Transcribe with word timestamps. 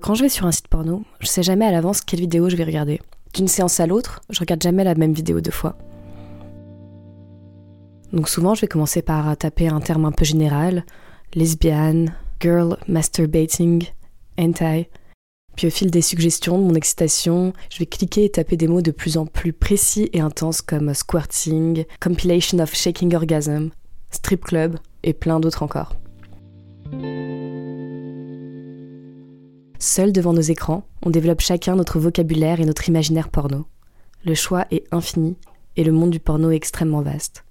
Quand 0.00 0.14
je 0.14 0.22
vais 0.22 0.30
sur 0.30 0.46
un 0.46 0.52
site 0.52 0.68
porno, 0.68 1.04
je 1.20 1.26
sais 1.26 1.42
jamais 1.42 1.66
à 1.66 1.70
l'avance 1.70 2.00
quelle 2.00 2.20
vidéo 2.20 2.48
je 2.48 2.56
vais 2.56 2.64
regarder. 2.64 3.00
D'une 3.34 3.48
séance 3.48 3.80
à 3.80 3.86
l'autre, 3.86 4.22
je 4.30 4.40
regarde 4.40 4.62
jamais 4.62 4.82
la 4.82 4.94
même 4.94 5.12
vidéo 5.12 5.42
deux 5.42 5.50
fois. 5.50 5.76
Donc 8.12 8.28
souvent, 8.28 8.54
je 8.54 8.62
vais 8.62 8.66
commencer 8.66 9.02
par 9.02 9.36
taper 9.36 9.68
un 9.68 9.80
terme 9.80 10.06
un 10.06 10.10
peu 10.10 10.24
général, 10.24 10.84
lesbienne, 11.34 12.14
girl 12.40 12.78
masturbating, 12.88 13.84
hentai. 14.38 14.88
Puis 15.54 15.66
au 15.66 15.70
fil 15.70 15.90
des 15.90 16.00
suggestions 16.00 16.58
de 16.58 16.64
mon 16.64 16.74
excitation, 16.74 17.52
je 17.70 17.78
vais 17.78 17.86
cliquer 17.86 18.24
et 18.24 18.30
taper 18.30 18.56
des 18.56 18.68
mots 18.68 18.82
de 18.82 18.92
plus 18.92 19.18
en 19.18 19.26
plus 19.26 19.52
précis 19.52 20.08
et 20.14 20.20
intenses 20.20 20.62
comme 20.62 20.94
squirting, 20.94 21.84
compilation 22.00 22.58
of 22.60 22.74
shaking 22.74 23.14
orgasm, 23.14 23.68
strip 24.10 24.44
club 24.44 24.78
et 25.02 25.12
plein 25.12 25.40
d'autres 25.40 25.62
encore. 25.62 25.94
Seuls 29.82 30.12
devant 30.12 30.34
nos 30.34 30.42
écrans, 30.42 30.86
on 31.02 31.08
développe 31.08 31.40
chacun 31.40 31.74
notre 31.74 31.98
vocabulaire 31.98 32.60
et 32.60 32.66
notre 32.66 32.90
imaginaire 32.90 33.30
porno. 33.30 33.64
Le 34.26 34.34
choix 34.34 34.66
est 34.70 34.84
infini 34.92 35.38
et 35.76 35.84
le 35.84 35.90
monde 35.90 36.10
du 36.10 36.20
porno 36.20 36.50
est 36.50 36.56
extrêmement 36.56 37.00
vaste. 37.00 37.46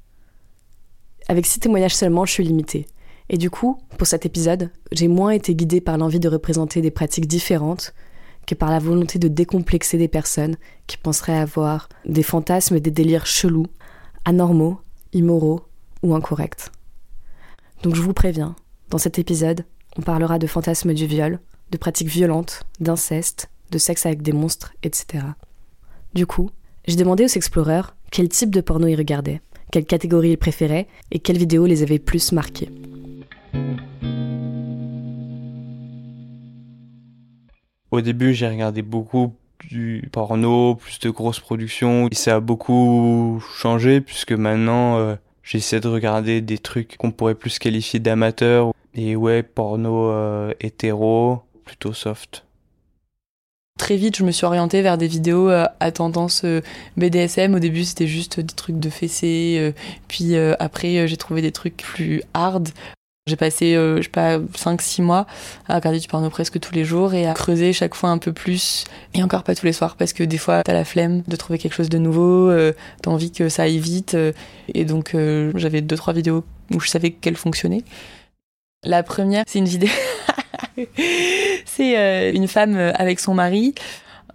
Avec 1.28 1.48
six 1.48 1.60
témoignages 1.60 1.96
seulement, 1.96 2.26
je 2.26 2.34
suis 2.34 2.44
limitée. 2.44 2.86
Et 3.30 3.40
du 3.40 3.50
coup, 3.50 3.82
pour 3.98 4.06
cet 4.06 4.28
épisode, 4.28 4.70
j'ai 4.92 5.08
moins 5.08 5.32
été 5.32 5.56
guidée 5.56 5.82
par 5.82 5.98
l'envie 5.98 6.20
de 6.20 6.30
représenter 6.30 6.82
des 6.82 6.92
pratiques 6.92 7.26
différentes 7.26 7.96
que 8.46 8.54
par 8.54 8.70
la 8.70 8.78
volonté 8.78 9.18
de 9.18 9.28
décomplexer 9.28 9.98
des 9.98 10.08
personnes 10.08 10.58
qui 10.86 10.98
penseraient 10.98 11.40
avoir 11.40 11.90
des 12.06 12.24
fantasmes 12.24 12.76
et 12.76 12.82
des 12.82 12.92
délires 12.92 13.26
chelous, 13.26 13.66
anormaux, 14.26 14.80
immoraux 15.14 15.62
ou 16.04 16.14
incorrects. 16.14 16.70
Donc 17.82 17.96
je 17.96 18.04
vous 18.04 18.14
préviens, 18.14 18.56
dans 18.92 19.00
cet 19.00 19.18
épisode, 19.18 19.66
on 19.98 20.04
parlera 20.04 20.38
de 20.38 20.46
fantasmes 20.46 20.94
du 20.94 21.08
viol, 21.08 21.40
de 21.72 21.78
pratiques 21.78 22.08
violentes, 22.08 22.64
d'inceste, 22.80 23.50
de 23.72 23.78
sexe 23.78 24.06
avec 24.06 24.22
des 24.22 24.32
monstres, 24.32 24.74
etc. 24.84 25.24
Du 26.14 26.26
coup, 26.26 26.50
j'ai 26.88 26.96
demandé 26.96 27.24
aux 27.24 27.28
exploreurs 27.28 27.96
quel 28.12 28.30
type 28.30 28.50
de 28.54 28.62
porno 28.62 28.88
ils 28.88 28.96
regardaient, 28.96 29.42
quelle 29.72 29.86
catégorie 29.86 30.32
ils 30.32 30.38
préféraient 30.38 30.88
et 31.12 31.20
quelles 31.20 31.38
vidéos 31.38 31.66
les 31.66 31.84
avaient 31.84 32.00
plus 32.00 32.32
marqués. 32.32 32.70
Au 37.92 38.02
début, 38.02 38.34
j'ai 38.34 38.48
regardé 38.48 38.82
beaucoup 38.82 39.34
du 39.68 40.08
porno, 40.12 40.76
plus 40.76 41.00
de 41.00 41.10
grosses 41.10 41.40
productions. 41.40 42.08
Ça 42.12 42.36
a 42.36 42.40
beaucoup 42.40 43.44
changé 43.56 44.02
puisque 44.02 44.32
maintenant, 44.32 44.98
euh, 44.98 45.16
j'essaie 45.44 45.80
de 45.80 45.88
regarder 45.88 46.42
des 46.42 46.58
trucs 46.58 46.98
qu'on 46.98 47.12
pourrait 47.12 47.36
plus 47.36 47.60
qualifier 47.60 48.00
d'amateurs. 48.00 48.74
Et 48.96 49.16
ouais, 49.16 49.44
porno 49.44 50.10
euh, 50.12 50.54
hétéro, 50.60 51.44
plutôt 51.70 51.94
soft. 51.94 52.46
Très 53.78 53.96
vite, 53.96 54.18
je 54.18 54.24
me 54.24 54.32
suis 54.32 54.46
orientée 54.46 54.82
vers 54.82 54.98
des 54.98 55.08
vidéos 55.08 55.50
euh, 55.50 55.66
à 55.80 55.92
tendance 55.92 56.42
euh, 56.44 56.62
BDSM. 56.98 57.54
Au 57.54 57.60
début, 57.60 57.86
c'était 57.86 58.08
juste 58.08 58.40
des 58.40 58.54
trucs 58.54 58.80
de 58.80 58.90
fessées. 58.90 59.58
Euh, 59.60 59.72
puis 60.08 60.36
après, 60.36 61.08
j'ai 61.08 61.18
trouvé 61.18 61.42
des 61.42 61.52
trucs 61.52 61.78
plus 61.78 62.24
hard. 62.34 62.70
J'ai 63.28 63.36
passé, 63.36 63.76
je 63.76 64.02
sais 64.02 64.10
pas, 64.10 64.40
5-6 64.40 65.04
mois 65.04 65.28
à 65.68 65.76
regarder 65.76 66.00
du 66.00 66.08
porno 66.08 66.32
presque 66.32 66.60
tous 66.60 66.74
les 66.74 66.84
jours 66.84 67.14
et 67.14 67.28
à 67.28 67.34
creuser 67.36 67.72
chaque 67.74 67.94
fois 67.94 68.10
un 68.10 68.18
peu 68.18 68.34
plus. 68.34 68.86
Et 69.14 69.22
encore 69.22 69.44
pas 69.44 69.54
tous 69.54 69.68
les 69.68 69.74
soirs 69.74 69.96
parce 69.96 70.14
que 70.14 70.24
des 70.24 70.40
fois, 70.40 70.64
t'as 70.64 70.74
la 70.74 70.84
flemme 70.84 71.22
de 71.28 71.36
trouver 71.36 71.60
quelque 71.60 71.76
chose 71.76 71.90
de 71.90 72.00
nouveau, 72.00 72.52
t'as 73.04 73.12
envie 73.12 73.32
que 73.32 73.48
ça 73.48 73.64
aille 73.64 73.78
vite. 73.78 74.18
et 74.74 74.86
donc, 74.86 75.16
j'avais 75.54 75.82
deux 75.82 75.96
trois 75.96 76.14
vidéos 76.14 76.44
où 76.74 76.80
je 76.80 76.90
savais 76.90 77.12
qu'elles 77.12 77.38
fonctionnaient. 77.38 77.84
La 78.84 79.04
première, 79.04 79.44
c'est 79.46 79.60
une 79.60 79.66
vidéo. 79.66 79.90
c'est 81.66 81.98
euh, 81.98 82.32
une 82.34 82.48
femme 82.48 82.76
euh, 82.76 82.92
avec 82.96 83.20
son 83.20 83.34
mari. 83.34 83.76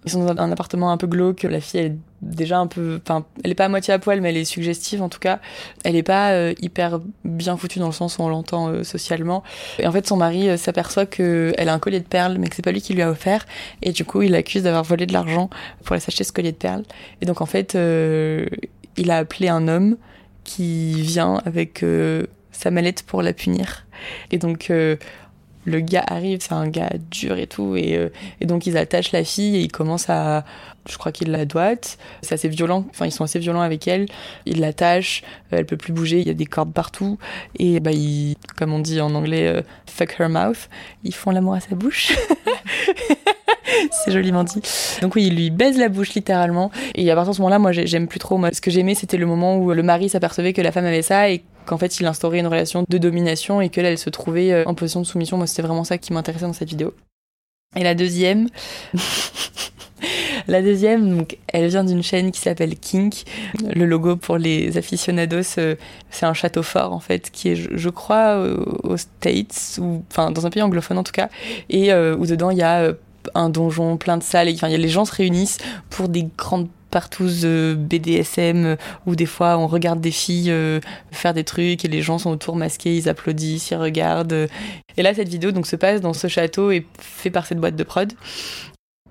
Ils 0.07 0.11
sont 0.11 0.25
dans 0.25 0.43
un 0.43 0.53
appartement 0.53 0.93
un 0.93 0.99
peu 0.99 1.07
glauque. 1.07 1.45
La 1.45 1.61
fille, 1.61 1.81
elle 1.81 1.87
est 1.87 1.97
déjà 2.21 2.59
un 2.59 2.67
peu, 2.67 3.01
enfin, 3.03 3.25
elle 3.43 3.51
est 3.51 3.55
pas 3.55 3.65
à 3.65 3.69
moitié 3.71 3.95
à 3.95 3.99
poil, 3.99 4.21
mais 4.21 4.29
elle 4.29 4.37
est 4.37 4.45
suggestive 4.45 5.01
en 5.01 5.09
tout 5.09 5.19
cas. 5.19 5.41
Elle 5.83 5.97
est 5.97 6.03
pas 6.03 6.33
euh, 6.33 6.53
hyper 6.61 7.01
bien 7.25 7.57
foutue 7.57 7.79
dans 7.79 7.87
le 7.87 7.93
sens 7.93 8.19
où 8.19 8.23
on 8.23 8.29
l'entend 8.29 8.85
socialement. 8.85 9.43
Et 9.79 9.87
en 9.87 9.93
fait, 9.93 10.07
son 10.07 10.19
mari 10.19 10.59
s'aperçoit 10.59 11.07
que 11.07 11.55
elle 11.57 11.71
a 11.71 11.75
un 11.75 11.79
collier 11.79 12.01
de 12.01 12.07
perles, 12.07 12.37
mais 12.39 12.49
que 12.49 12.57
c'est 12.57 12.63
pas 12.63 12.73
lui 12.73 12.83
qui 12.83 12.93
lui 12.93 13.01
a 13.01 13.11
offert. 13.11 13.47
Et 13.81 13.93
du 13.93 14.05
coup, 14.05 14.21
il 14.21 14.33
l'accuse 14.33 14.63
d'avoir 14.63 14.85
volé 14.85 15.07
de 15.07 15.15
l'argent 15.15 15.49
pour 15.85 15.95
aller 15.95 16.01
s'acheter 16.01 16.25
ce 16.25 16.33
collier 16.33 16.53
de 16.53 16.59
perles. 16.59 16.83
Et 17.23 17.27
donc, 17.27 17.41
en 17.41 17.47
fait, 17.47 17.73
il 17.73 19.11
a 19.11 19.17
appelé 19.17 19.49
un 19.49 19.69
homme 19.69 19.97
qui 20.45 21.01
vient 21.01 21.41
avec 21.47 21.83
sa 22.53 22.71
mallette 22.71 23.05
pour 23.05 23.23
la 23.23 23.33
punir. 23.33 23.87
Et 24.31 24.37
donc, 24.37 24.71
le 25.65 25.81
gars 25.81 26.05
arrive, 26.07 26.39
c'est 26.41 26.53
un 26.53 26.69
gars 26.69 26.93
dur 27.11 27.39
et 27.39 27.47
tout, 27.47 27.77
et, 27.77 27.97
euh, 27.97 28.09
et, 28.41 28.47
donc 28.47 28.67
ils 28.67 28.77
attachent 28.77 29.13
la 29.13 29.25
fille 29.25 29.57
et 29.57 29.61
ils 29.61 29.73
commencent 29.73 30.11
à, 30.11 30.45
je 30.89 30.97
crois 30.99 31.13
qu'ils 31.13 31.31
la 31.31 31.45
doivent. 31.45 31.65
C'est 32.23 32.35
assez 32.35 32.49
violent, 32.49 32.85
enfin 32.91 33.07
ils 33.07 33.13
sont 33.13 33.25
assez 33.25 33.39
violents 33.39 33.63
avec 33.63 33.89
elle. 33.89 34.07
Ils 34.47 34.61
l'attachent, 34.61 35.23
euh, 35.53 35.59
elle 35.59 35.67
peut 35.67 35.77
plus 35.77 35.93
bouger, 35.93 36.21
il 36.21 36.27
y 36.27 36.31
a 36.31 36.35
des 36.35 36.47
cordes 36.47 36.73
partout, 36.73 37.19
et 37.59 37.81
bah 37.81 37.93
ils, 37.93 38.37
comme 38.57 38.73
on 38.73 38.79
dit 38.79 39.01
en 39.01 39.15
anglais, 39.15 39.47
euh, 39.47 39.63
fuck 39.87 40.17
her 40.19 40.29
mouth, 40.29 40.69
ils 41.03 41.15
font 41.15 41.31
l'amour 41.31 41.55
à 41.55 41.61
sa 41.61 41.75
bouche. 41.75 42.17
c'est 43.91 44.13
joliment 44.13 44.45
dit. 44.45 44.61
Donc 45.01 45.15
oui, 45.15 45.27
il 45.27 45.37
lui 45.37 45.51
baise 45.51 45.79
la 45.79 45.89
bouche 45.89 46.15
littéralement. 46.15 46.71
Et 46.95 47.11
à 47.11 47.15
partir 47.15 47.33
de 47.33 47.37
ce 47.37 47.43
moment-là, 47.43 47.59
moi, 47.59 47.73
j'aime 47.73 48.09
plus 48.09 48.19
trop. 48.19 48.37
Moi, 48.37 48.51
ce 48.53 48.61
que 48.61 48.71
j'aimais, 48.71 48.95
c'était 48.95 49.17
le 49.17 49.27
moment 49.27 49.57
où 49.57 49.73
le 49.73 49.83
mari 49.83 50.09
s'apercevait 50.09 50.53
que 50.53 50.63
la 50.63 50.73
femme 50.73 50.85
avait 50.85 51.03
ça 51.03 51.31
et 51.31 51.43
qu'en 51.67 51.79
fait, 51.79 52.01
il 52.01 52.07
instaurait 52.07 52.39
une 52.39 52.47
relation 52.47 52.85
de 52.89 52.99
domination 52.99 53.61
et 53.61 53.69
qu'elle, 53.69 53.87
elle 53.87 53.99
se 53.99 54.11
trouvait 54.11 54.53
euh, 54.53 54.65
en 54.67 54.75
position 54.75 55.01
de 55.01 55.07
soumission. 55.07 55.37
Moi, 55.37 55.47
c'était 55.47 55.63
vraiment 55.63 55.85
ça 55.85 55.99
qui 55.99 56.13
m'intéressait 56.13 56.47
dans 56.47 56.53
cette 56.53 56.69
vidéo. 56.69 56.95
Et 57.77 57.83
la 57.83 57.95
deuxième, 57.95 58.49
la 60.47 60.63
deuxième, 60.63 61.17
donc, 61.17 61.39
elle 61.49 61.69
vient 61.69 61.85
d'une 61.85 62.03
chaîne 62.03 62.31
qui 62.31 62.41
s'appelle 62.41 62.77
Kink. 62.79 63.25
Le 63.75 63.85
logo 63.85 64.17
pour 64.17 64.39
les 64.39 64.77
aficionados, 64.79 65.59
euh, 65.59 65.75
c'est 66.11 66.27
un 66.27 66.35
château 66.35 66.63
fort 66.63 66.93
en 66.93 67.01
fait, 67.01 67.31
qui 67.31 67.49
est, 67.49 67.57
je 67.57 67.89
crois, 67.89 68.39
aux 68.85 68.97
States 68.97 69.79
ou 69.81 70.05
enfin 70.11 70.31
dans 70.31 70.47
un 70.47 70.51
pays 70.51 70.63
anglophone 70.63 70.99
en 70.99 71.03
tout 71.03 71.13
cas, 71.13 71.29
et 71.69 71.93
euh, 71.93 72.17
où 72.17 72.27
dedans 72.27 72.51
il 72.51 72.59
y 72.59 72.63
a 72.63 72.93
un 73.35 73.49
donjon 73.49 73.97
plein 73.97 74.19
de 74.19 74.23
salles. 74.23 74.51
Enfin, 74.55 74.69
les 74.69 74.89
gens 74.89 75.05
se 75.05 75.15
réunissent 75.15 75.59
pour 75.91 76.09
des 76.09 76.29
grandes 76.37 76.69
partouzes 76.95 77.43
euh, 77.45 77.75
BDSM 77.75 78.65
euh, 78.65 78.77
où 79.05 79.17
des 79.17 79.27
fois 79.27 79.59
on 79.59 79.67
regarde 79.67 80.01
des 80.01 80.13
filles 80.13 80.53
euh, 80.53 80.79
faire 81.11 81.35
des 81.35 81.43
trucs 81.43 81.85
et 81.85 81.89
les 81.89 82.03
gens 82.03 82.19
sont 82.19 82.31
autour 82.31 82.55
masqués, 82.55 82.97
ils 82.97 83.09
applaudissent, 83.09 83.73
ils 83.73 83.77
regardent. 83.77 84.49
Et 84.97 85.03
là, 85.03 85.13
cette 85.13 85.29
vidéo 85.29 85.51
donc 85.51 85.67
se 85.67 85.75
passe 85.75 86.01
dans 86.01 86.13
ce 86.13 86.29
château 86.29 86.71
et 86.71 86.87
fait 87.01 87.31
par 87.31 87.47
cette 87.47 87.59
boîte 87.59 87.75
de 87.75 87.83
prod. 87.83 88.13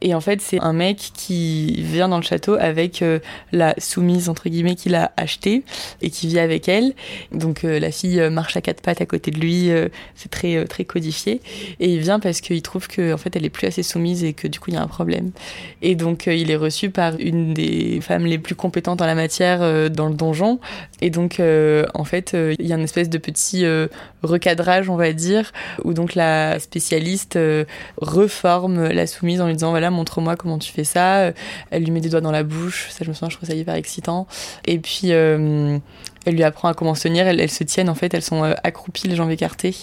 Et 0.03 0.13
en 0.13 0.19
fait, 0.19 0.41
c'est 0.41 0.59
un 0.59 0.73
mec 0.73 1.11
qui 1.13 1.81
vient 1.81 2.09
dans 2.09 2.17
le 2.17 2.23
château 2.23 2.57
avec 2.59 3.01
euh, 3.01 3.19
la 3.53 3.73
soumise, 3.77 4.27
entre 4.27 4.49
guillemets, 4.49 4.75
qu'il 4.75 4.95
a 4.95 5.13
achetée 5.15 5.63
et 6.01 6.09
qui 6.09 6.27
vit 6.27 6.39
avec 6.39 6.67
elle. 6.67 6.93
Donc 7.31 7.63
euh, 7.63 7.79
la 7.79 7.89
fille 7.89 8.19
euh, 8.19 8.29
marche 8.29 8.57
à 8.57 8.61
quatre 8.61 8.81
pattes 8.81 8.99
à 8.99 9.05
côté 9.05 9.31
de 9.31 9.39
lui, 9.39 9.71
c'est 10.15 10.29
très, 10.29 10.65
très 10.65 10.83
codifié. 10.83 11.41
Et 11.79 11.93
il 11.93 12.01
vient 12.01 12.19
parce 12.19 12.41
qu'il 12.41 12.61
trouve 12.61 12.89
qu'en 12.89 13.13
en 13.13 13.17
fait, 13.17 13.35
elle 13.37 13.45
est 13.45 13.49
plus 13.49 13.65
assez 13.65 13.81
soumise 13.81 14.25
et 14.25 14.33
que 14.33 14.47
du 14.47 14.59
coup, 14.59 14.71
il 14.71 14.73
y 14.73 14.77
a 14.77 14.81
un 14.81 14.87
problème. 14.87 15.31
Et 15.81 15.95
donc, 15.95 16.25
il 16.27 16.51
est 16.51 16.57
reçu 16.57 16.89
par 16.89 17.15
une 17.17 17.53
des 17.53 17.99
femmes 18.01 18.25
les 18.25 18.37
plus 18.37 18.55
compétentes 18.55 19.01
en 19.01 19.05
la 19.05 19.15
matière 19.15 19.89
dans 19.89 20.09
le 20.09 20.15
donjon. 20.15 20.59
Et 20.99 21.09
donc, 21.09 21.39
en 21.39 22.03
fait, 22.03 22.35
il 22.59 22.67
y 22.67 22.73
a 22.73 22.75
une 22.75 22.83
espèce 22.83 23.09
de 23.09 23.17
petit 23.17 23.65
recadrage, 24.21 24.89
on 24.89 24.97
va 24.97 25.13
dire, 25.13 25.51
où 25.85 25.93
donc 25.93 26.15
la 26.15 26.59
spécialiste 26.59 27.39
reforme 27.97 28.89
la 28.89 29.07
soumise 29.07 29.39
en 29.39 29.47
lui 29.47 29.53
disant, 29.53 29.71
voilà, 29.71 29.91
montre-moi 29.93 30.35
comment 30.35 30.57
tu 30.57 30.71
fais 30.71 30.83
ça. 30.83 31.31
Elle 31.71 31.83
lui 31.83 31.91
met 31.91 32.01
des 32.01 32.09
doigts 32.09 32.21
dans 32.21 32.31
la 32.31 32.43
bouche, 32.43 32.89
ça 32.89 33.03
je 33.03 33.09
me 33.09 33.13
souviens, 33.13 33.29
je 33.29 33.37
trouve 33.37 33.49
ça 33.49 33.55
hyper 33.55 33.75
excitant. 33.75 34.27
Et 34.65 34.79
puis 34.79 35.11
euh, 35.11 35.77
elle 36.25 36.35
lui 36.35 36.43
apprend 36.43 36.67
à 36.67 36.73
comment 36.73 36.95
se 36.95 37.03
tenir, 37.03 37.27
elles, 37.27 37.49
se 37.49 37.63
tiennent 37.63 37.89
en 37.89 37.95
fait, 37.95 38.13
elles 38.13 38.21
sont 38.21 38.43
euh, 38.43 38.53
accroupies, 38.63 39.07
les 39.07 39.15
jambes 39.15 39.31
écartées, 39.31 39.75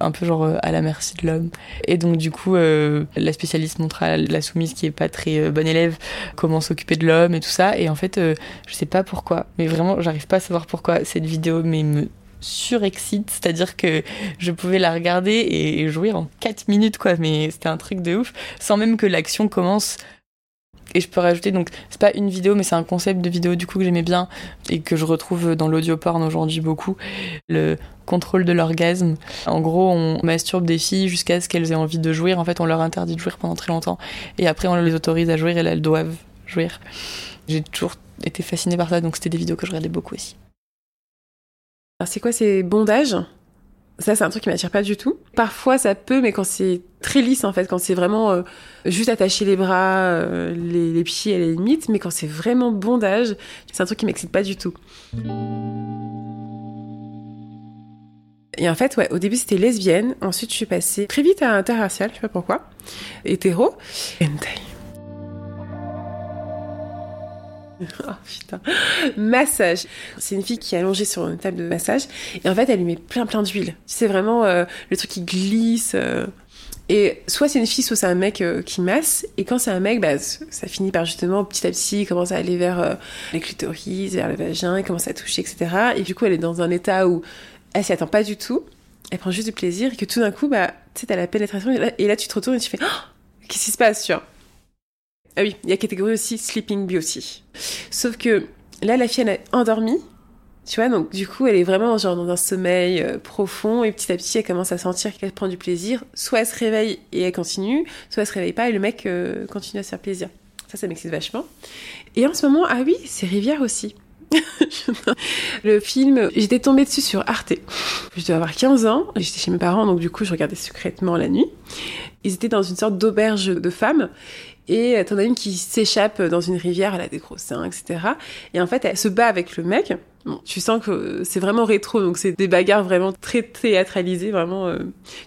un 0.00 0.10
peu 0.10 0.26
genre 0.26 0.44
euh, 0.44 0.56
à 0.62 0.72
la 0.72 0.82
merci 0.82 1.14
de 1.16 1.26
l'homme. 1.26 1.50
Et 1.86 1.98
donc 1.98 2.16
du 2.16 2.30
coup, 2.30 2.56
la 2.56 3.32
spécialiste 3.32 3.78
montre 3.78 4.02
à 4.02 4.16
la 4.16 4.40
soumise 4.40 4.74
qui 4.74 4.86
est 4.86 4.90
pas 4.90 5.08
très 5.08 5.50
bonne 5.50 5.66
élève 5.66 5.96
comment 6.36 6.60
s'occuper 6.60 6.96
de 6.96 7.06
l'homme 7.06 7.34
et 7.34 7.40
tout 7.40 7.48
ça. 7.48 7.76
Et 7.76 7.88
en 7.88 7.94
fait, 7.94 8.18
je 8.18 8.74
sais 8.74 8.86
pas 8.86 9.02
pourquoi, 9.02 9.46
mais 9.58 9.66
vraiment, 9.66 10.00
j'arrive 10.00 10.26
pas 10.26 10.36
à 10.36 10.40
savoir 10.40 10.66
pourquoi 10.66 11.04
cette 11.04 11.26
vidéo 11.26 11.62
mais 11.62 11.82
me 11.82 12.08
surexcite, 12.40 13.30
c'est-à-dire 13.30 13.76
que 13.76 14.02
je 14.38 14.52
pouvais 14.52 14.78
la 14.78 14.92
regarder 14.92 15.32
et 15.32 15.88
jouir 15.88 16.16
en 16.16 16.28
4 16.40 16.68
minutes, 16.68 16.98
quoi, 16.98 17.16
mais 17.18 17.50
c'était 17.50 17.68
un 17.68 17.76
truc 17.76 18.00
de 18.00 18.16
ouf, 18.16 18.32
sans 18.60 18.76
même 18.76 18.96
que 18.96 19.06
l'action 19.06 19.48
commence. 19.48 19.96
Et 20.94 21.00
je 21.02 21.08
peux 21.08 21.20
rajouter, 21.20 21.50
donc 21.50 21.68
c'est 21.90 22.00
pas 22.00 22.12
une 22.14 22.30
vidéo, 22.30 22.54
mais 22.54 22.62
c'est 22.62 22.74
un 22.74 22.82
concept 22.82 23.20
de 23.20 23.28
vidéo 23.28 23.56
du 23.56 23.66
coup 23.66 23.78
que 23.78 23.84
j'aimais 23.84 24.02
bien 24.02 24.26
et 24.70 24.80
que 24.80 24.96
je 24.96 25.04
retrouve 25.04 25.54
dans 25.54 25.68
l'audio 25.68 25.98
porn 25.98 26.22
aujourd'hui 26.22 26.60
beaucoup, 26.60 26.96
le 27.48 27.76
contrôle 28.06 28.46
de 28.46 28.52
l'orgasme. 28.52 29.16
En 29.44 29.60
gros, 29.60 29.90
on 29.90 30.18
masturbe 30.22 30.64
des 30.64 30.78
filles 30.78 31.08
jusqu'à 31.08 31.42
ce 31.42 31.48
qu'elles 31.48 31.72
aient 31.72 31.74
envie 31.74 31.98
de 31.98 32.12
jouir. 32.14 32.38
En 32.38 32.44
fait, 32.44 32.60
on 32.60 32.64
leur 32.64 32.80
interdit 32.80 33.16
de 33.16 33.20
jouir 33.20 33.36
pendant 33.36 33.54
très 33.54 33.70
longtemps 33.70 33.98
et 34.38 34.48
après 34.48 34.66
on 34.66 34.76
les 34.76 34.94
autorise 34.94 35.28
à 35.28 35.36
jouir 35.36 35.58
et 35.58 35.60
elles 35.60 35.82
doivent 35.82 36.16
jouir. 36.46 36.80
J'ai 37.48 37.62
toujours 37.62 37.92
été 38.24 38.42
fascinée 38.42 38.78
par 38.78 38.88
ça, 38.88 39.02
donc 39.02 39.16
c'était 39.16 39.28
des 39.28 39.38
vidéos 39.38 39.56
que 39.56 39.66
je 39.66 39.72
regardais 39.72 39.90
beaucoup 39.90 40.14
aussi. 40.14 40.36
C'est 42.06 42.20
quoi 42.20 42.30
ces 42.30 42.62
bondages? 42.62 43.16
Ça, 43.98 44.14
c'est 44.14 44.22
un 44.22 44.30
truc 44.30 44.44
qui 44.44 44.48
m'attire 44.48 44.70
pas 44.70 44.82
du 44.82 44.96
tout. 44.96 45.18
Parfois, 45.34 45.78
ça 45.78 45.96
peut, 45.96 46.20
mais 46.20 46.30
quand 46.30 46.44
c'est 46.44 46.80
très 47.00 47.20
lisse, 47.20 47.42
en 47.42 47.52
fait, 47.52 47.66
quand 47.66 47.78
c'est 47.78 47.94
vraiment 47.94 48.30
euh, 48.30 48.42
juste 48.84 49.08
attacher 49.08 49.44
les 49.44 49.56
bras, 49.56 49.96
euh, 49.96 50.54
les, 50.54 50.92
les, 50.92 51.02
pieds 51.02 51.34
à 51.34 51.38
la 51.40 51.46
limite, 51.46 51.88
mais 51.88 51.98
quand 51.98 52.10
c'est 52.10 52.28
vraiment 52.28 52.70
bondage, 52.70 53.34
c'est 53.72 53.82
un 53.82 53.86
truc 53.86 53.98
qui 53.98 54.06
m'excite 54.06 54.30
pas 54.30 54.44
du 54.44 54.56
tout. 54.56 54.72
Et 58.58 58.70
en 58.70 58.74
fait, 58.76 58.96
ouais, 58.96 59.12
au 59.12 59.18
début 59.18 59.36
c'était 59.36 59.56
lesbienne, 59.56 60.14
ensuite 60.20 60.50
je 60.50 60.56
suis 60.56 60.66
passée 60.66 61.08
très 61.08 61.22
vite 61.22 61.42
à 61.42 61.52
interracial, 61.52 62.10
je 62.10 62.16
sais 62.16 62.20
pas 62.20 62.28
pourquoi, 62.28 62.68
hétéro, 63.24 63.74
hentai. 64.22 64.77
Oh 68.06 68.12
putain. 68.24 68.60
Massage. 69.16 69.86
C'est 70.18 70.34
une 70.34 70.42
fille 70.42 70.58
qui 70.58 70.74
est 70.74 70.78
allongée 70.78 71.04
sur 71.04 71.28
une 71.28 71.38
table 71.38 71.56
de 71.56 71.64
massage 71.64 72.02
et 72.42 72.48
en 72.48 72.54
fait 72.54 72.68
elle 72.68 72.78
lui 72.78 72.84
met 72.84 72.96
plein 72.96 73.26
plein 73.26 73.42
d'huile. 73.42 73.74
C'est 73.86 74.06
vraiment 74.06 74.44
euh, 74.44 74.64
le 74.90 74.96
truc 74.96 75.10
qui 75.10 75.22
glisse. 75.22 75.92
Euh. 75.94 76.26
Et 76.90 77.22
soit 77.26 77.48
c'est 77.48 77.58
une 77.58 77.66
fille, 77.66 77.84
soit 77.84 77.96
c'est 77.96 78.06
un 78.06 78.14
mec 78.14 78.40
euh, 78.40 78.62
qui 78.62 78.80
masse. 78.80 79.26
Et 79.36 79.44
quand 79.44 79.58
c'est 79.58 79.70
un 79.70 79.80
mec, 79.80 80.00
bah, 80.00 80.18
ça 80.18 80.66
finit 80.66 80.90
par 80.90 81.04
justement 81.04 81.44
petit 81.44 81.66
à 81.66 81.70
petit 81.70 82.06
commence 82.06 82.32
à 82.32 82.36
aller 82.36 82.56
vers 82.56 82.98
les 83.32 83.40
clitoris, 83.40 84.14
vers 84.14 84.28
le 84.28 84.36
vagin, 84.36 84.78
il 84.78 84.84
commence 84.84 85.06
à 85.06 85.14
toucher, 85.14 85.42
etc. 85.42 85.66
Et 85.96 86.02
du 86.02 86.14
coup 86.14 86.24
elle 86.24 86.32
est 86.32 86.38
dans 86.38 86.62
un 86.62 86.70
état 86.70 87.06
où 87.06 87.22
elle 87.74 87.84
s'y 87.84 87.92
attend 87.92 88.06
pas 88.06 88.22
du 88.22 88.36
tout. 88.36 88.64
Elle 89.10 89.18
prend 89.18 89.30
juste 89.30 89.46
du 89.46 89.52
plaisir 89.52 89.92
et 89.92 89.96
que 89.96 90.04
tout 90.04 90.20
d'un 90.20 90.30
coup, 90.30 90.48
bah, 90.48 90.68
tu 90.94 91.00
sais, 91.00 91.06
t'as 91.06 91.16
la 91.16 91.26
pénétration 91.26 91.70
et 91.70 92.06
là, 92.06 92.16
tu 92.16 92.28
te 92.28 92.34
retournes 92.34 92.56
et 92.56 92.60
tu 92.60 92.68
fais 92.68 92.78
oh, 92.82 92.86
Qu'est-ce 93.48 93.64
qui 93.64 93.70
se 93.70 93.78
passe, 93.78 94.04
tu 94.04 94.12
vois? 94.12 94.22
Ah 95.38 95.42
oui, 95.42 95.54
il 95.62 95.70
y 95.70 95.72
a 95.72 95.76
catégorie 95.76 96.14
aussi 96.14 96.36
Sleeping 96.36 96.84
Beauty. 96.84 97.44
Sauf 97.92 98.16
que 98.16 98.48
là, 98.82 98.96
la 98.96 99.06
fille, 99.06 99.22
elle 99.22 99.28
est 99.28 99.44
endormie. 99.52 100.00
Tu 100.66 100.80
vois, 100.80 100.88
donc 100.88 101.12
du 101.12 101.28
coup, 101.28 101.46
elle 101.46 101.54
est 101.54 101.62
vraiment 101.62 101.96
genre 101.96 102.16
dans 102.16 102.28
un 102.28 102.36
sommeil 102.36 103.00
euh, 103.00 103.18
profond 103.18 103.84
et 103.84 103.92
petit 103.92 104.10
à 104.10 104.16
petit, 104.16 104.38
elle 104.38 104.44
commence 104.44 104.72
à 104.72 104.78
sentir 104.78 105.16
qu'elle 105.16 105.30
prend 105.30 105.46
du 105.46 105.56
plaisir. 105.56 106.02
Soit 106.12 106.40
elle 106.40 106.46
se 106.46 106.58
réveille 106.58 106.98
et 107.12 107.22
elle 107.22 107.32
continue, 107.32 107.86
soit 108.10 108.22
elle 108.22 108.26
se 108.26 108.32
réveille 108.32 108.52
pas 108.52 108.68
et 108.68 108.72
le 108.72 108.80
mec 108.80 109.06
euh, 109.06 109.46
continue 109.46 109.78
à 109.78 109.84
se 109.84 109.90
faire 109.90 110.00
plaisir. 110.00 110.28
Ça, 110.66 110.76
ça 110.76 110.88
m'excite 110.88 111.12
vachement. 111.12 111.46
Et 112.16 112.26
en 112.26 112.34
ce 112.34 112.44
moment, 112.44 112.66
ah 112.68 112.80
oui, 112.84 112.96
c'est 113.06 113.26
Rivière 113.26 113.62
aussi. 113.62 113.94
le 115.64 115.80
film, 115.80 116.30
j'étais 116.34 116.58
tombée 116.58 116.84
dessus 116.84 117.00
sur 117.00 117.22
Arte. 117.28 117.54
Je 118.16 118.22
devais 118.22 118.34
avoir 118.34 118.54
15 118.54 118.86
ans, 118.86 119.06
j'étais 119.16 119.38
chez 119.38 119.50
mes 119.50 119.58
parents, 119.58 119.86
donc 119.86 120.00
du 120.00 120.10
coup 120.10 120.24
je 120.24 120.32
regardais 120.32 120.56
secrètement 120.56 121.16
la 121.16 121.28
nuit. 121.28 121.46
Ils 122.24 122.34
étaient 122.34 122.48
dans 122.48 122.62
une 122.62 122.76
sorte 122.76 122.98
d'auberge 122.98 123.46
de 123.46 123.70
femmes, 123.70 124.08
et 124.68 125.02
t'en 125.04 125.18
as 125.18 125.24
une 125.24 125.34
qui 125.34 125.54
s'échappe 125.54 126.20
dans 126.22 126.40
une 126.40 126.56
rivière, 126.56 126.94
elle 126.94 127.00
a 127.00 127.08
des 127.08 127.18
gros 127.18 127.38
seins, 127.38 127.64
etc. 127.64 128.00
Et 128.54 128.60
en 128.60 128.66
fait, 128.66 128.84
elle 128.84 128.96
se 128.96 129.08
bat 129.08 129.26
avec 129.26 129.56
le 129.56 129.64
mec. 129.64 129.94
Bon, 130.24 130.40
tu 130.44 130.60
sens 130.60 130.84
que 130.84 131.22
c'est 131.24 131.40
vraiment 131.40 131.64
rétro, 131.64 132.00
donc 132.00 132.18
c'est 132.18 132.32
des 132.32 132.48
bagarres 132.48 132.84
vraiment 132.84 133.12
très 133.12 133.42
théâtralisées, 133.42 134.30
vraiment, 134.30 134.66
euh, 134.66 134.78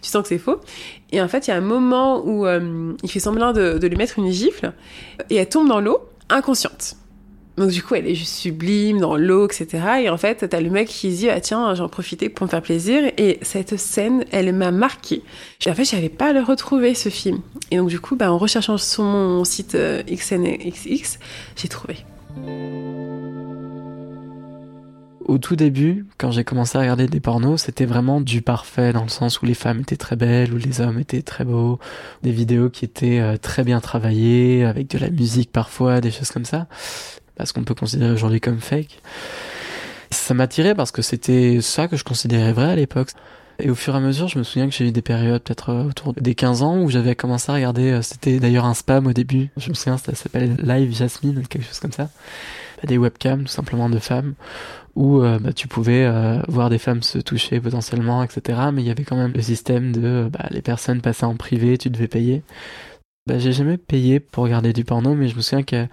tu 0.02 0.10
sens 0.10 0.22
que 0.22 0.30
c'est 0.30 0.38
faux. 0.38 0.60
Et 1.12 1.22
en 1.22 1.28
fait, 1.28 1.48
il 1.48 1.50
y 1.50 1.54
a 1.54 1.58
un 1.58 1.62
moment 1.62 2.24
où 2.24 2.46
euh, 2.46 2.94
il 3.02 3.10
fait 3.10 3.20
semblant 3.20 3.52
de, 3.54 3.78
de 3.80 3.88
lui 3.88 3.96
mettre 3.96 4.20
une 4.20 4.32
gifle, 4.32 4.74
et 5.30 5.38
elle 5.38 5.50
tombe 5.50 5.68
dans 5.68 5.80
l'eau, 5.80 6.02
inconsciente. 6.30 6.96
Donc 7.58 7.72
du 7.72 7.84
coup, 7.84 7.96
elle 7.96 8.08
est 8.08 8.16
juste 8.16 8.36
sublime 8.36 9.00
dans 9.00 9.18
l'eau, 9.18 9.46
etc. 9.46 9.68
Et 10.04 10.10
en 10.10 10.18
fait, 10.18 10.48
t'as 10.50 10.62
le 10.62 10.70
mec 10.70 10.88
qui 10.88 11.10
dit 11.10 11.30
ah 11.30 11.42
tiens, 11.42 11.76
j'en 11.76 11.90
profitais 11.90 12.30
pour 12.30 12.46
me 12.46 12.50
faire 12.50 12.62
plaisir. 12.62 13.04
Et 13.18 13.40
cette 13.42 13.78
scène, 13.78 14.24
elle 14.32 14.54
m'a 14.54 14.72
marqué. 14.72 15.22
En 15.68 15.74
fait, 15.74 15.84
j'avais 15.84 16.10
pas 16.10 16.30
à 16.30 16.34
le 16.34 16.42
retrouver 16.42 16.96
ce 16.96 17.10
film. 17.10 17.40
Et 17.70 17.78
donc 17.78 17.90
du 17.90 18.00
coup, 18.00 18.16
bah, 18.16 18.32
en 18.32 18.38
recherchant 18.38 18.78
sur 18.78 19.04
mon 19.04 19.44
site 19.44 19.76
euh, 19.76 20.02
XNXX, 20.04 21.20
j'ai 21.56 21.68
trouvé. 21.68 21.98
Au 25.26 25.38
tout 25.38 25.56
début, 25.56 26.06
quand 26.18 26.32
j'ai 26.32 26.44
commencé 26.44 26.78
à 26.78 26.82
regarder 26.82 27.08
des 27.08 27.20
pornos, 27.20 27.62
c'était 27.62 27.86
vraiment 27.86 28.22
du 28.22 28.42
parfait 28.42 28.92
dans 28.92 29.04
le 29.04 29.10
sens 29.10 29.42
où 29.42 29.46
les 29.46 29.54
femmes 29.54 29.82
étaient 29.82 29.96
très 29.96 30.16
belles, 30.16 30.54
où 30.54 30.58
les 30.58 30.82
hommes 30.82 31.00
étaient 31.00 31.22
très 31.22 31.46
beaux, 31.46 31.80
des 32.24 32.32
vidéos 32.32 32.70
qui 32.70 32.86
étaient 32.86 33.20
euh, 33.20 33.38
très 33.38 33.64
bien 33.64 33.80
travaillées, 33.80 34.66
avec 34.66 34.90
de 34.90 34.98
la 34.98 35.10
musique 35.10 35.52
parfois, 35.52 36.02
des 36.02 36.12
choses 36.12 36.32
comme 36.32 36.46
ça 36.46 36.68
ce 37.46 37.54
qu'on 37.54 37.64
peut 37.64 37.76
considérer 37.76 38.12
aujourd'hui 38.12 38.42
comme 38.42 38.60
fake. 38.60 39.02
Ça 40.12 40.34
m'attirait 40.34 40.76
parce 40.76 40.92
que 40.92 41.02
c'était 41.02 41.60
ça 41.62 41.88
que 41.88 41.96
je 41.96 42.04
considérais 42.04 42.54
vrai 42.54 42.72
à 42.72 42.76
l'époque. 42.76 43.10
Et 43.64 43.70
au 43.70 43.76
fur 43.76 43.94
et 43.94 43.98
à 43.98 44.00
mesure, 44.00 44.28
je 44.28 44.40
me 44.40 44.44
souviens 44.44 44.68
que 44.68 44.74
j'ai 44.74 44.88
eu 44.88 44.92
des 44.92 45.04
périodes, 45.04 45.44
peut-être 45.44 45.70
euh, 45.70 45.84
autour 45.84 46.14
des 46.14 46.34
15 46.34 46.64
ans, 46.64 46.82
où 46.82 46.90
j'avais 46.90 47.16
commencé 47.16 47.52
à 47.52 47.56
regarder, 47.56 47.92
euh, 47.92 48.02
c'était 48.02 48.40
d'ailleurs 48.40 48.66
un 48.66 48.74
spam 48.74 49.06
au 49.06 49.14
début, 49.14 49.50
je 49.58 49.70
me 49.70 49.76
souviens, 49.76 49.98
ça 49.98 50.16
s'appelait 50.16 50.50
Live 50.64 50.96
Jasmine, 50.96 51.46
quelque 51.48 51.68
chose 51.68 51.80
comme 51.80 51.92
ça. 51.92 52.10
Bah, 52.78 52.88
des 52.88 52.98
webcams, 52.98 53.44
tout 53.44 53.52
simplement 53.52 53.90
de 53.90 54.00
femmes, 54.00 54.34
où 54.96 55.22
euh, 55.22 55.38
bah, 55.38 55.54
tu 55.54 55.68
pouvais 55.68 56.10
voir 56.48 56.70
des 56.70 56.80
femmes 56.80 57.04
se 57.04 57.20
toucher 57.20 57.60
potentiellement, 57.60 58.24
etc. 58.24 58.60
Mais 58.74 58.82
il 58.82 58.88
y 58.88 58.92
avait 58.92 59.04
quand 59.04 59.18
même 59.18 59.34
le 59.34 59.42
système 59.42 59.92
de, 59.92 60.28
bah, 60.32 60.48
les 60.50 60.64
personnes 60.64 61.02
passaient 61.02 61.26
en 61.26 61.36
privé, 61.36 61.78
tu 61.78 61.92
devais 61.92 62.08
payer. 62.08 62.42
Bah, 63.28 63.38
j'ai 63.38 63.54
jamais 63.54 63.78
payé 63.78 64.20
pour 64.20 64.44
regarder 64.44 64.74
du 64.74 64.84
porno, 64.84 65.14
mais 65.14 65.28
je 65.28 65.36
me 65.36 65.42
souviens 65.42 65.64
que 65.64 65.88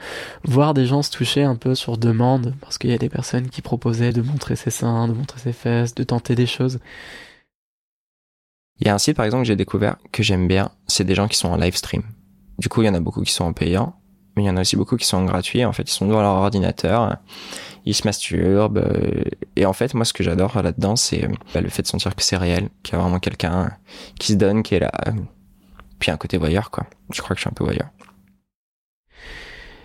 voir 0.45 0.73
des 0.73 0.87
gens 0.87 1.03
se 1.03 1.11
toucher 1.11 1.43
un 1.43 1.57
peu 1.57 1.75
sur 1.75 1.99
demande, 1.99 2.55
parce 2.63 2.79
qu'il 2.79 2.91
y 2.91 2.95
a 2.95 2.99
des 2.99 3.11
personnes 3.11 3.51
qui 3.51 3.61
proposaient 3.61 4.13
de 4.13 4.23
montrer 4.23 4.57
ses 4.57 4.71
seins, 4.71 5.09
de 5.09 5.13
montrer 5.13 5.39
ses 5.39 5.53
fesses, 5.53 5.95
de 5.95 6.05
tenter 6.05 6.35
des 6.35 6.47
choses. 6.47 6.81
Il 8.81 8.87
y 8.87 8.91
a 8.91 8.95
un 8.95 8.99
site 8.99 9.17
par 9.17 9.27
exemple 9.27 9.43
que 9.43 9.49
j'ai 9.49 9.57
découvert 9.57 9.97
que 10.11 10.23
j'aime 10.23 10.49
bien, 10.49 10.71
c'est 10.87 11.05
des 11.05 11.15
gens 11.15 11.29
qui 11.29 11.37
sont 11.37 11.49
en 11.49 11.57
live 11.57 11.77
stream. 11.77 12.03
Du 12.59 12.69
coup, 12.69 12.83
il 12.83 12.87
y 12.87 12.89
en 12.89 12.95
a 12.95 13.01
beaucoup 13.01 13.23
qui 13.23 13.33
sont 13.33 13.45
en 13.45 13.53
payant, 13.53 13.95
mais 14.35 14.45
il 14.45 14.47
y 14.47 14.51
en 14.51 14.57
a 14.57 14.63
aussi 14.63 14.77
beaucoup 14.77 14.97
qui 14.97 15.07
sont 15.07 15.19
en 15.19 15.25
gratuit. 15.25 15.65
En 15.65 15.73
fait, 15.73 15.83
ils 15.83 15.93
sont 15.93 16.07
devant 16.07 16.23
leur 16.23 16.35
ordinateur, 16.35 17.19
ils 17.85 17.95
se 17.95 18.07
masturbent. 18.07 18.79
Euh, 18.79 19.25
et 19.57 19.67
en 19.67 19.73
fait, 19.75 19.95
moi, 19.95 20.05
ce 20.05 20.13
que 20.13 20.25
j'adore 20.25 20.63
là-dedans, 20.63 20.97
c'est 20.97 21.29
bah, 21.53 21.61
le 21.61 21.69
fait 21.69 21.83
de 21.83 21.89
sentir 21.89 22.17
que 22.17 22.23
c'est 22.23 22.37
réel, 22.37 22.69
qu'il 22.83 22.95
y 22.95 22.97
a 22.97 23.03
vraiment 23.03 23.19
quelqu'un 23.19 23.71
qui 24.19 24.33
se 24.33 24.39
donne, 24.39 24.63
qui 24.63 24.77
est 24.77 24.81
là 24.81 24.93
puis 25.99 26.11
un 26.11 26.17
côté 26.17 26.39
voyeur, 26.39 26.71
quoi. 26.71 26.87
Je 27.13 27.21
crois 27.23 27.35
que 27.35 27.41
je 27.41 27.43
suis 27.43 27.51
un 27.51 27.55
peu 27.55 27.65
voyeur. 27.65 27.89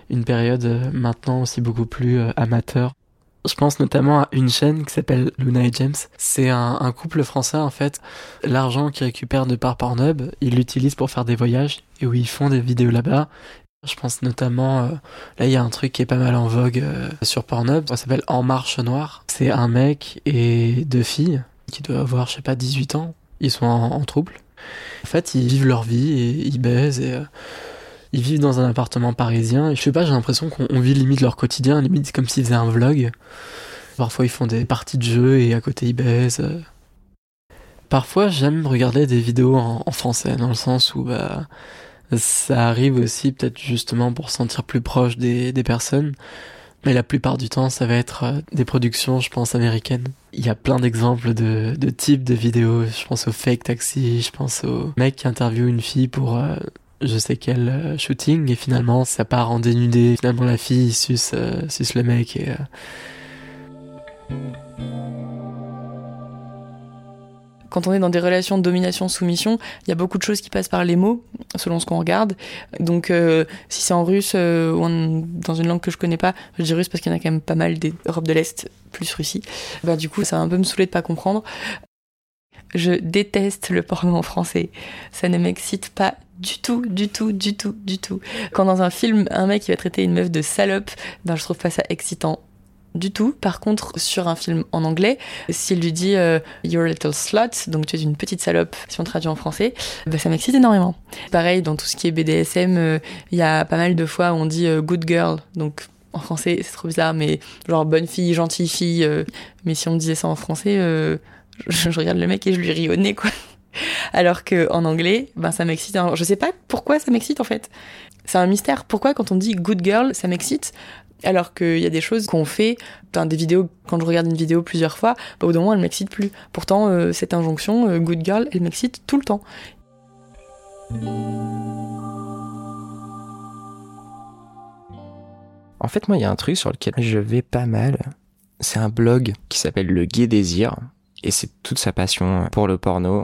Une 0.09 0.25
période 0.25 0.65
euh, 0.65 0.91
maintenant 0.93 1.41
aussi 1.41 1.61
beaucoup 1.61 1.85
plus 1.85 2.19
euh, 2.19 2.31
amateur. 2.35 2.93
Je 3.45 3.55
pense 3.55 3.79
notamment 3.79 4.21
à 4.21 4.27
une 4.31 4.49
chaîne 4.49 4.85
qui 4.85 4.93
s'appelle 4.93 5.31
Luna 5.37 5.65
et 5.65 5.71
James. 5.73 5.95
C'est 6.17 6.49
un, 6.49 6.93
couple 6.95 7.23
français 7.23 7.57
en 7.57 7.69
fait. 7.69 7.99
L'argent 8.43 8.89
qu'ils 8.89 9.05
récupèrent 9.05 9.45
de 9.45 9.57
par 9.57 9.75
Pornhub, 9.75 10.31
ils 10.39 10.55
l'utilisent 10.55 10.95
pour 10.95 11.11
faire 11.11 11.25
des 11.25 11.35
voyages 11.35 11.83
et 11.99 12.05
où 12.05 12.13
ils 12.13 12.27
font 12.27 12.49
des 12.49 12.61
vidéos 12.61 12.89
là-bas. 12.89 13.27
Je 13.85 13.95
pense 13.95 14.21
notamment, 14.21 14.83
euh, 14.83 14.89
là 15.39 15.45
il 15.45 15.51
y 15.51 15.57
a 15.57 15.63
un 15.63 15.69
truc 15.69 15.91
qui 15.91 16.01
est 16.01 16.05
pas 16.05 16.15
mal 16.15 16.35
en 16.35 16.47
vogue 16.47 16.85
sur 17.21 17.43
Pornhub, 17.43 17.89
ça 17.89 17.97
s'appelle 17.97 18.23
En 18.27 18.43
Marche 18.43 18.79
Noire. 18.79 19.25
C'est 19.27 19.51
un 19.51 19.67
mec 19.67 20.21
et 20.25 20.85
deux 20.85 21.03
filles 21.03 21.43
qui 21.69 21.81
doivent 21.81 21.99
avoir, 21.99 22.27
je 22.27 22.35
sais 22.35 22.41
pas, 22.41 22.55
18 22.55 22.95
ans. 22.95 23.13
Ils 23.41 23.51
sont 23.51 23.65
en, 23.65 23.91
en 23.91 24.05
trouble 24.05 24.42
en 25.03 25.07
fait, 25.07 25.35
ils 25.35 25.47
vivent 25.47 25.65
leur 25.65 25.83
vie 25.83 26.13
et 26.13 26.47
ils 26.47 26.59
baisent 26.59 26.99
et 26.99 27.13
euh, 27.13 27.23
ils 28.13 28.21
vivent 28.21 28.39
dans 28.39 28.59
un 28.59 28.69
appartement 28.69 29.13
parisien. 29.13 29.73
Je 29.73 29.81
sais 29.81 29.91
pas, 29.91 30.05
j'ai 30.05 30.11
l'impression 30.11 30.49
qu'on 30.49 30.79
vit 30.79 30.93
limite 30.93 31.21
leur 31.21 31.35
quotidien, 31.35 31.81
limite 31.81 32.11
comme 32.11 32.27
s'ils 32.27 32.45
faisaient 32.45 32.55
un 32.55 32.69
vlog. 32.69 33.11
Parfois, 33.97 34.25
ils 34.25 34.29
font 34.29 34.47
des 34.47 34.65
parties 34.65 34.97
de 34.97 35.03
jeu 35.03 35.39
et 35.39 35.53
à 35.53 35.61
côté, 35.61 35.87
ils 35.87 35.93
baisent. 35.93 36.43
Parfois, 37.89 38.27
j'aime 38.27 38.65
regarder 38.65 39.05
des 39.05 39.19
vidéos 39.19 39.55
en, 39.55 39.91
français, 39.91 40.35
dans 40.35 40.47
le 40.47 40.55
sens 40.55 40.95
où 40.95 41.03
bah, 41.03 41.47
ça 42.17 42.67
arrive 42.69 42.97
aussi 42.97 43.31
peut-être 43.31 43.59
justement 43.59 44.13
pour 44.13 44.31
se 44.31 44.37
sentir 44.37 44.63
plus 44.63 44.81
proche 44.81 45.17
des, 45.17 45.51
des 45.53 45.63
personnes. 45.63 46.13
Mais 46.85 46.93
la 46.93 47.03
plupart 47.03 47.37
du 47.37 47.49
temps, 47.49 47.69
ça 47.69 47.85
va 47.85 47.95
être 47.95 48.23
euh, 48.23 48.41
des 48.51 48.65
productions, 48.65 49.19
je 49.19 49.29
pense, 49.29 49.55
américaines. 49.55 50.07
Il 50.33 50.45
y 50.45 50.49
a 50.49 50.55
plein 50.55 50.79
d'exemples 50.79 51.33
de, 51.33 51.75
de 51.77 51.89
types 51.89 52.23
de 52.23 52.33
vidéos. 52.33 52.85
Je 52.85 53.05
pense 53.05 53.27
au 53.27 53.31
fake 53.31 53.63
taxi, 53.63 54.21
je 54.21 54.31
pense 54.31 54.63
au 54.63 54.91
mec 54.97 55.15
qui 55.15 55.27
interviewe 55.27 55.67
une 55.67 55.81
fille 55.81 56.07
pour 56.07 56.35
euh, 56.37 56.55
je 57.01 57.17
sais 57.17 57.37
quel 57.37 57.69
euh, 57.69 57.97
shooting 57.97 58.51
et 58.51 58.55
finalement 58.55 59.05
ça 59.05 59.23
part 59.23 59.51
en 59.51 59.59
dénudé. 59.59 60.15
Finalement 60.19 60.43
la 60.43 60.57
fille 60.57 60.91
suce, 60.91 61.33
suce 61.69 61.95
le 61.95 62.03
mec 62.03 62.35
et 62.35 62.53
quand 67.73 67.87
on 67.87 67.93
est 67.93 67.99
dans 67.99 68.11
des 68.11 68.19
relations 68.19 68.59
de 68.59 68.61
domination-soumission, 68.61 69.57
il 69.87 69.89
y 69.89 69.91
a 69.91 69.95
beaucoup 69.95 70.19
de 70.19 70.23
choses 70.23 70.41
qui 70.41 70.51
passent 70.51 70.67
par 70.67 70.85
les 70.85 70.95
mots, 70.95 71.25
selon 71.55 71.79
ce 71.79 71.87
qu'on 71.87 71.97
regarde. 71.97 72.35
Donc, 72.79 73.09
euh, 73.09 73.45
si 73.67 73.81
c'est 73.81 73.95
en 73.95 74.03
russe 74.03 74.33
euh, 74.35 74.71
ou 74.71 75.25
dans 75.25 75.55
une 75.55 75.67
langue 75.67 75.81
que 75.81 75.89
je 75.89 75.97
connais 75.97 76.17
pas, 76.17 76.35
je 76.59 76.63
dis 76.63 76.73
russe 76.75 76.87
parce 76.87 77.01
qu'il 77.01 77.11
y 77.11 77.15
en 77.15 77.17
a 77.17 77.19
quand 77.19 77.31
même 77.31 77.41
pas 77.41 77.55
mal 77.55 77.79
d'Europe 77.79 78.27
de 78.27 78.33
l'Est, 78.33 78.69
plus 78.91 79.11
Russie. 79.15 79.41
Bah, 79.83 79.95
du 79.95 80.07
coup, 80.07 80.23
ça 80.23 80.37
va 80.37 80.43
un 80.43 80.47
peu 80.47 80.57
me 80.57 80.63
saouler 80.63 80.85
de 80.85 80.91
pas 80.91 81.01
comprendre. 81.01 81.43
Je 82.75 82.91
déteste 82.91 83.71
le 83.71 83.81
porno 83.81 84.15
en 84.15 84.21
français. 84.21 84.69
Ça 85.11 85.27
ne 85.27 85.39
m'excite 85.39 85.89
pas 85.89 86.13
du 86.37 86.59
tout, 86.59 86.85
du 86.85 87.09
tout, 87.09 87.31
du 87.31 87.55
tout, 87.55 87.75
du 87.75 87.97
tout. 87.97 88.19
Quand 88.51 88.65
dans 88.65 88.83
un 88.83 88.91
film, 88.91 89.25
un 89.31 89.47
mec 89.47 89.67
il 89.67 89.71
va 89.71 89.77
traiter 89.77 90.03
une 90.03 90.13
meuf 90.13 90.29
de 90.29 90.43
salope, 90.43 90.91
ben 91.25 91.35
je 91.35 91.43
trouve 91.43 91.57
pas 91.57 91.71
ça 91.71 91.81
excitant 91.89 92.39
du 92.95 93.11
tout. 93.11 93.33
Par 93.39 93.59
contre, 93.59 93.99
sur 93.99 94.27
un 94.27 94.35
film 94.35 94.63
en 94.71 94.83
anglais, 94.83 95.17
s'il 95.49 95.79
lui 95.79 95.91
dit 95.91 96.15
euh, 96.15 96.39
You're 96.63 96.85
a 96.85 96.87
little 96.87 97.13
slut, 97.13 97.69
donc 97.69 97.85
tu 97.85 97.95
es 97.95 98.01
une 98.01 98.15
petite 98.15 98.41
salope, 98.41 98.75
si 98.87 98.99
on 98.99 99.03
traduit 99.03 99.29
en 99.29 99.35
français, 99.35 99.73
bah, 100.05 100.17
ça 100.17 100.29
m'excite 100.29 100.55
énormément. 100.55 100.95
Pareil, 101.31 101.61
dans 101.61 101.75
tout 101.75 101.85
ce 101.85 101.95
qui 101.95 102.07
est 102.07 102.11
BDSM, 102.11 102.77
euh, 102.77 102.99
il 103.31 103.37
y 103.37 103.41
a 103.41 103.65
pas 103.65 103.77
mal 103.77 103.95
de 103.95 104.05
fois 104.05 104.33
où 104.33 104.35
on 104.35 104.45
dit 104.45 104.67
euh, 104.67 104.81
good 104.81 105.05
girl, 105.07 105.39
donc 105.55 105.87
en 106.13 106.19
français 106.19 106.59
c'est 106.61 106.73
trop 106.73 106.87
bizarre, 106.87 107.13
mais 107.13 107.39
genre 107.67 107.85
bonne 107.85 108.05
fille, 108.05 108.33
gentille 108.33 108.67
fille. 108.67 109.07
mais 109.65 109.73
si 109.73 109.87
on 109.87 109.95
disait 109.95 110.15
ça 110.15 110.27
en 110.27 110.35
français, 110.35 110.77
je, 110.77 111.17
je 111.89 111.99
regarde 111.99 112.19
le 112.19 112.27
mec 112.27 112.45
et 112.45 112.53
je 112.53 112.59
lui 112.59 112.71
ris 112.71 112.89
au 112.89 112.95
nez, 112.95 113.15
quoi. 113.15 113.31
Alors 114.13 114.43
que 114.43 114.71
en 114.71 114.85
anglais, 114.85 115.29
ben 115.35 115.51
ça 115.51 115.65
m'excite. 115.65 115.97
Je 116.13 116.23
sais 116.23 116.35
pas 116.35 116.51
pourquoi 116.67 116.99
ça 116.99 117.11
m'excite 117.11 117.41
en 117.41 117.43
fait. 117.43 117.69
C'est 118.25 118.37
un 118.37 118.47
mystère. 118.47 118.85
Pourquoi 118.85 119.13
quand 119.13 119.31
on 119.31 119.35
dit 119.35 119.53
good 119.55 119.83
girl, 119.83 120.15
ça 120.15 120.27
m'excite? 120.27 120.71
Alors 121.23 121.53
qu'il 121.53 121.79
y 121.79 121.85
a 121.85 121.89
des 121.89 122.01
choses 122.01 122.27
qu'on 122.27 122.45
fait, 122.45 122.77
enfin, 123.13 123.25
des 123.25 123.35
vidéos, 123.35 123.69
quand 123.87 123.99
je 123.99 124.05
regarde 124.05 124.27
une 124.27 124.35
vidéo 124.35 124.61
plusieurs 124.61 124.97
fois, 124.97 125.13
bah, 125.13 125.45
au 125.45 125.47
bout 125.47 125.53
d'un 125.53 125.59
moment, 125.59 125.73
elle 125.73 125.79
m'excite 125.79 126.09
plus. 126.09 126.31
Pourtant, 126.51 126.87
euh, 126.87 127.11
cette 127.11 127.33
injonction, 127.33 127.89
euh, 127.89 127.99
good 127.99 128.23
girl, 128.23 128.47
elle 128.51 128.61
m'excite 128.61 129.01
tout 129.07 129.17
le 129.17 129.23
temps. 129.23 129.41
En 135.79 135.87
fait, 135.87 136.07
moi, 136.07 136.17
il 136.17 136.21
y 136.21 136.25
a 136.25 136.31
un 136.31 136.35
truc 136.35 136.57
sur 136.57 136.71
lequel 136.71 136.93
je 136.97 137.19
vais 137.19 137.41
pas 137.41 137.65
mal. 137.65 137.97
C'est 138.59 138.79
un 138.79 138.89
blog 138.89 139.33
qui 139.49 139.59
s'appelle 139.59 139.87
Le 139.87 140.05
Gay 140.05 140.27
Désir. 140.27 140.75
Et 141.23 141.31
c'est 141.31 141.49
toute 141.63 141.79
sa 141.79 141.93
passion 141.93 142.47
pour 142.51 142.67
le 142.67 142.77
porno. 142.77 143.23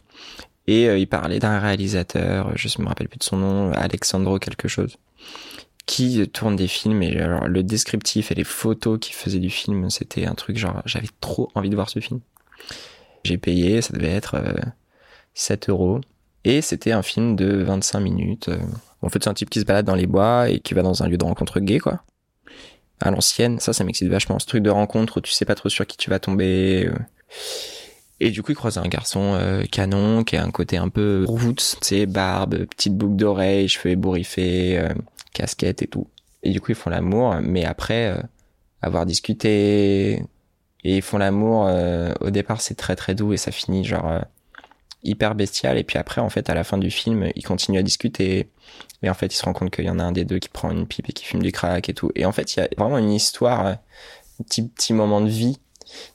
Et 0.67 0.87
euh, 0.87 0.97
il 0.97 1.07
parlait 1.07 1.39
d'un 1.39 1.59
réalisateur, 1.59 2.51
je 2.55 2.81
me 2.81 2.87
rappelle 2.87 3.09
plus 3.09 3.17
de 3.17 3.23
son 3.23 3.37
nom, 3.37 3.71
Alexandro 3.71 4.37
quelque 4.37 4.67
chose, 4.67 4.97
qui 5.89 6.29
tourne 6.29 6.55
des 6.55 6.67
films. 6.67 7.01
Et 7.01 7.19
alors, 7.19 7.47
le 7.47 7.63
descriptif 7.63 8.31
et 8.31 8.35
les 8.35 8.43
photos 8.43 8.99
qu'il 9.01 9.15
faisait 9.15 9.39
du 9.39 9.49
film, 9.49 9.89
c'était 9.89 10.27
un 10.27 10.35
truc 10.35 10.55
genre, 10.55 10.83
j'avais 10.85 11.07
trop 11.19 11.49
envie 11.55 11.71
de 11.71 11.75
voir 11.75 11.89
ce 11.89 11.99
film. 11.99 12.19
J'ai 13.23 13.39
payé, 13.39 13.81
ça 13.81 13.93
devait 13.93 14.11
être 14.11 14.35
euh, 14.35 14.53
7 15.33 15.69
euros. 15.69 15.99
Et 16.45 16.61
c'était 16.61 16.91
un 16.91 17.01
film 17.01 17.35
de 17.35 17.63
25 17.63 17.99
minutes. 18.01 18.49
euh. 18.49 18.59
En 19.01 19.09
fait, 19.09 19.23
c'est 19.23 19.29
un 19.31 19.33
type 19.33 19.49
qui 19.49 19.59
se 19.59 19.65
balade 19.65 19.85
dans 19.87 19.95
les 19.95 20.05
bois 20.05 20.49
et 20.49 20.59
qui 20.59 20.75
va 20.75 20.83
dans 20.83 21.01
un 21.01 21.07
lieu 21.07 21.17
de 21.17 21.23
rencontre 21.25 21.59
gay, 21.59 21.79
quoi. 21.79 22.03
À 23.01 23.09
l'ancienne, 23.09 23.59
ça, 23.59 23.73
ça 23.73 23.83
m'excite 23.83 24.09
vachement. 24.09 24.37
Ce 24.37 24.45
truc 24.45 24.61
de 24.61 24.69
rencontre 24.69 25.17
où 25.17 25.21
tu 25.21 25.31
sais 25.31 25.45
pas 25.45 25.55
trop 25.55 25.69
sur 25.69 25.87
qui 25.87 25.97
tu 25.97 26.11
vas 26.11 26.19
tomber. 26.19 26.85
euh. 26.85 26.93
Et 28.19 28.29
du 28.29 28.43
coup, 28.43 28.51
il 28.51 28.55
croise 28.55 28.77
un 28.77 28.87
garçon 28.87 29.33
euh, 29.39 29.63
canon 29.71 30.23
qui 30.23 30.37
a 30.37 30.43
un 30.43 30.51
côté 30.51 30.77
un 30.77 30.89
peu 30.89 31.25
roots, 31.27 31.77
tu 31.81 31.87
sais, 31.87 32.05
barbe, 32.05 32.65
petite 32.65 32.95
boucle 32.95 33.15
d'oreille, 33.15 33.67
cheveux 33.69 33.91
ébouriffés, 33.93 34.77
casquette 35.33 35.81
et 35.81 35.87
tout. 35.87 36.07
Et 36.43 36.51
du 36.51 36.61
coup, 36.61 36.71
ils 36.71 36.75
font 36.75 36.89
l'amour, 36.89 37.35
mais 37.41 37.65
après 37.65 38.07
euh, 38.07 38.21
avoir 38.81 39.05
discuté, 39.05 40.21
et 40.83 40.97
ils 40.97 41.01
font 41.01 41.17
l'amour, 41.17 41.65
euh, 41.67 42.13
au 42.21 42.29
départ, 42.29 42.61
c'est 42.61 42.75
très 42.75 42.95
très 42.95 43.15
doux 43.15 43.33
et 43.33 43.37
ça 43.37 43.51
finit 43.51 43.83
genre 43.83 44.07
euh, 44.07 44.19
hyper 45.03 45.35
bestial. 45.35 45.77
Et 45.77 45.83
puis 45.83 45.97
après, 45.97 46.21
en 46.21 46.29
fait, 46.29 46.49
à 46.49 46.53
la 46.53 46.63
fin 46.63 46.77
du 46.77 46.89
film, 46.89 47.29
ils 47.35 47.43
continuent 47.43 47.79
à 47.79 47.83
discuter. 47.83 48.49
Et 49.03 49.09
en 49.09 49.13
fait, 49.13 49.27
ils 49.27 49.35
se 49.35 49.43
rendent 49.43 49.55
compte 49.55 49.71
qu'il 49.71 49.85
y 49.85 49.89
en 49.89 49.99
a 49.99 50.03
un 50.03 50.11
des 50.11 50.25
deux 50.25 50.39
qui 50.39 50.49
prend 50.49 50.71
une 50.71 50.87
pipe 50.87 51.09
et 51.09 51.13
qui 51.13 51.25
fume 51.25 51.41
du 51.41 51.51
crack 51.51 51.89
et 51.89 51.93
tout. 51.93 52.11
Et 52.15 52.25
en 52.25 52.31
fait, 52.31 52.55
il 52.55 52.59
y 52.59 52.63
a 52.63 52.69
vraiment 52.77 52.97
une 52.97 53.11
histoire, 53.11 53.65
euh, 53.65 53.73
un 54.39 54.43
petit, 54.43 54.67
petit 54.67 54.93
moment 54.93 55.21
de 55.21 55.29
vie. 55.29 55.59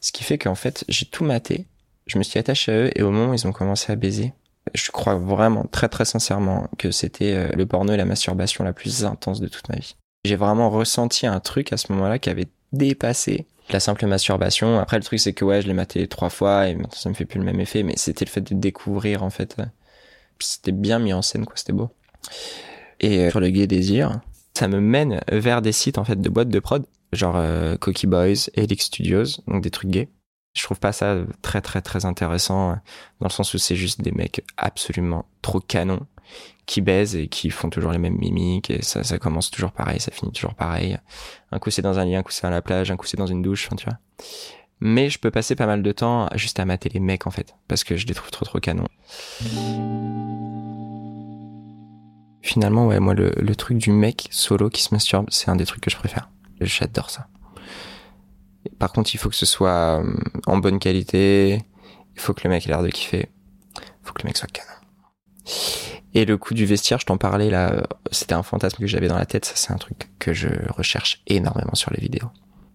Ce 0.01 0.13
qui 0.13 0.25
fait 0.25 0.39
qu'en 0.39 0.55
fait, 0.55 0.85
j'ai 0.89 1.07
tout 1.07 1.25
maté. 1.25 1.67
Je 2.07 2.19
me 2.19 2.23
suis 2.23 2.39
attaché 2.39 2.73
à 2.73 2.77
eux 2.77 2.91
et 2.95 3.03
au 3.03 3.11
moment 3.11 3.33
où 3.33 3.35
ils 3.35 3.47
ont 3.47 3.53
commencé 3.53 3.91
à 3.91 3.97
baiser, 3.97 4.33
je 4.73 4.91
crois 4.91 5.15
vraiment, 5.15 5.65
très 5.71 5.89
très 5.89 6.05
sincèrement, 6.05 6.69
que 6.79 6.91
c'était 6.91 7.35
euh, 7.35 7.49
le 7.55 7.67
porno 7.67 7.93
et 7.93 7.97
la 7.97 8.05
masturbation 8.05 8.65
la 8.65 8.73
plus 8.73 9.05
intense 9.05 9.41
de 9.41 9.49
toute 9.49 9.69
ma 9.69 9.77
vie. 9.77 9.97
J'ai 10.25 10.37
vraiment 10.37 10.71
ressenti 10.71 11.27
un 11.27 11.41
truc 11.41 11.73
à 11.73 11.77
ce 11.77 11.93
moment-là 11.93 12.19
qui 12.19 12.31
avait 12.31 12.49
dépassé 12.73 13.47
la 13.71 13.81
simple 13.81 14.07
masturbation. 14.07 14.79
Après, 14.79 14.97
le 14.97 15.03
truc, 15.03 15.21
c'est 15.21 15.33
que 15.33 15.45
ouais, 15.45 15.63
je 15.63 15.67
l'ai 15.67 15.75
maté 15.75 16.07
trois 16.09 16.31
fois 16.31 16.69
et 16.69 16.75
maintenant 16.75 16.91
ça 16.93 17.09
me 17.09 17.15
fait 17.15 17.25
plus 17.25 17.39
le 17.39 17.45
même 17.45 17.61
effet, 17.61 17.83
mais 17.83 17.95
c'était 17.97 18.25
le 18.25 18.31
fait 18.31 18.41
de 18.41 18.55
découvrir, 18.55 19.23
en 19.23 19.31
fait. 19.31 19.57
C'était 20.39 20.73
bien 20.73 20.99
mis 20.99 21.13
en 21.13 21.23
scène, 21.23 21.47
quoi, 21.47 21.57
c'était 21.57 21.73
beau. 21.73 21.91
Et 23.01 23.21
euh, 23.21 23.31
sur 23.31 23.41
le 23.41 23.51
gay 23.51 23.67
désir, 23.67 24.21
ça 24.55 24.69
me 24.69 24.81
mène 24.81 25.21
vers 25.31 25.63
des 25.63 25.73
sites, 25.73 25.99
en 25.99 26.05
fait, 26.05 26.21
de 26.21 26.29
boîtes 26.29 26.49
de 26.49 26.59
prod, 26.59 26.85
genre 27.13 27.37
euh, 27.37 27.77
Cocky 27.77 28.07
Boys, 28.07 28.51
Helix 28.55 28.87
Studios, 28.87 29.41
donc 29.47 29.63
des 29.63 29.71
trucs 29.71 29.91
gays. 29.91 30.09
Je 30.55 30.63
trouve 30.63 30.79
pas 30.79 30.93
ça 30.93 31.17
très 31.43 31.61
très 31.61 31.83
très 31.83 32.05
intéressant 32.05 32.71
euh, 32.71 32.75
dans 33.21 33.27
le 33.27 33.33
sens 33.33 33.55
où 33.55 33.59
c'est 33.59 33.75
juste 33.77 34.01
des 34.01 34.13
mecs 34.13 34.45
absolument 34.57 35.27
trop 35.43 35.61
canons 35.61 36.07
qui 36.67 36.81
baisent 36.81 37.17
et 37.17 37.29
qui 37.29 37.51
font 37.51 37.71
toujours 37.71 37.91
les 37.91 37.99
mêmes 37.99 38.17
mimiques 38.17 38.71
et 38.71 38.81
ça 38.83 39.19
commence 39.19 39.51
toujours 39.51 39.73
pareil, 39.73 40.01
ça 40.01 40.11
finit 40.13 40.33
toujours 40.33 40.55
pareil. 40.55 40.97
Un 41.51 41.59
coup 41.59 41.71
c'est 41.71 41.83
dans 41.83 41.99
un 41.99 42.05
lit, 42.05 42.17
un 42.17 42.23
coup 42.23 42.33
c'est 42.33 42.47
à 42.47 42.51
la 42.51 42.63
plage, 42.63 42.91
un 42.91 42.97
coup 42.97 43.07
c'est 43.07 43.17
dans 43.17 43.27
une 43.27 43.43
douche, 43.43 43.69
tu 43.77 43.85
vois. 43.85 43.99
Mais 44.81 45.11
je 45.11 45.19
peux 45.19 45.31
passer 45.31 45.57
pas 45.57 45.67
mal 45.67 45.83
de 45.83 45.93
temps 45.93 46.29
juste 46.35 46.59
à 46.61 46.65
mater 46.65 46.89
les 46.89 47.01
mecs 47.01 47.27
en 47.27 47.31
fait 47.31 47.55
parce 47.69 47.85
que 47.85 47.97
je 47.97 48.07
les 48.07 48.15
trouve 48.15 48.31
trop 48.31 48.45
trop 48.45 48.61
canons. 48.61 48.89
Finalement 52.43 52.87
ouais 52.87 53.01
moi 53.01 53.15
le, 53.15 53.33
le 53.37 53.57
truc 53.57 53.79
du 53.79 53.91
mec 53.91 54.29
solo 54.31 54.71
qui 54.71 54.83
se 54.83 54.95
masturbe 54.95 55.27
c'est 55.31 55.51
un 55.51 55.57
des 55.57 55.67
trucs 55.67 55.83
que 55.83 55.91
je 55.91 55.97
préfère. 55.97 56.31
J'adore 56.61 57.11
ça. 57.11 57.27
Par 58.79 58.93
contre, 58.93 59.15
il 59.15 59.19
faut 59.19 59.29
que 59.29 59.37
ce 59.37 59.47
soit 59.47 60.03
euh, 60.03 60.15
en 60.47 60.59
bonne 60.59 60.79
qualité. 60.79 61.63
Il 62.15 62.21
faut 62.21 62.35
que 62.35 62.43
le 62.45 62.51
mec 62.51 62.67
ait 62.67 62.69
l'air 62.69 62.83
de 62.83 62.89
kiffer. 62.89 63.29
Il 63.77 64.07
faut 64.07 64.13
que 64.13 64.23
le 64.23 64.29
mec 64.29 64.37
soit 64.37 64.51
canon. 64.51 64.71
Et 66.15 66.25
le 66.25 66.39
coup 66.39 66.55
du 66.55 66.65
vestiaire, 66.65 67.01
je 67.01 67.07
t'en 67.07 67.19
parlais 67.19 67.51
là, 67.51 67.73
euh, 67.73 67.83
c'était 68.13 68.35
un 68.35 68.43
fantasme 68.43 68.79
que 68.79 68.87
j'avais 68.87 69.09
dans 69.09 69.19
la 69.19 69.27
tête. 69.27 69.45
Ça, 69.45 69.55
c'est 69.57 69.73
un 69.73 69.79
truc 69.79 70.11
que 70.19 70.33
je 70.33 70.49
recherche 70.71 71.23
énormément 71.27 71.75
sur 71.75 71.93
les 71.93 72.01
vidéos. 72.01 72.31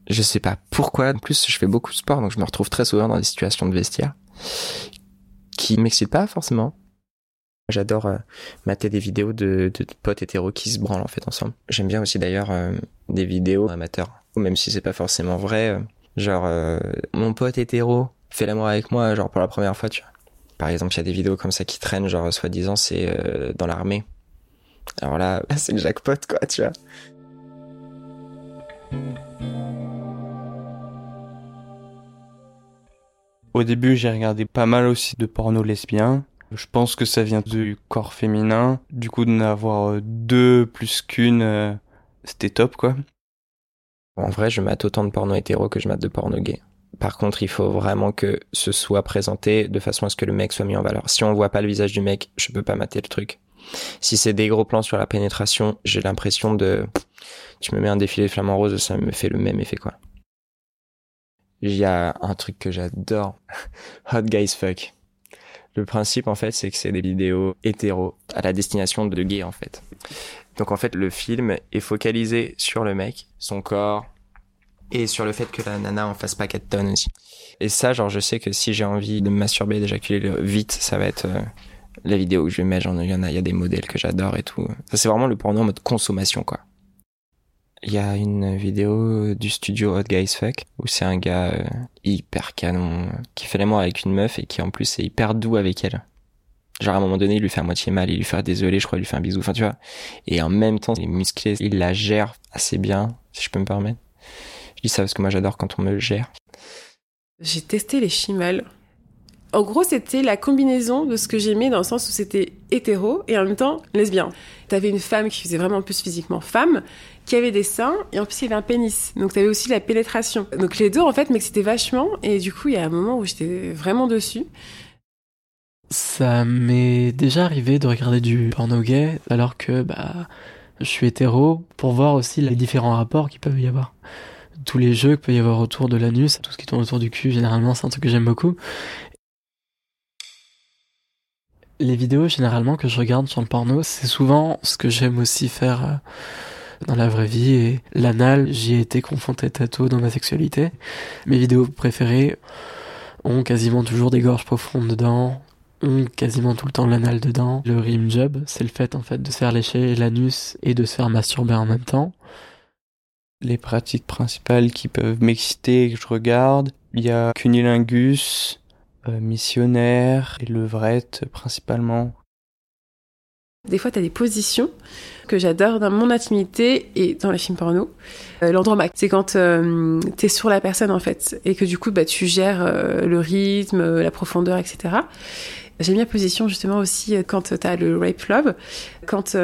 Je 0.10 0.22
sais 0.22 0.39
pas 0.39 0.58
pourquoi. 0.72 1.10
En 1.10 1.19
plus, 1.19 1.46
je 1.48 1.58
fais 1.58 1.67
beaucoup 1.67 1.91
de 1.91 1.98
sport, 1.98 2.22
donc 2.22 2.31
je 2.31 2.39
me 2.39 2.43
retrouve 2.43 2.69
très 2.69 2.86
souvent 2.86 3.08
dans 3.08 3.17
des 3.17 3.24
situations 3.24 3.67
de 3.67 3.74
vestiaire 3.74 4.13
qui 5.58 5.77
m'excitent 5.77 6.10
pas 6.10 6.27
forcément. 6.27 6.75
J'adore 7.69 8.08
euh, 8.08 8.17
mater 8.65 8.89
des 8.89 9.00
vidéos 9.00 9.34
de, 9.34 9.72
de 9.74 9.86
potes 10.01 10.24
hétéros 10.24 10.51
qui 10.51 10.69
se 10.72 10.79
branlent 10.79 11.03
en 11.03 11.08
fait 11.08 11.27
ensemble. 11.27 11.53
J'aime 11.69 11.88
bien 11.88 12.01
aussi 12.01 12.17
d'ailleurs 12.17 12.50
euh, 12.50 12.74
des 13.10 13.25
vidéos 13.25 13.69
amateurs, 13.69 14.18
même 14.39 14.55
si 14.55 14.72
c'est 14.72 14.81
pas 14.81 14.93
forcément 14.93 15.38
vrai. 15.38 15.69
euh, 15.69 15.79
genre, 16.17 16.43
euh, 16.46 16.79
mon 17.13 17.34
pote 17.34 17.58
hétéro 17.58 18.10
fait 18.29 18.46
l'amour 18.46 18.67
avec 18.67 18.91
moi, 18.91 19.15
genre 19.15 19.29
pour 19.29 19.41
la 19.41 19.48
première 19.48 19.75
fois, 19.75 19.89
tu 19.89 20.01
vois. 20.01 20.12
Par 20.58 20.69
exemple, 20.69 20.93
il 20.93 20.98
y 20.98 21.00
a 21.00 21.03
des 21.03 21.12
vidéos 21.12 21.38
comme 21.38 21.51
ça 21.51 21.65
qui 21.65 21.79
traînent, 21.79 22.08
genre 22.08 22.34
soi-disant 22.34 22.75
c'est 22.75 23.08
euh, 23.08 23.53
dans 23.58 23.67
l'armée. 23.67 24.03
Alors 25.01 25.17
là, 25.17 25.43
c'est 25.58 25.72
le 25.72 25.77
jackpot 25.79 26.15
quoi, 26.27 26.39
tu 26.48 26.62
vois. 26.62 26.72
Au 33.53 33.63
début, 33.63 33.96
j'ai 33.96 34.10
regardé 34.12 34.46
pas 34.46 34.65
mal 34.65 34.88
aussi 34.88 35.15
de 35.17 35.25
porno 35.25 35.63
lesbien. 35.63 36.24
Je 36.51 36.65
pense 36.72 36.96
que 36.96 37.05
ça 37.05 37.24
vient 37.24 37.41
du 37.46 37.77
corps 37.89 38.13
féminin. 38.13 38.79
Du 38.91 39.10
coup, 39.10 39.25
d'en 39.25 39.39
avoir 39.39 40.01
deux 40.01 40.65
plus 40.65 41.01
qu'une, 41.01 41.79
c'était 42.24 42.50
top, 42.50 42.75
quoi. 42.75 42.96
En 44.19 44.29
vrai, 44.29 44.49
je 44.49 44.61
mate 44.61 44.85
autant 44.85 45.03
de 45.03 45.11
porno 45.11 45.35
hétéro 45.35 45.69
que 45.69 45.79
je 45.79 45.88
mate 45.88 46.01
de 46.01 46.07
porno 46.07 46.39
gay. 46.39 46.61
Par 46.99 47.17
contre, 47.17 47.43
il 47.43 47.47
faut 47.47 47.71
vraiment 47.71 48.11
que 48.11 48.39
ce 48.51 48.71
soit 48.71 49.03
présenté 49.03 49.67
de 49.67 49.79
façon 49.79 50.05
à 50.05 50.09
ce 50.09 50.15
que 50.15 50.25
le 50.25 50.33
mec 50.33 50.51
soit 50.51 50.65
mis 50.65 50.75
en 50.75 50.81
valeur. 50.81 51.09
Si 51.09 51.23
on 51.23 51.33
voit 51.33 51.49
pas 51.49 51.61
le 51.61 51.67
visage 51.67 51.93
du 51.93 52.01
mec, 52.01 52.31
je 52.35 52.51
peux 52.51 52.63
pas 52.63 52.75
mater 52.75 52.99
le 53.01 53.07
truc. 53.07 53.39
Si 54.01 54.17
c'est 54.17 54.33
des 54.33 54.47
gros 54.47 54.65
plans 54.65 54.81
sur 54.81 54.97
la 54.97 55.07
pénétration, 55.07 55.77
j'ai 55.85 56.01
l'impression 56.01 56.53
de... 56.53 56.85
Tu 57.61 57.73
me 57.75 57.79
mets 57.79 57.89
un 57.89 57.97
défilé 57.97 58.27
de 58.27 58.31
flamants 58.31 58.57
roses, 58.57 58.77
ça 58.81 58.97
me 58.97 59.11
fait 59.11 59.29
le 59.29 59.38
même 59.38 59.59
effet, 59.59 59.77
quoi. 59.77 59.93
Il 61.61 61.75
y 61.75 61.85
a 61.85 62.15
un 62.21 62.35
truc 62.35 62.57
que 62.57 62.71
j'adore. 62.71 63.35
Hot 64.13 64.23
Guys 64.23 64.55
Fuck. 64.57 64.93
Le 65.79 65.86
principe, 65.86 66.27
en 66.27 66.36
fait, 66.36 66.51
c'est 66.51 66.69
que 66.71 66.75
c'est 66.75 66.91
des 66.91 67.00
vidéos 67.00 67.55
hétéro 67.63 68.15
à 68.36 68.41
la 68.41 68.51
destination 68.51 69.05
de 69.05 69.24
gays, 69.24 69.43
en 69.43 69.53
fait. 69.53 69.81
Donc, 70.57 70.74
en 70.74 70.75
fait, 70.75 70.93
le 70.93 71.09
film 71.09 71.55
est 71.71 71.79
focalisé 71.79 72.53
sur 72.57 72.83
le 72.83 72.93
mec, 72.93 73.27
son 73.38 73.62
corps, 73.62 74.05
et 74.91 75.07
sur 75.07 75.24
le 75.24 75.31
fait 75.31 75.50
que 75.50 75.62
la 75.62 75.77
nana 75.77 76.05
en 76.05 76.13
fasse 76.15 76.36
pas 76.36 76.48
4 76.48 76.67
tonnes 76.67 76.89
aussi. 76.91 77.07
Et 77.62 77.69
ça, 77.69 77.93
genre, 77.93 78.09
je 78.09 78.19
sais 78.19 78.41
que 78.41 78.51
si 78.51 78.74
j'ai 78.74 78.83
envie 78.83 79.21
de 79.21 79.29
me 79.29 79.38
masturber, 79.38 79.79
d'éjaculer 79.79 80.19
le- 80.19 80.41
vite, 80.41 80.74
ça 80.74 80.98
va 80.98 81.05
être 81.05 81.27
euh, 81.27 81.39
la 82.03 82.17
vidéo 82.17 82.43
que 82.43 82.50
je 82.50 82.57
vais 82.57 82.65
mettre. 82.65 82.83
J'en 82.83 83.00
il 83.00 83.09
y 83.09 83.15
en 83.15 83.24
a, 83.24 83.29
il 83.29 83.36
y 83.36 83.38
a 83.38 83.41
des 83.41 83.53
modèles 83.53 83.88
que 83.88 83.98
j'adore 83.98 84.36
et 84.36 84.43
tout. 84.43 84.67
Ça, 84.91 84.98
c'est 84.98 85.07
vraiment 85.07 85.27
le 85.27 85.38
porno 85.38 85.62
en 85.62 85.63
mode 85.63 85.79
consommation, 85.79 86.43
quoi. 86.43 86.59
Il 87.81 87.93
y 87.93 87.98
a 87.98 88.15
une 88.17 88.57
vidéo 88.57 89.33
du 89.36 89.50
studio 89.50 89.98
Hot 89.98 90.03
Guys 90.03 90.36
Fuck 90.38 90.65
où 90.79 90.88
c'est 90.88 91.05
un 91.05 91.17
gars 91.17 91.53
euh, 91.53 91.63
hyper 92.03 92.53
canon 92.53 93.03
euh, 93.03 93.12
qui 93.36 93.45
fait 93.45 93.57
l'amour 93.57 93.79
avec 93.79 94.03
une 94.03 94.13
meuf 94.13 94.38
et 94.38 94.45
qui 94.45 94.62
en 94.62 94.69
plus 94.69 95.00
est 95.00 95.03
hyper 95.03 95.33
doux 95.33 95.55
avec 95.55 95.86
elle. 95.86 96.03
Genre 96.81 96.93
à 96.93 96.98
un 96.98 97.01
moment 97.01 97.17
donné, 97.17 97.36
il 97.36 97.41
lui 97.41 97.50
fait 97.50 97.62
à 97.62 97.63
moitié 97.63 97.91
mal, 97.91 98.09
il 98.09 98.17
lui 98.17 98.24
fait 98.25 98.43
désolé, 98.43 98.79
je 98.79 98.88
crois, 98.88 98.98
il 98.98 99.01
lui 99.01 99.05
fait 99.05 99.15
un 99.15 99.21
bisou, 99.21 99.39
enfin 99.39 99.53
tu 99.53 99.63
vois. 99.63 99.75
Et 100.27 100.41
en 100.41 100.50
même 100.50 100.79
temps, 100.79 100.93
il 100.95 101.03
est 101.03 101.07
musclé, 101.07 101.55
il 101.59 101.77
la 101.77 101.93
gère 101.93 102.36
assez 102.51 102.77
bien, 102.77 103.17
si 103.31 103.43
je 103.43 103.50
peux 103.50 103.59
me 103.59 103.65
permettre. 103.65 104.00
Je 104.75 104.81
dis 104.81 104.89
ça 104.89 105.03
parce 105.03 105.13
que 105.13 105.21
moi 105.21 105.29
j'adore 105.29 105.57
quand 105.57 105.79
on 105.79 105.81
me 105.81 106.00
gère. 106.00 106.31
J'ai 107.39 107.62
testé 107.62 108.01
les 108.01 108.09
chimales. 108.09 108.65
En 109.51 109.63
gros, 109.63 109.84
c'était 109.84 110.22
la 110.22 110.38
combinaison 110.38 111.06
de 111.06 111.15
ce 111.15 111.27
que 111.27 111.39
j'aimais 111.39 111.70
dans 111.70 111.79
le 111.79 111.84
sens 111.84 112.08
où 112.08 112.12
c'était 112.12 112.53
hétéro 112.70 113.24
et 113.27 113.38
en 113.38 113.46
même 113.46 113.56
temps 113.56 113.82
lesbien. 113.96 114.29
T'avais 114.68 114.89
une 114.89 115.00
femme 115.00 115.29
qui 115.29 115.41
faisait 115.41 115.58
vraiment 115.58 115.82
plus 115.82 116.01
physiquement 116.01 116.39
femme, 116.39 116.84
qui 117.25 117.36
avait 117.36 117.51
des 117.51 117.63
seins 117.63 117.96
et 118.12 118.20
en 118.20 118.25
plus 118.25 118.41
il 118.41 118.46
y 118.46 118.48
avait 118.48 118.56
un 118.56 118.62
pénis. 118.62 119.13
Donc 119.15 119.34
t'avais 119.34 119.48
aussi 119.48 119.70
la 119.70 119.79
pénétration. 119.79 120.46
Donc 120.58 120.77
les 120.77 120.91
deux 120.91 121.01
en 121.01 121.12
fait 121.12 121.32
m'excitaient 121.32 121.63
vachement 121.63 122.10
et 122.22 122.38
du 122.38 122.53
coup 122.53 122.68
il 122.68 122.75
y 122.75 122.77
a 122.77 122.84
un 122.84 122.89
moment 122.89 123.18
où 123.18 123.25
j'étais 123.25 123.72
vraiment 123.72 124.06
dessus. 124.06 124.46
Ça 125.89 126.46
m'est 126.46 127.12
déjà 127.12 127.46
arrivé 127.46 127.79
de 127.79 127.88
regarder 127.88 128.22
du 128.22 128.51
porno 128.56 128.82
gay 128.82 129.20
alors 129.32 129.58
que 129.58 129.82
bah 129.82 130.27
je 130.79 130.86
suis 130.86 131.08
hétéro 131.08 131.63
pour 131.75 131.94
voir 131.94 132.13
aussi 132.13 132.41
les 132.41 132.56
différents 132.56 132.96
rapports 132.96 133.29
qu'il 133.29 133.39
peut 133.39 133.58
y 133.60 133.68
avoir. 133.68 133.96
Tous 134.65 134.77
les 134.77 134.94
jeux 134.94 135.15
qu'il 135.15 135.20
peut 135.20 135.34
y 135.34 135.39
avoir 135.39 135.60
autour 135.60 135.89
de 135.89 135.98
l'anus, 135.98 136.39
tout 136.44 136.51
ce 136.51 136.58
qui 136.58 136.68
tourne 136.68 136.82
autour 136.82 137.00
du 137.00 137.10
cul, 137.10 137.32
généralement 137.32 137.74
c'est 137.74 137.88
un 137.88 137.89
truc 137.89 138.03
que 138.03 138.10
j'aime 138.10 138.25
beaucoup. 138.25 138.56
Les 141.81 141.95
vidéos 141.95 142.27
généralement 142.27 142.75
que 142.75 142.89
je 142.89 142.98
regarde 142.98 143.27
sur 143.27 143.39
le 143.39 143.48
porno, 143.48 143.83
c'est 143.83 144.07
souvent 144.07 144.59
ce 144.63 144.77
que 144.77 144.89
j'aime 144.89 145.17
aussi 145.17 145.48
faire 145.48 145.86
euh, 145.86 145.93
dans 146.88 146.95
la 146.95 147.07
vraie 147.07 147.25
vie 147.25 147.53
et 147.53 147.79
l'anal, 147.93 148.51
j'y 148.51 148.75
ai 148.75 148.79
été 148.81 149.01
confronté 149.01 149.50
tôt 149.50 149.88
dans 149.88 150.00
ma 150.00 150.09
sexualité. 150.09 150.71
Mes 151.25 151.38
vidéos 151.38 151.67
préférées 151.67 152.38
ont 153.24 153.43
quasiment 153.43 153.83
toujours 153.83 154.12
des 154.12 154.19
gorges 154.19 154.43
profondes 154.43 154.88
dedans, 154.88 155.41
ont 155.81 156.05
quasiment 156.15 156.53
tout 156.53 156.65
le 156.65 156.74
temps 156.74 156.86
l'anal 156.86 157.21
dedans. 157.21 157.63
Le 157.65 157.79
rim 157.79 158.09
job, 158.09 158.43
c'est 158.45 158.63
le 158.63 158.69
fait 158.69 158.95
en 158.95 159.01
fait 159.01 159.21
de 159.21 159.31
se 159.31 159.38
faire 159.38 159.53
lécher 159.53 159.95
l'anus 159.95 160.57
et 160.62 160.74
de 160.74 160.83
se 160.83 160.95
faire 160.95 161.09
masturber 161.09 161.53
en 161.53 161.65
même 161.65 161.86
temps. 161.86 162.12
Les 163.41 163.57
pratiques 163.57 164.05
principales 164.05 164.71
qui 164.71 164.89
peuvent 164.89 165.24
m'exciter 165.24 165.86
et 165.86 165.93
que 165.93 166.00
je 166.00 166.07
regarde, 166.07 166.71
il 166.93 167.05
y 167.05 167.12
a 167.12 167.31
cunilingus, 167.36 168.59
euh, 169.08 169.20
missionnaire 169.20 170.38
et 170.41 170.46
levrette 170.46 171.25
principalement. 171.32 172.13
Des 173.68 173.77
fois, 173.77 173.91
tu 173.91 174.00
as 174.00 174.01
des 174.01 174.10
positions 174.10 174.70
que 175.27 175.38
j'adore 175.38 175.79
dans 175.79 175.91
mon 175.91 176.10
intimité 176.10 176.89
et 176.96 177.13
dans 177.15 177.29
les 177.29 177.38
films 177.38 177.58
porno. 177.58 177.94
Euh, 178.41 178.51
L'andromaque, 178.51 178.94
c'est 178.96 179.10
quand 179.10 179.36
euh, 179.36 180.00
tu 180.18 180.25
es 180.25 180.29
sur 180.29 180.50
la 180.50 180.62
personne 180.62 180.91
en 180.91 181.00
fait 181.00 181.39
et 181.44 181.56
que 181.56 181.65
du 181.65 181.77
coup 181.77 181.91
bah, 181.91 182.06
tu 182.06 182.25
gères 182.25 182.65
euh, 182.65 183.06
le 183.06 183.20
rythme, 183.20 184.00
la 184.00 184.12
profondeur, 184.12 184.58
etc. 184.58 184.96
J'aime 185.79 185.96
bien 185.96 186.06
position 186.06 186.48
justement 186.48 186.77
aussi 186.77 187.15
quand 187.27 187.53
tu 187.53 187.68
as 187.68 187.75
le 187.75 187.98
rape 187.98 188.24
love, 188.24 188.53
quand 189.06 189.36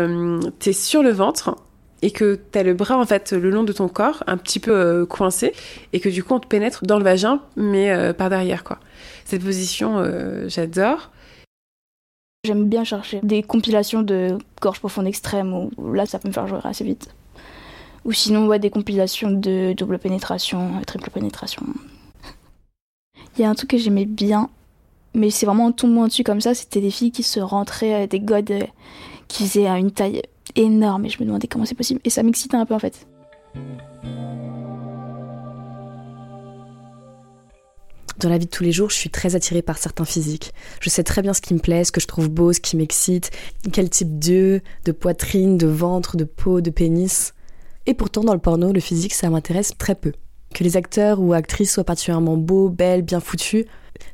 tu 0.60 0.70
es 0.70 0.74
sur 0.74 1.04
le 1.04 1.12
ventre 1.12 1.56
et 2.02 2.12
que 2.12 2.40
tu 2.52 2.60
as 2.60 2.64
le 2.64 2.74
bras 2.74 2.98
en 2.98 3.06
fait 3.06 3.32
le 3.32 3.50
long 3.50 3.64
de 3.64 3.74
ton 3.74 3.88
corps, 3.88 4.24
un 4.28 4.38
petit 4.38 4.60
peu 4.60 5.06
coincé, 5.06 5.54
et 5.94 6.00
que 6.00 6.10
du 6.10 6.24
coup 6.24 6.34
on 6.34 6.40
te 6.40 6.48
pénètre 6.48 6.86
dans 6.86 6.98
le 6.98 7.04
vagin, 7.04 7.42
mais 7.56 8.14
par 8.14 8.30
derrière 8.30 8.64
quoi. 8.64 8.80
Cette 9.26 9.44
position, 9.44 10.04
j'adore. 10.48 11.12
J'aime 12.46 12.66
bien 12.66 12.84
chercher 12.84 13.22
des 13.24 13.42
compilations 13.42 14.04
de 14.04 14.38
gorge 14.62 14.80
profonde 14.80 15.08
extrême 15.08 15.70
où 15.78 15.94
là 15.94 16.06
ça 16.06 16.20
peut 16.20 16.28
me 16.28 16.34
faire 16.34 16.48
jouer 16.48 16.60
assez 16.64 16.84
vite. 16.84 17.10
Ou 18.06 18.12
sinon 18.12 18.46
ouais, 18.46 18.60
des 18.60 18.70
compilations 18.70 19.32
de 19.32 19.74
double 19.74 19.98
pénétration, 19.98 20.80
triple 20.86 21.10
pénétration. 21.10 21.64
Il 23.38 23.42
y 23.42 23.46
a 23.46 23.50
un 23.50 23.56
truc 23.56 23.72
que 23.72 23.78
j'aimais 23.78 24.06
bien, 24.06 24.50
mais 25.16 25.32
c'est 25.32 25.48
vraiment 25.48 25.72
tout 25.72 25.88
moins 25.88 26.08
dessus 26.08 26.24
comme 26.24 26.40
ça, 26.40 26.54
c'était 26.54 26.82
des 26.82 26.92
filles 26.92 27.12
qui 27.12 27.24
se 27.24 27.40
rentraient 27.40 28.06
des 28.08 28.20
godes 28.20 28.52
euh, 28.52 28.64
qui 29.28 29.44
faisaient 29.44 29.68
une 29.68 29.92
taille 29.92 30.22
énorme 30.56 31.06
et 31.06 31.10
je 31.10 31.20
me 31.20 31.26
demandais 31.26 31.48
comment 31.48 31.66
c'est 31.66 31.76
possible 31.76 32.02
et 32.04 32.10
ça 32.10 32.24
m'excitait 32.24 32.58
un 32.58 32.66
peu 32.66 32.74
en 32.74 32.80
fait. 32.80 33.08
Dans 38.20 38.30
la 38.30 38.38
vie 38.38 38.46
de 38.46 38.52
tous 38.52 38.64
les 38.64 38.72
jours, 38.72 38.90
je 38.90 38.96
suis 38.96 39.10
très 39.10 39.36
attirée 39.36 39.62
par 39.62 39.78
certains 39.78 40.06
physiques. 40.06 40.54
Je 40.80 40.90
sais 40.90 41.04
très 41.04 41.22
bien 41.22 41.34
ce 41.34 41.42
qui 41.42 41.54
me 41.54 41.60
plaît, 41.60 41.84
ce 41.84 41.92
que 41.92 42.00
je 42.00 42.08
trouve 42.08 42.30
beau, 42.30 42.54
ce 42.54 42.62
qui 42.62 42.78
m'excite, 42.78 43.30
quel 43.74 43.90
type 43.90 44.18
d'yeux, 44.18 44.62
de 44.86 44.92
poitrine, 44.94 45.58
de 45.58 45.68
ventre, 45.68 46.16
de 46.16 46.24
peau, 46.24 46.62
de 46.62 46.70
pénis. 46.70 47.34
Et 47.88 47.94
pourtant, 47.94 48.24
dans 48.24 48.34
le 48.34 48.40
porno, 48.40 48.72
le 48.72 48.80
physique, 48.80 49.14
ça 49.14 49.30
m'intéresse 49.30 49.74
très 49.78 49.96
peu. 49.96 50.14
Que 50.54 50.64
les 50.64 50.78
acteurs 50.78 51.20
ou 51.20 51.34
actrices 51.34 51.74
soient 51.74 51.84
particulièrement 51.84 52.38
beaux, 52.38 52.70
belles, 52.70 53.02
bien 53.02 53.20
foutus, 53.20 53.66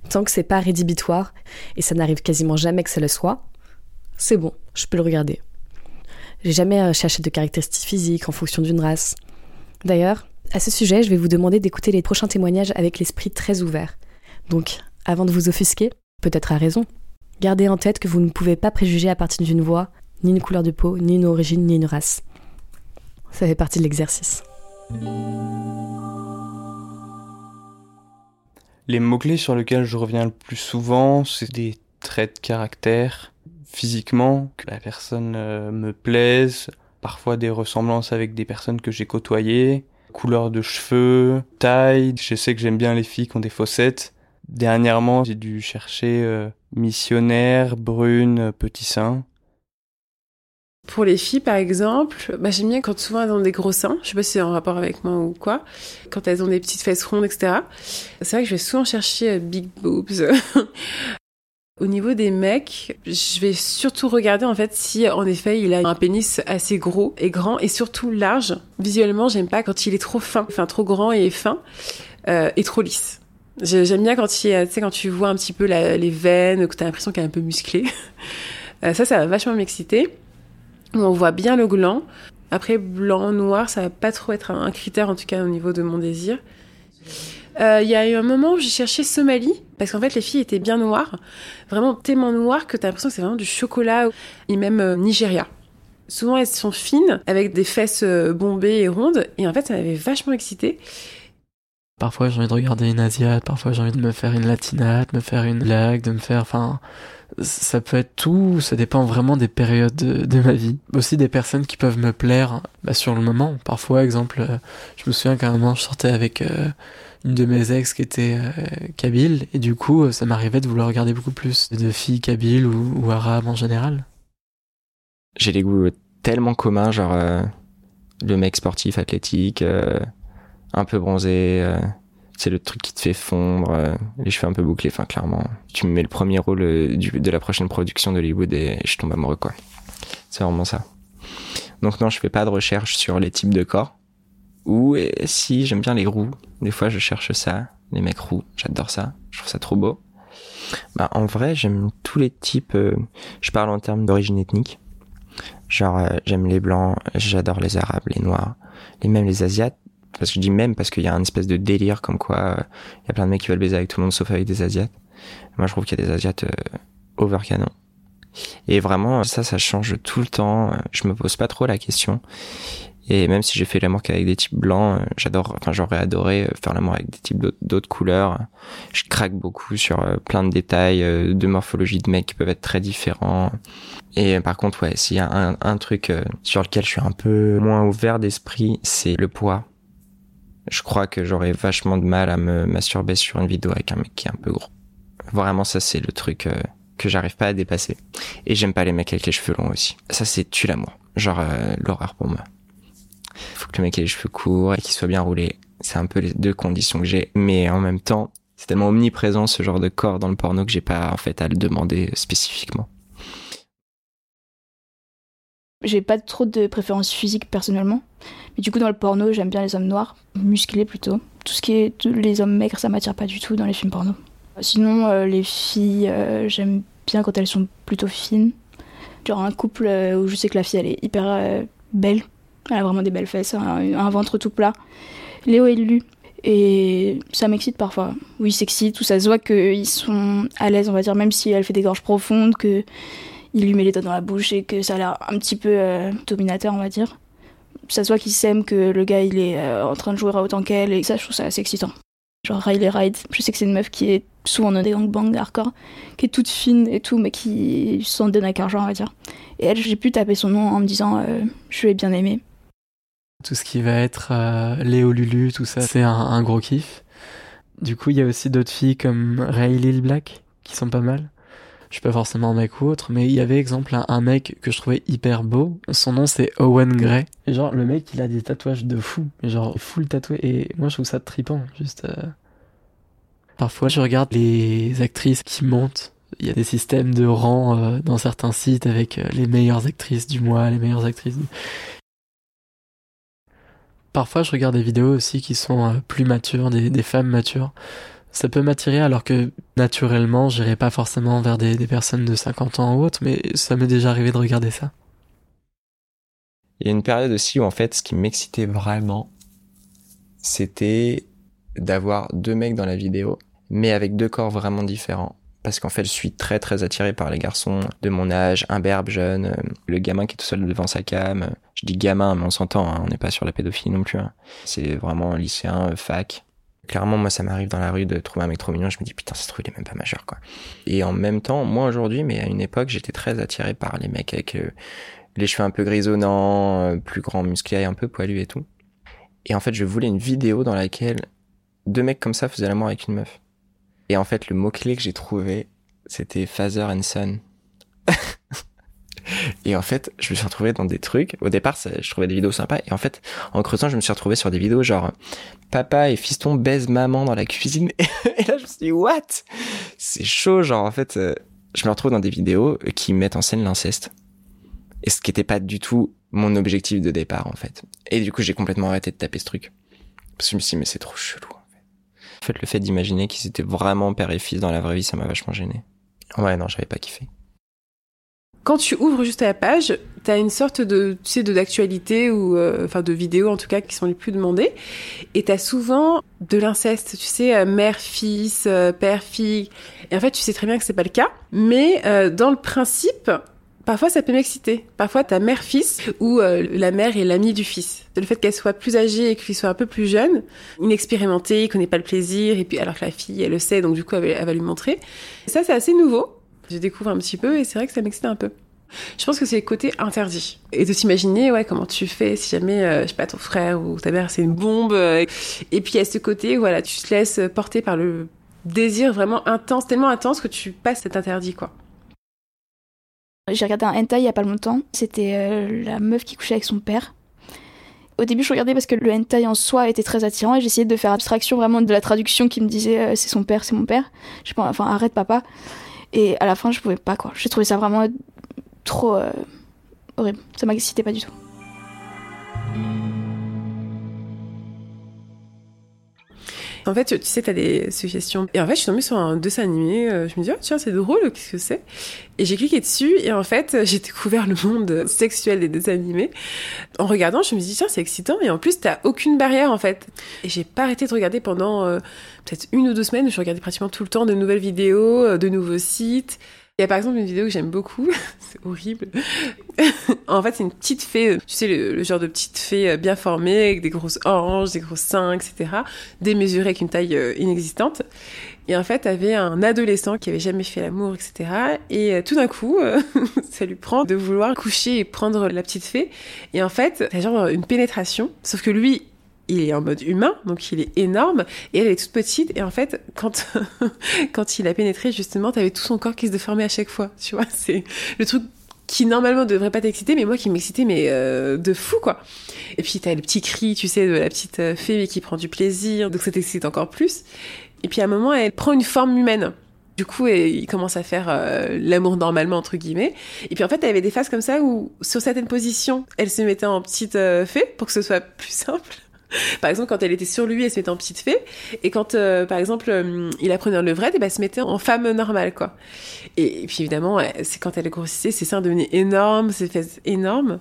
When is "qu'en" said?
89.92-90.00, 315.80-315.90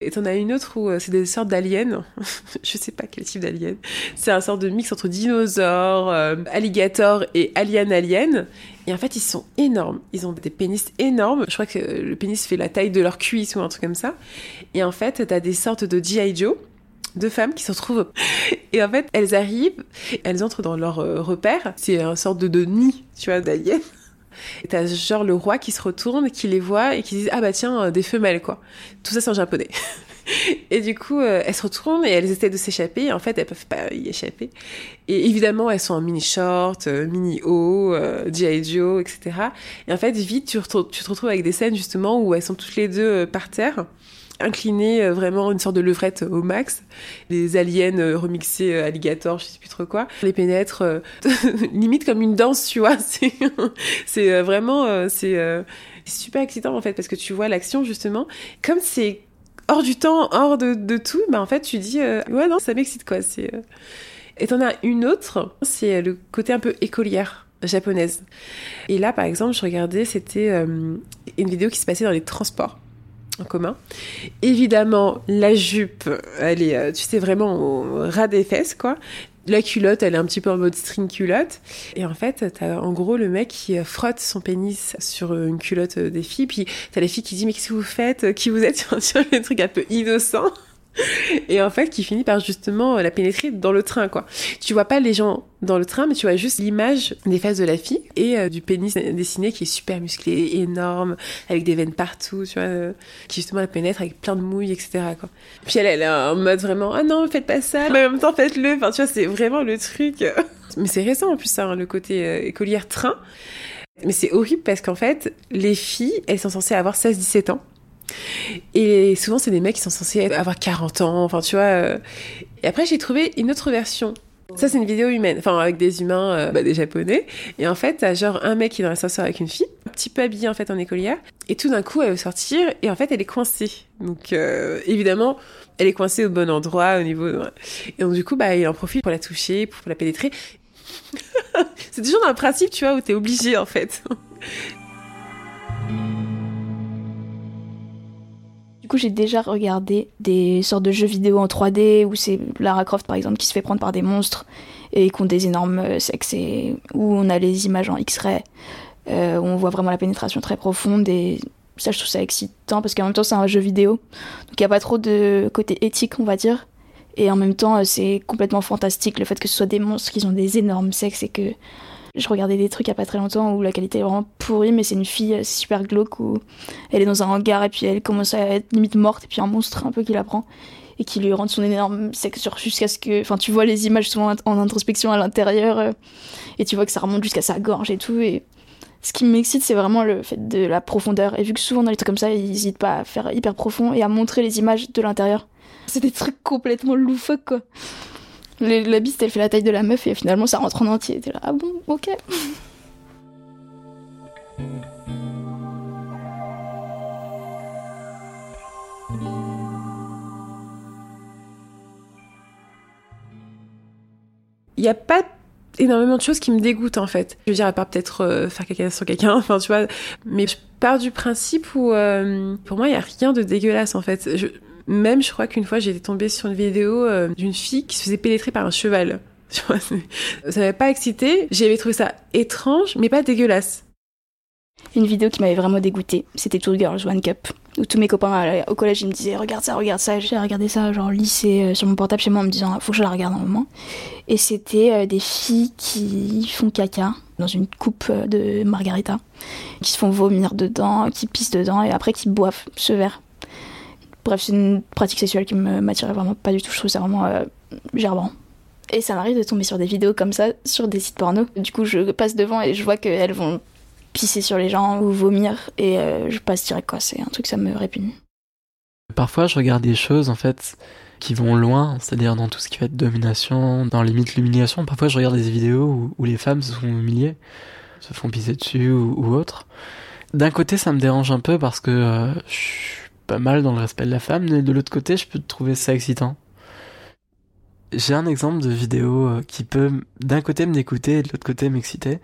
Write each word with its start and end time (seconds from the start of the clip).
Et 0.00 0.10
t'en 0.10 0.24
as 0.26 0.34
une 0.34 0.52
autre 0.52 0.76
où 0.76 0.90
euh, 0.90 0.98
c'est 0.98 1.12
des 1.12 1.24
sortes 1.24 1.48
d'aliens. 1.48 2.04
je 2.62 2.76
sais 2.76 2.92
pas 2.92 3.04
quel 3.06 3.24
type 3.24 3.40
d'alien. 3.40 3.76
C'est 4.16 4.32
un 4.32 4.40
sort 4.40 4.58
de 4.58 4.68
mix 4.68 4.92
entre 4.92 5.08
dinosaures, 5.08 6.10
alligator 6.10 7.24
et 7.32 7.52
alien 7.54 7.90
alien. 7.90 8.46
Et 8.86 8.92
en 8.92 8.98
fait, 8.98 9.16
ils 9.16 9.20
sont 9.20 9.44
énormes. 9.56 10.00
Ils 10.12 10.26
ont 10.26 10.32
des 10.32 10.50
pénis 10.50 10.92
énormes. 10.98 11.46
Je 11.48 11.54
crois 11.54 11.64
que 11.64 11.78
le 11.78 12.16
pénis 12.16 12.46
fait 12.46 12.58
la 12.58 12.68
taille 12.68 12.90
de 12.90 13.00
leur 13.00 13.16
cuisse 13.16 13.56
ou 13.56 13.60
un 13.60 13.68
truc 13.68 13.80
comme 13.80 13.94
ça. 13.94 14.14
Et 14.74 14.82
en 14.82 14.92
fait, 14.92 15.26
t'as 15.26 15.40
des 15.40 15.54
sortes 15.54 15.84
de 15.84 16.04
G.I. 16.04 16.36
Joe 16.36 16.56
deux 17.16 17.28
femmes 17.28 17.54
qui 17.54 17.62
se 17.62 17.72
retrouvent. 17.72 18.06
Et 18.72 18.82
en 18.82 18.90
fait, 18.90 19.06
elles 19.12 19.34
arrivent, 19.34 19.84
elles 20.24 20.42
entrent 20.42 20.62
dans 20.62 20.76
leur 20.76 20.98
euh, 20.98 21.20
repère. 21.20 21.72
C'est 21.76 22.00
un 22.00 22.16
sorte 22.16 22.38
de, 22.38 22.48
de 22.48 22.64
nid, 22.64 23.04
tu 23.18 23.30
vois, 23.30 23.40
d'aliens. 23.40 23.80
Et 24.64 24.68
t'as 24.68 24.86
genre 24.86 25.22
le 25.22 25.34
roi 25.34 25.58
qui 25.58 25.70
se 25.70 25.80
retourne, 25.80 26.30
qui 26.30 26.48
les 26.48 26.58
voit 26.58 26.96
et 26.96 27.02
qui 27.04 27.14
dit 27.16 27.28
Ah 27.30 27.40
bah 27.40 27.52
tiens, 27.52 27.84
euh, 27.84 27.90
des 27.92 28.02
femelles 28.02 28.42
quoi. 28.42 28.60
Tout 29.04 29.14
ça 29.14 29.20
c'est 29.20 29.30
en 29.30 29.34
japonais. 29.34 29.68
et 30.72 30.80
du 30.80 30.96
coup, 30.96 31.20
euh, 31.20 31.44
elles 31.46 31.54
se 31.54 31.62
retournent 31.62 32.04
et 32.04 32.10
elles 32.10 32.28
essaient 32.28 32.50
de 32.50 32.56
s'échapper. 32.56 33.12
En 33.12 33.20
fait, 33.20 33.38
elles 33.38 33.46
peuvent 33.46 33.66
pas 33.66 33.92
y 33.92 34.08
échapper. 34.08 34.50
Et 35.06 35.26
évidemment, 35.26 35.70
elles 35.70 35.78
sont 35.78 35.94
en 35.94 36.00
mini 36.00 36.20
short, 36.20 36.88
mini 36.88 37.40
haut, 37.44 37.94
G.I. 38.32 38.64
Joe, 38.64 39.00
etc. 39.00 39.36
Et 39.86 39.92
en 39.92 39.96
fait, 39.96 40.16
vite, 40.16 40.46
tu 40.48 40.60
te 40.60 41.08
retrouves 41.08 41.28
avec 41.28 41.44
des 41.44 41.52
scènes 41.52 41.76
justement 41.76 42.20
où 42.20 42.34
elles 42.34 42.42
sont 42.42 42.56
toutes 42.56 42.74
les 42.74 42.88
deux 42.88 43.26
par 43.26 43.50
terre 43.50 43.86
incliné 44.40 45.02
euh, 45.02 45.12
vraiment 45.12 45.52
une 45.52 45.58
sorte 45.58 45.76
de 45.76 45.80
levrette 45.80 46.22
au 46.22 46.42
max. 46.42 46.82
Les 47.30 47.56
aliens 47.56 47.98
euh, 47.98 48.18
remixés 48.18 48.74
euh, 48.74 48.86
alligator, 48.86 49.38
je 49.38 49.44
sais 49.44 49.58
plus 49.58 49.68
trop 49.68 49.86
quoi. 49.86 50.08
Les 50.22 50.32
pénètrent 50.32 51.02
limite 51.72 52.04
comme 52.04 52.22
une 52.22 52.34
danse, 52.34 52.66
tu 52.66 52.80
vois. 52.80 52.96
C'est 54.06 54.42
vraiment 54.42 55.08
c'est 55.08 55.64
super 56.06 56.42
excitant 56.42 56.76
en 56.76 56.82
fait 56.82 56.92
parce 56.92 57.08
que 57.08 57.16
tu 57.16 57.32
vois 57.32 57.48
l'action 57.48 57.84
justement 57.84 58.26
comme 58.62 58.78
c'est 58.80 59.20
hors 59.68 59.82
du 59.82 59.96
temps, 59.96 60.28
hors 60.32 60.58
de, 60.58 60.96
tout, 60.98 61.22
bah 61.30 61.40
en 61.40 61.46
fait 61.46 61.60
tu 61.60 61.78
dis 61.78 61.98
ouais 62.00 62.48
non 62.48 62.58
ça 62.58 62.74
m'excite 62.74 63.04
quoi. 63.04 63.18
Et 64.38 64.46
t'en 64.46 64.60
as 64.60 64.74
une 64.82 65.04
autre, 65.04 65.54
c'est 65.62 66.02
le 66.02 66.18
côté 66.32 66.52
un 66.52 66.58
peu 66.58 66.74
écolière 66.80 67.46
japonaise. 67.62 68.22
Et 68.88 68.98
là 68.98 69.12
par 69.12 69.24
exemple 69.24 69.54
je 69.54 69.62
regardais 69.62 70.04
c'était 70.04 70.50
une 70.50 71.50
vidéo 71.50 71.70
qui 71.70 71.78
se 71.78 71.86
passait 71.86 72.04
dans 72.04 72.10
les 72.10 72.22
transports 72.22 72.78
en 73.38 73.44
commun. 73.44 73.76
Évidemment, 74.42 75.22
la 75.28 75.54
jupe, 75.54 76.08
elle 76.38 76.62
est, 76.62 76.76
euh, 76.76 76.92
tu 76.92 77.02
sais, 77.02 77.18
vraiment 77.18 77.54
au 77.56 78.10
ras 78.10 78.28
des 78.28 78.44
fesses, 78.44 78.74
quoi. 78.74 78.96
La 79.46 79.60
culotte, 79.60 80.02
elle 80.02 80.14
est 80.14 80.18
un 80.18 80.24
petit 80.24 80.40
peu 80.40 80.50
en 80.50 80.56
mode 80.56 80.74
string 80.74 81.06
culotte. 81.06 81.60
Et 81.96 82.06
en 82.06 82.14
fait, 82.14 82.44
t'as 82.58 82.78
en 82.78 82.92
gros 82.92 83.16
le 83.16 83.28
mec 83.28 83.48
qui 83.48 83.78
euh, 83.78 83.84
frotte 83.84 84.20
son 84.20 84.40
pénis 84.40 84.96
sur 84.98 85.34
une 85.34 85.58
culotte 85.58 85.98
des 85.98 86.22
filles. 86.22 86.46
Puis 86.46 86.66
t'as 86.92 87.00
la 87.00 87.08
fille 87.08 87.22
qui 87.22 87.34
dit, 87.34 87.44
mais 87.44 87.52
qu'est-ce 87.52 87.68
que 87.68 87.74
vous 87.74 87.82
faites? 87.82 88.34
Qui 88.34 88.48
vous 88.48 88.64
êtes? 88.64 88.86
Sur 89.00 89.20
un 89.32 89.40
truc 89.40 89.60
un 89.60 89.68
peu 89.68 89.84
innocent 89.90 90.50
et 91.48 91.60
en 91.62 91.70
fait 91.70 91.88
qui 91.88 92.04
finit 92.04 92.24
par 92.24 92.40
justement 92.40 92.96
la 92.96 93.10
pénétrer 93.10 93.50
dans 93.50 93.72
le 93.72 93.82
train 93.82 94.08
quoi. 94.08 94.26
Tu 94.60 94.72
vois 94.72 94.84
pas 94.84 95.00
les 95.00 95.14
gens 95.14 95.44
dans 95.62 95.78
le 95.78 95.84
train 95.84 96.06
mais 96.06 96.14
tu 96.14 96.26
vois 96.26 96.36
juste 96.36 96.58
l'image 96.58 97.16
des 97.26 97.38
fesses 97.38 97.58
de 97.58 97.64
la 97.64 97.76
fille 97.76 98.02
et 98.16 98.38
euh, 98.38 98.48
du 98.48 98.60
pénis 98.60 98.94
dessiné 98.94 99.52
qui 99.52 99.64
est 99.64 99.66
super 99.66 100.00
musclé, 100.00 100.50
énorme, 100.54 101.16
avec 101.48 101.64
des 101.64 101.74
veines 101.74 101.92
partout, 101.92 102.44
tu 102.44 102.54
vois, 102.54 102.68
euh, 102.68 102.92
qui 103.28 103.40
justement 103.40 103.60
la 103.60 103.66
pénètre 103.66 104.00
avec 104.00 104.20
plein 104.20 104.36
de 104.36 104.42
mouilles 104.42 104.72
etc 104.72 105.00
quoi. 105.18 105.28
Puis 105.66 105.78
elle, 105.78 105.86
elle 105.86 106.02
est 106.02 106.08
en 106.08 106.36
mode 106.36 106.60
vraiment 106.60 106.92
ah 106.92 107.02
non 107.02 107.26
faites 107.28 107.46
pas 107.46 107.60
ça, 107.60 107.88
mais 107.90 108.06
en 108.06 108.10
même 108.10 108.20
temps 108.20 108.34
faites-le, 108.34 108.74
enfin 108.74 108.90
tu 108.90 109.02
vois 109.02 109.10
c'est 109.10 109.26
vraiment 109.26 109.62
le 109.62 109.78
truc. 109.78 110.24
mais 110.76 110.86
c'est 110.86 111.02
récent 111.02 111.32
en 111.32 111.36
plus 111.36 111.50
ça, 111.50 111.64
hein, 111.64 111.76
le 111.76 111.86
côté 111.86 112.24
euh, 112.24 112.46
écolière 112.46 112.88
train. 112.88 113.16
Mais 114.04 114.12
c'est 114.12 114.32
horrible 114.32 114.62
parce 114.62 114.80
qu'en 114.80 114.96
fait 114.96 115.32
les 115.50 115.74
filles 115.74 116.20
elles 116.26 116.40
sont 116.40 116.50
censées 116.50 116.74
avoir 116.74 116.94
16-17 116.96 117.52
ans 117.52 117.60
et 118.74 119.14
souvent, 119.16 119.38
c'est 119.38 119.50
des 119.50 119.60
mecs 119.60 119.76
qui 119.76 119.80
sont 119.80 119.90
censés 119.90 120.24
avoir 120.32 120.58
40 120.58 121.00
ans, 121.00 121.24
enfin, 121.24 121.40
tu 121.40 121.56
vois. 121.56 121.64
Euh. 121.64 121.98
Et 122.62 122.66
après, 122.66 122.86
j'ai 122.86 122.98
trouvé 122.98 123.32
une 123.36 123.50
autre 123.50 123.70
version. 123.70 124.14
Ça, 124.56 124.68
c'est 124.68 124.78
une 124.78 124.84
vidéo 124.84 125.08
humaine, 125.08 125.36
enfin, 125.38 125.58
avec 125.58 125.78
des 125.78 126.02
humains, 126.02 126.36
euh, 126.36 126.52
bah, 126.52 126.62
des 126.62 126.74
japonais. 126.74 127.26
Et 127.58 127.66
en 127.66 127.74
fait, 127.74 127.94
t'as 127.98 128.14
genre 128.14 128.44
un 128.44 128.54
mec 128.54 128.72
qui 128.72 128.82
est 128.82 128.84
dans 128.84 128.90
l'ascenseur 128.90 129.24
avec 129.24 129.40
une 129.40 129.48
fille, 129.48 129.66
un 129.88 129.90
petit 129.90 130.10
peu 130.10 130.22
habillée, 130.22 130.48
en 130.48 130.54
fait, 130.54 130.70
en 130.70 130.78
écolière. 130.78 131.16
Et 131.48 131.56
tout 131.56 131.70
d'un 131.70 131.82
coup, 131.82 132.02
elle 132.02 132.10
veut 132.10 132.16
sortir, 132.16 132.60
et 132.82 132.90
en 132.90 132.94
fait, 132.96 133.10
elle 133.10 133.20
est 133.20 133.26
coincée. 133.26 133.70
Donc, 134.00 134.32
euh, 134.32 134.80
évidemment, 134.86 135.38
elle 135.78 135.86
est 135.86 135.92
coincée 135.92 136.26
au 136.26 136.30
bon 136.30 136.50
endroit, 136.50 136.98
au 136.98 137.02
niveau. 137.02 137.26
Et 137.98 138.02
donc, 138.02 138.12
du 138.12 138.22
coup, 138.22 138.36
bah, 138.36 138.54
il 138.54 138.68
en 138.68 138.74
profite 138.74 139.02
pour 139.02 139.10
la 139.10 139.18
toucher, 139.18 139.66
pour 139.66 139.80
la 139.86 139.94
pénétrer. 139.94 140.30
c'est 141.90 142.02
toujours 142.02 142.20
le 142.26 142.34
principe, 142.34 142.70
tu 142.70 142.84
vois, 142.84 142.94
où 142.94 143.00
t'es 143.00 143.14
obligé, 143.14 143.56
en 143.56 143.66
fait. 143.66 144.02
Du 148.84 148.88
coup, 148.88 148.98
j'ai 148.98 149.08
déjà 149.08 149.40
regardé 149.40 150.08
des 150.20 150.62
sortes 150.62 150.82
de 150.82 150.90
jeux 150.90 151.06
vidéo 151.06 151.38
en 151.38 151.46
3D 151.46 152.04
où 152.04 152.14
c'est 152.14 152.38
Lara 152.60 152.84
Croft 152.84 153.06
par 153.06 153.16
exemple 153.16 153.38
qui 153.38 153.46
se 153.46 153.54
fait 153.54 153.62
prendre 153.62 153.80
par 153.80 153.92
des 153.92 154.02
monstres 154.02 154.44
et 154.92 155.08
qui 155.08 155.22
ont 155.22 155.24
des 155.24 155.46
énormes 155.46 155.98
sexes 155.98 156.34
et 156.34 156.76
où 156.92 157.14
on 157.14 157.30
a 157.30 157.38
les 157.38 157.64
images 157.64 157.88
en 157.88 157.96
X-ray, 157.96 158.44
euh, 159.08 159.38
où 159.38 159.46
on 159.46 159.56
voit 159.56 159.70
vraiment 159.70 159.90
la 159.90 159.96
pénétration 159.96 160.42
très 160.42 160.58
profonde 160.58 161.08
et 161.08 161.40
ça 161.78 161.92
je 161.92 161.98
trouve 161.98 162.10
ça 162.10 162.20
excitant 162.20 162.82
parce 162.82 162.94
qu'en 162.94 163.04
même 163.04 163.14
temps 163.14 163.22
c'est 163.22 163.34
un 163.34 163.46
jeu 163.46 163.58
vidéo. 163.60 163.92
Donc 164.48 164.60
il 164.60 164.60
n'y 164.60 164.66
a 164.66 164.68
pas 164.68 164.80
trop 164.80 164.98
de 164.98 165.50
côté 165.54 165.78
éthique 165.80 166.20
on 166.20 166.24
va 166.24 166.36
dire. 166.36 166.68
Et 167.16 167.30
en 167.30 167.36
même 167.36 167.54
temps 167.54 167.78
euh, 167.78 167.84
c'est 167.84 168.20
complètement 168.26 168.60
fantastique 168.60 169.18
le 169.18 169.24
fait 169.24 169.40
que 169.40 169.48
ce 169.48 169.56
soit 169.56 169.64
des 169.64 169.78
monstres 169.78 170.12
qui 170.12 170.26
ont 170.26 170.32
des 170.32 170.58
énormes 170.58 170.92
sexes 170.92 171.22
et 171.22 171.28
que 171.30 171.54
je 172.14 172.28
regardais 172.28 172.56
des 172.56 172.68
trucs 172.68 172.86
il 172.86 172.90
y 172.90 172.92
a 172.92 172.94
pas 172.94 173.06
très 173.06 173.18
longtemps 173.18 173.54
où 173.54 173.62
la 173.62 173.72
qualité 173.72 173.98
est 173.98 174.02
vraiment 174.02 174.26
pourrie, 174.38 174.72
mais 174.72 174.84
c'est 174.84 174.94
une 174.94 175.04
fille 175.04 175.44
super 175.44 175.82
glauque 175.82 176.20
où 176.20 176.38
elle 176.92 177.02
est 177.02 177.06
dans 177.06 177.22
un 177.22 177.26
hangar 177.26 177.64
et 177.64 177.68
puis 177.68 177.86
elle 177.86 178.02
commence 178.02 178.34
à 178.34 178.40
être 178.40 178.72
limite 178.72 178.94
morte 178.94 179.24
et 179.24 179.26
puis 179.26 179.40
un 179.40 179.46
monstre 179.46 179.86
un 179.86 179.92
peu 179.92 180.04
qui 180.04 180.12
la 180.12 180.22
prend 180.22 180.46
et 180.98 181.04
qui 181.04 181.18
lui 181.18 181.32
rend 181.32 181.48
son 181.48 181.64
énorme 181.64 182.14
sexe 182.14 182.48
jusqu'à 182.56 182.86
ce 182.86 183.00
que. 183.00 183.20
Enfin, 183.20 183.36
tu 183.36 183.50
vois 183.50 183.64
les 183.64 183.86
images 183.86 184.08
souvent 184.08 184.32
en 184.44 184.58
introspection 184.58 185.10
à 185.10 185.18
l'intérieur 185.18 185.78
euh, 185.78 185.92
et 186.58 186.64
tu 186.64 186.76
vois 186.76 186.86
que 186.86 186.92
ça 186.92 187.00
remonte 187.00 187.24
jusqu'à 187.24 187.42
sa 187.42 187.58
gorge 187.58 187.90
et 187.90 187.98
tout. 187.98 188.20
Et 188.20 188.44
ce 189.02 189.12
qui 189.12 189.24
m'excite, 189.24 189.64
c'est 189.64 189.74
vraiment 189.74 190.04
le 190.04 190.22
fait 190.22 190.48
de 190.48 190.64
la 190.64 190.80
profondeur. 190.80 191.36
Et 191.36 191.42
vu 191.42 191.52
que 191.52 191.60
souvent 191.60 191.82
dans 191.82 191.90
les 191.90 191.96
trucs 191.96 192.06
comme 192.06 192.16
ça, 192.16 192.30
ils 192.30 192.48
hésitent 192.48 192.78
pas 192.78 192.98
à 192.98 193.04
faire 193.04 193.32
hyper 193.32 193.56
profond 193.56 193.92
et 193.92 194.02
à 194.02 194.08
montrer 194.08 194.42
les 194.42 194.60
images 194.60 194.92
de 194.92 195.02
l'intérieur. 195.02 195.48
C'est 195.88 196.00
des 196.00 196.12
trucs 196.12 196.40
complètement 196.44 196.94
loufoques, 196.94 197.44
quoi 197.44 197.60
la 198.64 199.00
biste, 199.00 199.22
elle 199.22 199.30
fait 199.30 199.40
la 199.40 199.48
taille 199.48 199.62
de 199.62 199.70
la 199.70 199.82
meuf 199.82 200.06
et 200.06 200.14
finalement 200.14 200.46
ça 200.46 200.58
rentre 200.58 200.82
en 200.82 200.86
entier. 200.86 201.20
T'es 201.20 201.32
là, 201.32 201.40
ah 201.42 201.52
bon, 201.52 201.72
ok. 201.86 202.08
Il 214.76 214.82
n'y 214.82 214.88
a 214.88 214.94
pas 214.94 215.22
énormément 215.78 216.16
de 216.16 216.22
choses 216.22 216.40
qui 216.40 216.50
me 216.50 216.60
dégoûtent 216.60 216.98
en 216.98 217.06
fait. 217.06 217.38
Je 217.46 217.52
veux 217.52 217.56
dire, 217.56 217.66
à 217.66 217.72
part 217.72 217.86
peut-être 217.86 218.22
euh, 218.22 218.48
faire 218.48 218.66
caca 218.66 218.90
sur 218.90 219.06
quelqu'un, 219.06 219.34
enfin 219.36 219.58
tu 219.58 219.68
vois. 219.68 219.86
Mais 220.24 220.46
je 220.46 220.56
pars 220.80 220.98
du 220.98 221.10
principe 221.10 221.74
où 221.74 221.92
euh, 221.92 222.56
pour 222.64 222.76
moi 222.76 222.88
il 222.88 222.90
n'y 222.90 222.96
a 222.96 223.00
rien 223.00 223.32
de 223.32 223.42
dégueulasse 223.42 223.94
en 223.94 224.02
fait. 224.02 224.28
Même, 224.86 225.22
je 225.22 225.32
crois 225.32 225.46
qu'une 225.46 225.64
fois, 225.64 225.78
été 225.78 226.00
tombée 226.00 226.28
sur 226.28 226.48
une 226.48 226.54
vidéo 226.54 227.04
euh, 227.04 227.28
d'une 227.34 227.54
fille 227.54 227.86
qui 227.86 227.96
se 227.96 228.04
faisait 228.04 228.16
pénétrer 228.16 228.50
par 228.50 228.66
un 228.66 228.70
cheval. 228.70 229.20
ça 229.50 229.74
m'avait 230.56 230.72
pas 230.72 230.90
excité. 230.90 231.48
J'avais 231.50 231.76
trouvé 231.76 231.92
ça 231.92 232.14
étrange, 232.32 232.96
mais 232.96 233.08
pas 233.08 233.22
dégueulasse. 233.22 233.84
Une 234.96 235.06
vidéo 235.06 235.30
qui 235.30 235.40
m'avait 235.40 235.54
vraiment 235.54 235.80
dégoûtée, 235.80 236.24
c'était 236.34 236.58
Two 236.58 236.76
Girls 236.76 237.06
One 237.06 237.20
Cup. 237.20 237.48
Où 237.78 237.84
tous 237.84 237.98
mes 237.98 238.06
copains 238.06 238.62
au 238.68 238.74
collège 238.76 239.02
ils 239.02 239.08
me 239.08 239.12
disaient 239.12 239.36
regarde 239.36 239.64
ça, 239.64 239.74
regarde 239.74 239.98
ça. 239.98 240.20
J'ai 240.20 240.38
regardé 240.38 240.68
ça 240.68 240.92
genre 240.92 241.10
lycée 241.10 241.62
euh, 241.62 241.74
sur 241.74 241.88
mon 241.88 241.96
portable 241.96 242.22
chez 242.22 242.30
moi 242.30 242.42
en 242.42 242.44
me 242.44 242.50
disant 242.50 242.78
faut 242.78 242.92
que 242.92 242.98
je 242.98 243.02
la 243.02 243.08
regarde 243.08 243.34
un 243.34 243.38
moment. 243.38 243.66
Et 244.28 244.36
c'était 244.36 244.92
euh, 244.92 245.06
des 245.06 245.18
filles 245.18 245.72
qui 245.76 246.48
font 246.52 246.70
caca 246.70 247.14
dans 247.40 247.48
une 247.48 247.66
coupe 247.66 248.12
de 248.28 248.62
margarita, 248.62 249.18
qui 249.82 249.90
se 249.90 249.98
font 249.98 250.10
vomir 250.10 250.54
dedans, 250.54 251.10
qui 251.10 251.26
pissent 251.26 251.50
dedans 251.50 251.82
et 251.82 251.90
après 251.90 252.12
qui 252.12 252.28
boivent 252.28 252.64
ce 252.76 252.92
verre 252.92 253.20
Bref, 254.24 254.42
c'est 254.42 254.52
une 254.52 254.82
pratique 254.82 255.18
sexuelle 255.18 255.44
qui 255.44 255.54
me 255.54 255.80
m'attirait 255.80 256.12
vraiment 256.12 256.34
pas 256.34 256.52
du 256.52 256.62
tout. 256.62 256.70
Je 256.70 256.78
trouve 256.78 256.90
ça 256.90 257.00
vraiment 257.00 257.26
euh, 257.26 257.44
gerbant. 257.94 258.32
Et 258.90 259.00
ça 259.00 259.14
m'arrive 259.14 259.36
de 259.36 259.42
tomber 259.42 259.64
sur 259.64 259.78
des 259.78 259.86
vidéos 259.86 260.14
comme 260.14 260.32
ça 260.32 260.48
sur 260.64 260.88
des 260.88 261.00
sites 261.00 261.16
porno. 261.16 261.46
Du 261.56 261.72
coup, 261.72 261.84
je 261.84 262.10
passe 262.10 262.36
devant 262.36 262.60
et 262.60 262.74
je 262.74 262.84
vois 262.84 262.96
qu'elles 262.96 263.32
vont 263.32 263.60
pisser 264.12 264.40
sur 264.40 264.58
les 264.58 264.68
gens 264.68 265.00
ou 265.00 265.10
vomir 265.10 265.70
et 265.76 265.98
euh, 265.98 266.30
je 266.30 266.38
passe 266.38 266.64
direct 266.64 266.88
quoi. 266.88 267.00
C'est 267.00 267.20
un 267.20 267.26
truc 267.26 267.46
ça 267.46 267.56
me 267.56 267.76
répugne. 267.76 268.12
Parfois, 269.14 269.46
je 269.46 269.56
regarde 269.56 269.82
des 269.82 269.94
choses 269.94 270.30
en 270.30 270.34
fait 270.34 270.76
qui 271.20 271.34
vont 271.34 271.54
loin, 271.54 271.96
c'est-à-dire 272.00 272.36
dans 272.36 272.48
tout 272.48 272.58
ce 272.58 272.68
qui 272.68 272.78
va 272.78 272.86
être 272.86 272.96
domination, 272.96 273.86
dans 273.86 274.02
limite 274.02 274.34
l'humiliation. 274.34 274.84
Parfois, 274.84 275.08
je 275.08 275.16
regarde 275.16 275.36
des 275.36 275.50
vidéos 275.50 276.12
où, 276.18 276.24
les 276.24 276.36
femmes 276.36 276.62
se 276.62 276.72
font 276.72 276.86
humilier, 276.86 277.36
se 278.00 278.12
font 278.12 278.28
pisser 278.28 278.54
dessus 278.54 278.90
ou, 278.90 279.34
autre. 279.34 279.66
D'un 280.34 280.50
côté, 280.50 280.76
ça 280.76 280.92
me 280.92 280.98
dérange 280.98 281.30
un 281.30 281.40
peu 281.40 281.58
parce 281.58 281.80
que 281.80 281.90
euh, 281.90 282.34
je 282.46 283.03
pas 283.26 283.38
mal 283.38 283.62
dans 283.62 283.72
le 283.72 283.80
respect 283.80 284.04
de 284.06 284.10
la 284.10 284.20
femme, 284.20 284.48
mais 284.50 284.62
de 284.62 284.72
l'autre 284.72 284.92
côté, 284.92 285.16
je 285.16 285.26
peux 285.26 285.38
trouver 285.38 285.74
ça 285.74 285.94
excitant. 285.94 286.36
J'ai 287.92 288.14
un 288.14 288.26
exemple 288.26 288.60
de 288.60 288.70
vidéo 288.70 289.28
euh, 289.28 289.42
qui 289.46 289.62
peut 289.62 289.90
d'un 290.20 290.40
côté 290.40 290.66
me 290.66 290.74
dégoûter 290.74 291.18
et 291.18 291.22
de 291.22 291.28
l'autre 291.28 291.44
côté 291.46 291.70
m'exciter. 291.70 292.18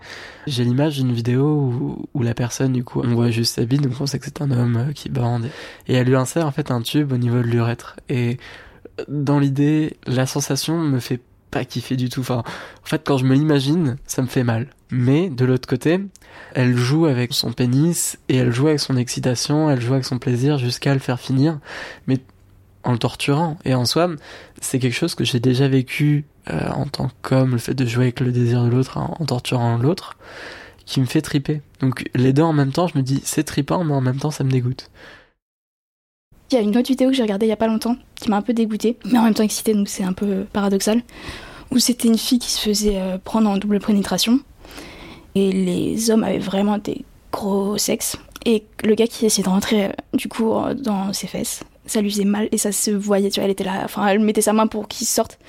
J'ai 0.45 0.65
l'image 0.65 0.97
d'une 0.97 1.13
vidéo 1.13 1.45
où, 1.45 2.09
où, 2.13 2.23
la 2.23 2.33
personne, 2.33 2.73
du 2.73 2.83
coup, 2.83 3.01
on 3.01 3.15
voit 3.15 3.31
juste 3.31 3.55
sa 3.55 3.63
bite, 3.63 3.81
donc 3.81 3.93
on 3.99 4.05
sait 4.05 4.19
que 4.19 4.25
c'est 4.25 4.41
un 4.41 4.51
homme 4.51 4.77
euh, 4.77 4.91
qui 4.91 5.09
bande. 5.09 5.49
Et 5.87 5.93
elle 5.93 6.07
lui 6.07 6.15
insère 6.15 6.45
en 6.45 6.51
fait 6.51 6.71
un 6.71 6.81
tube 6.81 7.13
au 7.13 7.17
niveau 7.17 7.37
de 7.37 7.47
l'urètre. 7.47 7.95
Et 8.09 8.37
dans 9.07 9.39
l'idée, 9.39 9.97
la 10.05 10.25
sensation 10.25 10.77
me 10.77 10.99
fait 10.99 11.21
pas 11.51 11.65
kiffer 11.65 11.95
du 11.95 12.09
tout. 12.09 12.21
Enfin, 12.21 12.39
en 12.39 12.85
fait, 12.85 13.03
quand 13.05 13.17
je 13.17 13.25
me 13.25 13.35
l'imagine, 13.35 13.97
ça 14.07 14.21
me 14.21 14.27
fait 14.27 14.43
mal. 14.43 14.67
Mais 14.89 15.29
de 15.29 15.45
l'autre 15.45 15.67
côté, 15.67 15.99
elle 16.53 16.75
joue 16.75 17.05
avec 17.05 17.33
son 17.33 17.51
pénis 17.51 18.17
et 18.29 18.37
elle 18.37 18.51
joue 18.51 18.67
avec 18.67 18.79
son 18.79 18.97
excitation, 18.97 19.69
elle 19.69 19.81
joue 19.81 19.93
avec 19.93 20.05
son 20.05 20.17
plaisir 20.17 20.57
jusqu'à 20.57 20.93
le 20.93 20.99
faire 20.99 21.19
finir. 21.19 21.59
Mais 22.07 22.17
en 22.83 22.91
le 22.91 22.97
torturant. 22.97 23.57
Et 23.65 23.75
en 23.75 23.85
soi, 23.85 24.09
c'est 24.59 24.79
quelque 24.79 24.95
chose 24.95 25.15
que 25.15 25.23
j'ai 25.23 25.39
déjà 25.39 25.67
vécu 25.67 26.25
euh, 26.49 26.69
en 26.69 26.85
tant 26.85 27.09
qu'homme, 27.21 27.51
le 27.51 27.57
fait 27.57 27.73
de 27.73 27.85
jouer 27.85 28.05
avec 28.05 28.19
le 28.19 28.31
désir 28.31 28.63
de 28.63 28.69
l'autre 28.69 28.97
en, 28.97 29.25
torturant 29.25 29.77
l'autre, 29.77 30.17
qui 30.85 30.99
me 30.99 31.05
fait 31.05 31.21
triper. 31.21 31.61
Donc 31.79 32.09
les 32.15 32.33
deux 32.33 32.41
en 32.41 32.53
même 32.53 32.71
temps, 32.71 32.87
je 32.87 32.97
me 32.97 33.03
dis 33.03 33.21
c'est 33.23 33.43
tripant, 33.43 33.83
mais 33.83 33.93
en 33.93 34.01
même 34.01 34.17
temps 34.17 34.31
ça 34.31 34.43
me 34.43 34.51
dégoûte. 34.51 34.89
Il 36.51 36.55
y 36.55 36.57
a 36.57 36.61
une 36.61 36.75
autre 36.77 36.89
vidéo 36.89 37.09
que 37.09 37.15
j'ai 37.15 37.21
regardée 37.21 37.45
il 37.45 37.49
y 37.49 37.53
a 37.53 37.57
pas 37.57 37.67
longtemps, 37.67 37.95
qui 38.15 38.29
m'a 38.29 38.35
un 38.35 38.41
peu 38.41 38.53
dégoûtée, 38.53 38.97
mais 39.05 39.17
en 39.17 39.23
même 39.23 39.33
temps 39.33 39.43
excitée, 39.43 39.73
donc 39.73 39.87
c'est 39.87 40.03
un 40.03 40.11
peu 40.11 40.45
paradoxal, 40.51 41.01
où 41.71 41.79
c'était 41.79 42.09
une 42.09 42.17
fille 42.17 42.39
qui 42.39 42.51
se 42.51 42.59
faisait 42.59 42.97
euh, 42.97 43.17
prendre 43.17 43.49
en 43.49 43.57
double 43.57 43.79
pénétration, 43.79 44.39
et 45.33 45.51
les 45.51 46.11
hommes 46.11 46.25
avaient 46.25 46.39
vraiment 46.39 46.77
des 46.77 47.05
gros 47.31 47.77
sexes, 47.77 48.17
et 48.45 48.65
le 48.83 48.95
gars 48.95 49.07
qui 49.07 49.25
essayait 49.25 49.45
de 49.45 49.49
rentrer 49.49 49.85
euh, 49.85 49.89
du 50.13 50.27
coup 50.27 50.51
dans 50.75 51.13
ses 51.13 51.27
fesses, 51.27 51.61
ça 51.85 52.01
lui 52.01 52.11
faisait 52.11 52.25
mal 52.25 52.49
et 52.51 52.57
ça 52.57 52.71
se 52.71 52.91
voyait, 52.91 53.29
tu 53.29 53.39
vois, 53.39 53.45
elle 53.45 53.51
était 53.51 53.63
là, 53.63 53.81
enfin 53.85 54.05
elle 54.07 54.19
mettait 54.19 54.41
sa 54.41 54.53
main 54.53 54.67
pour 54.67 54.87
qu'il 54.87 55.07
sorte. 55.07 55.39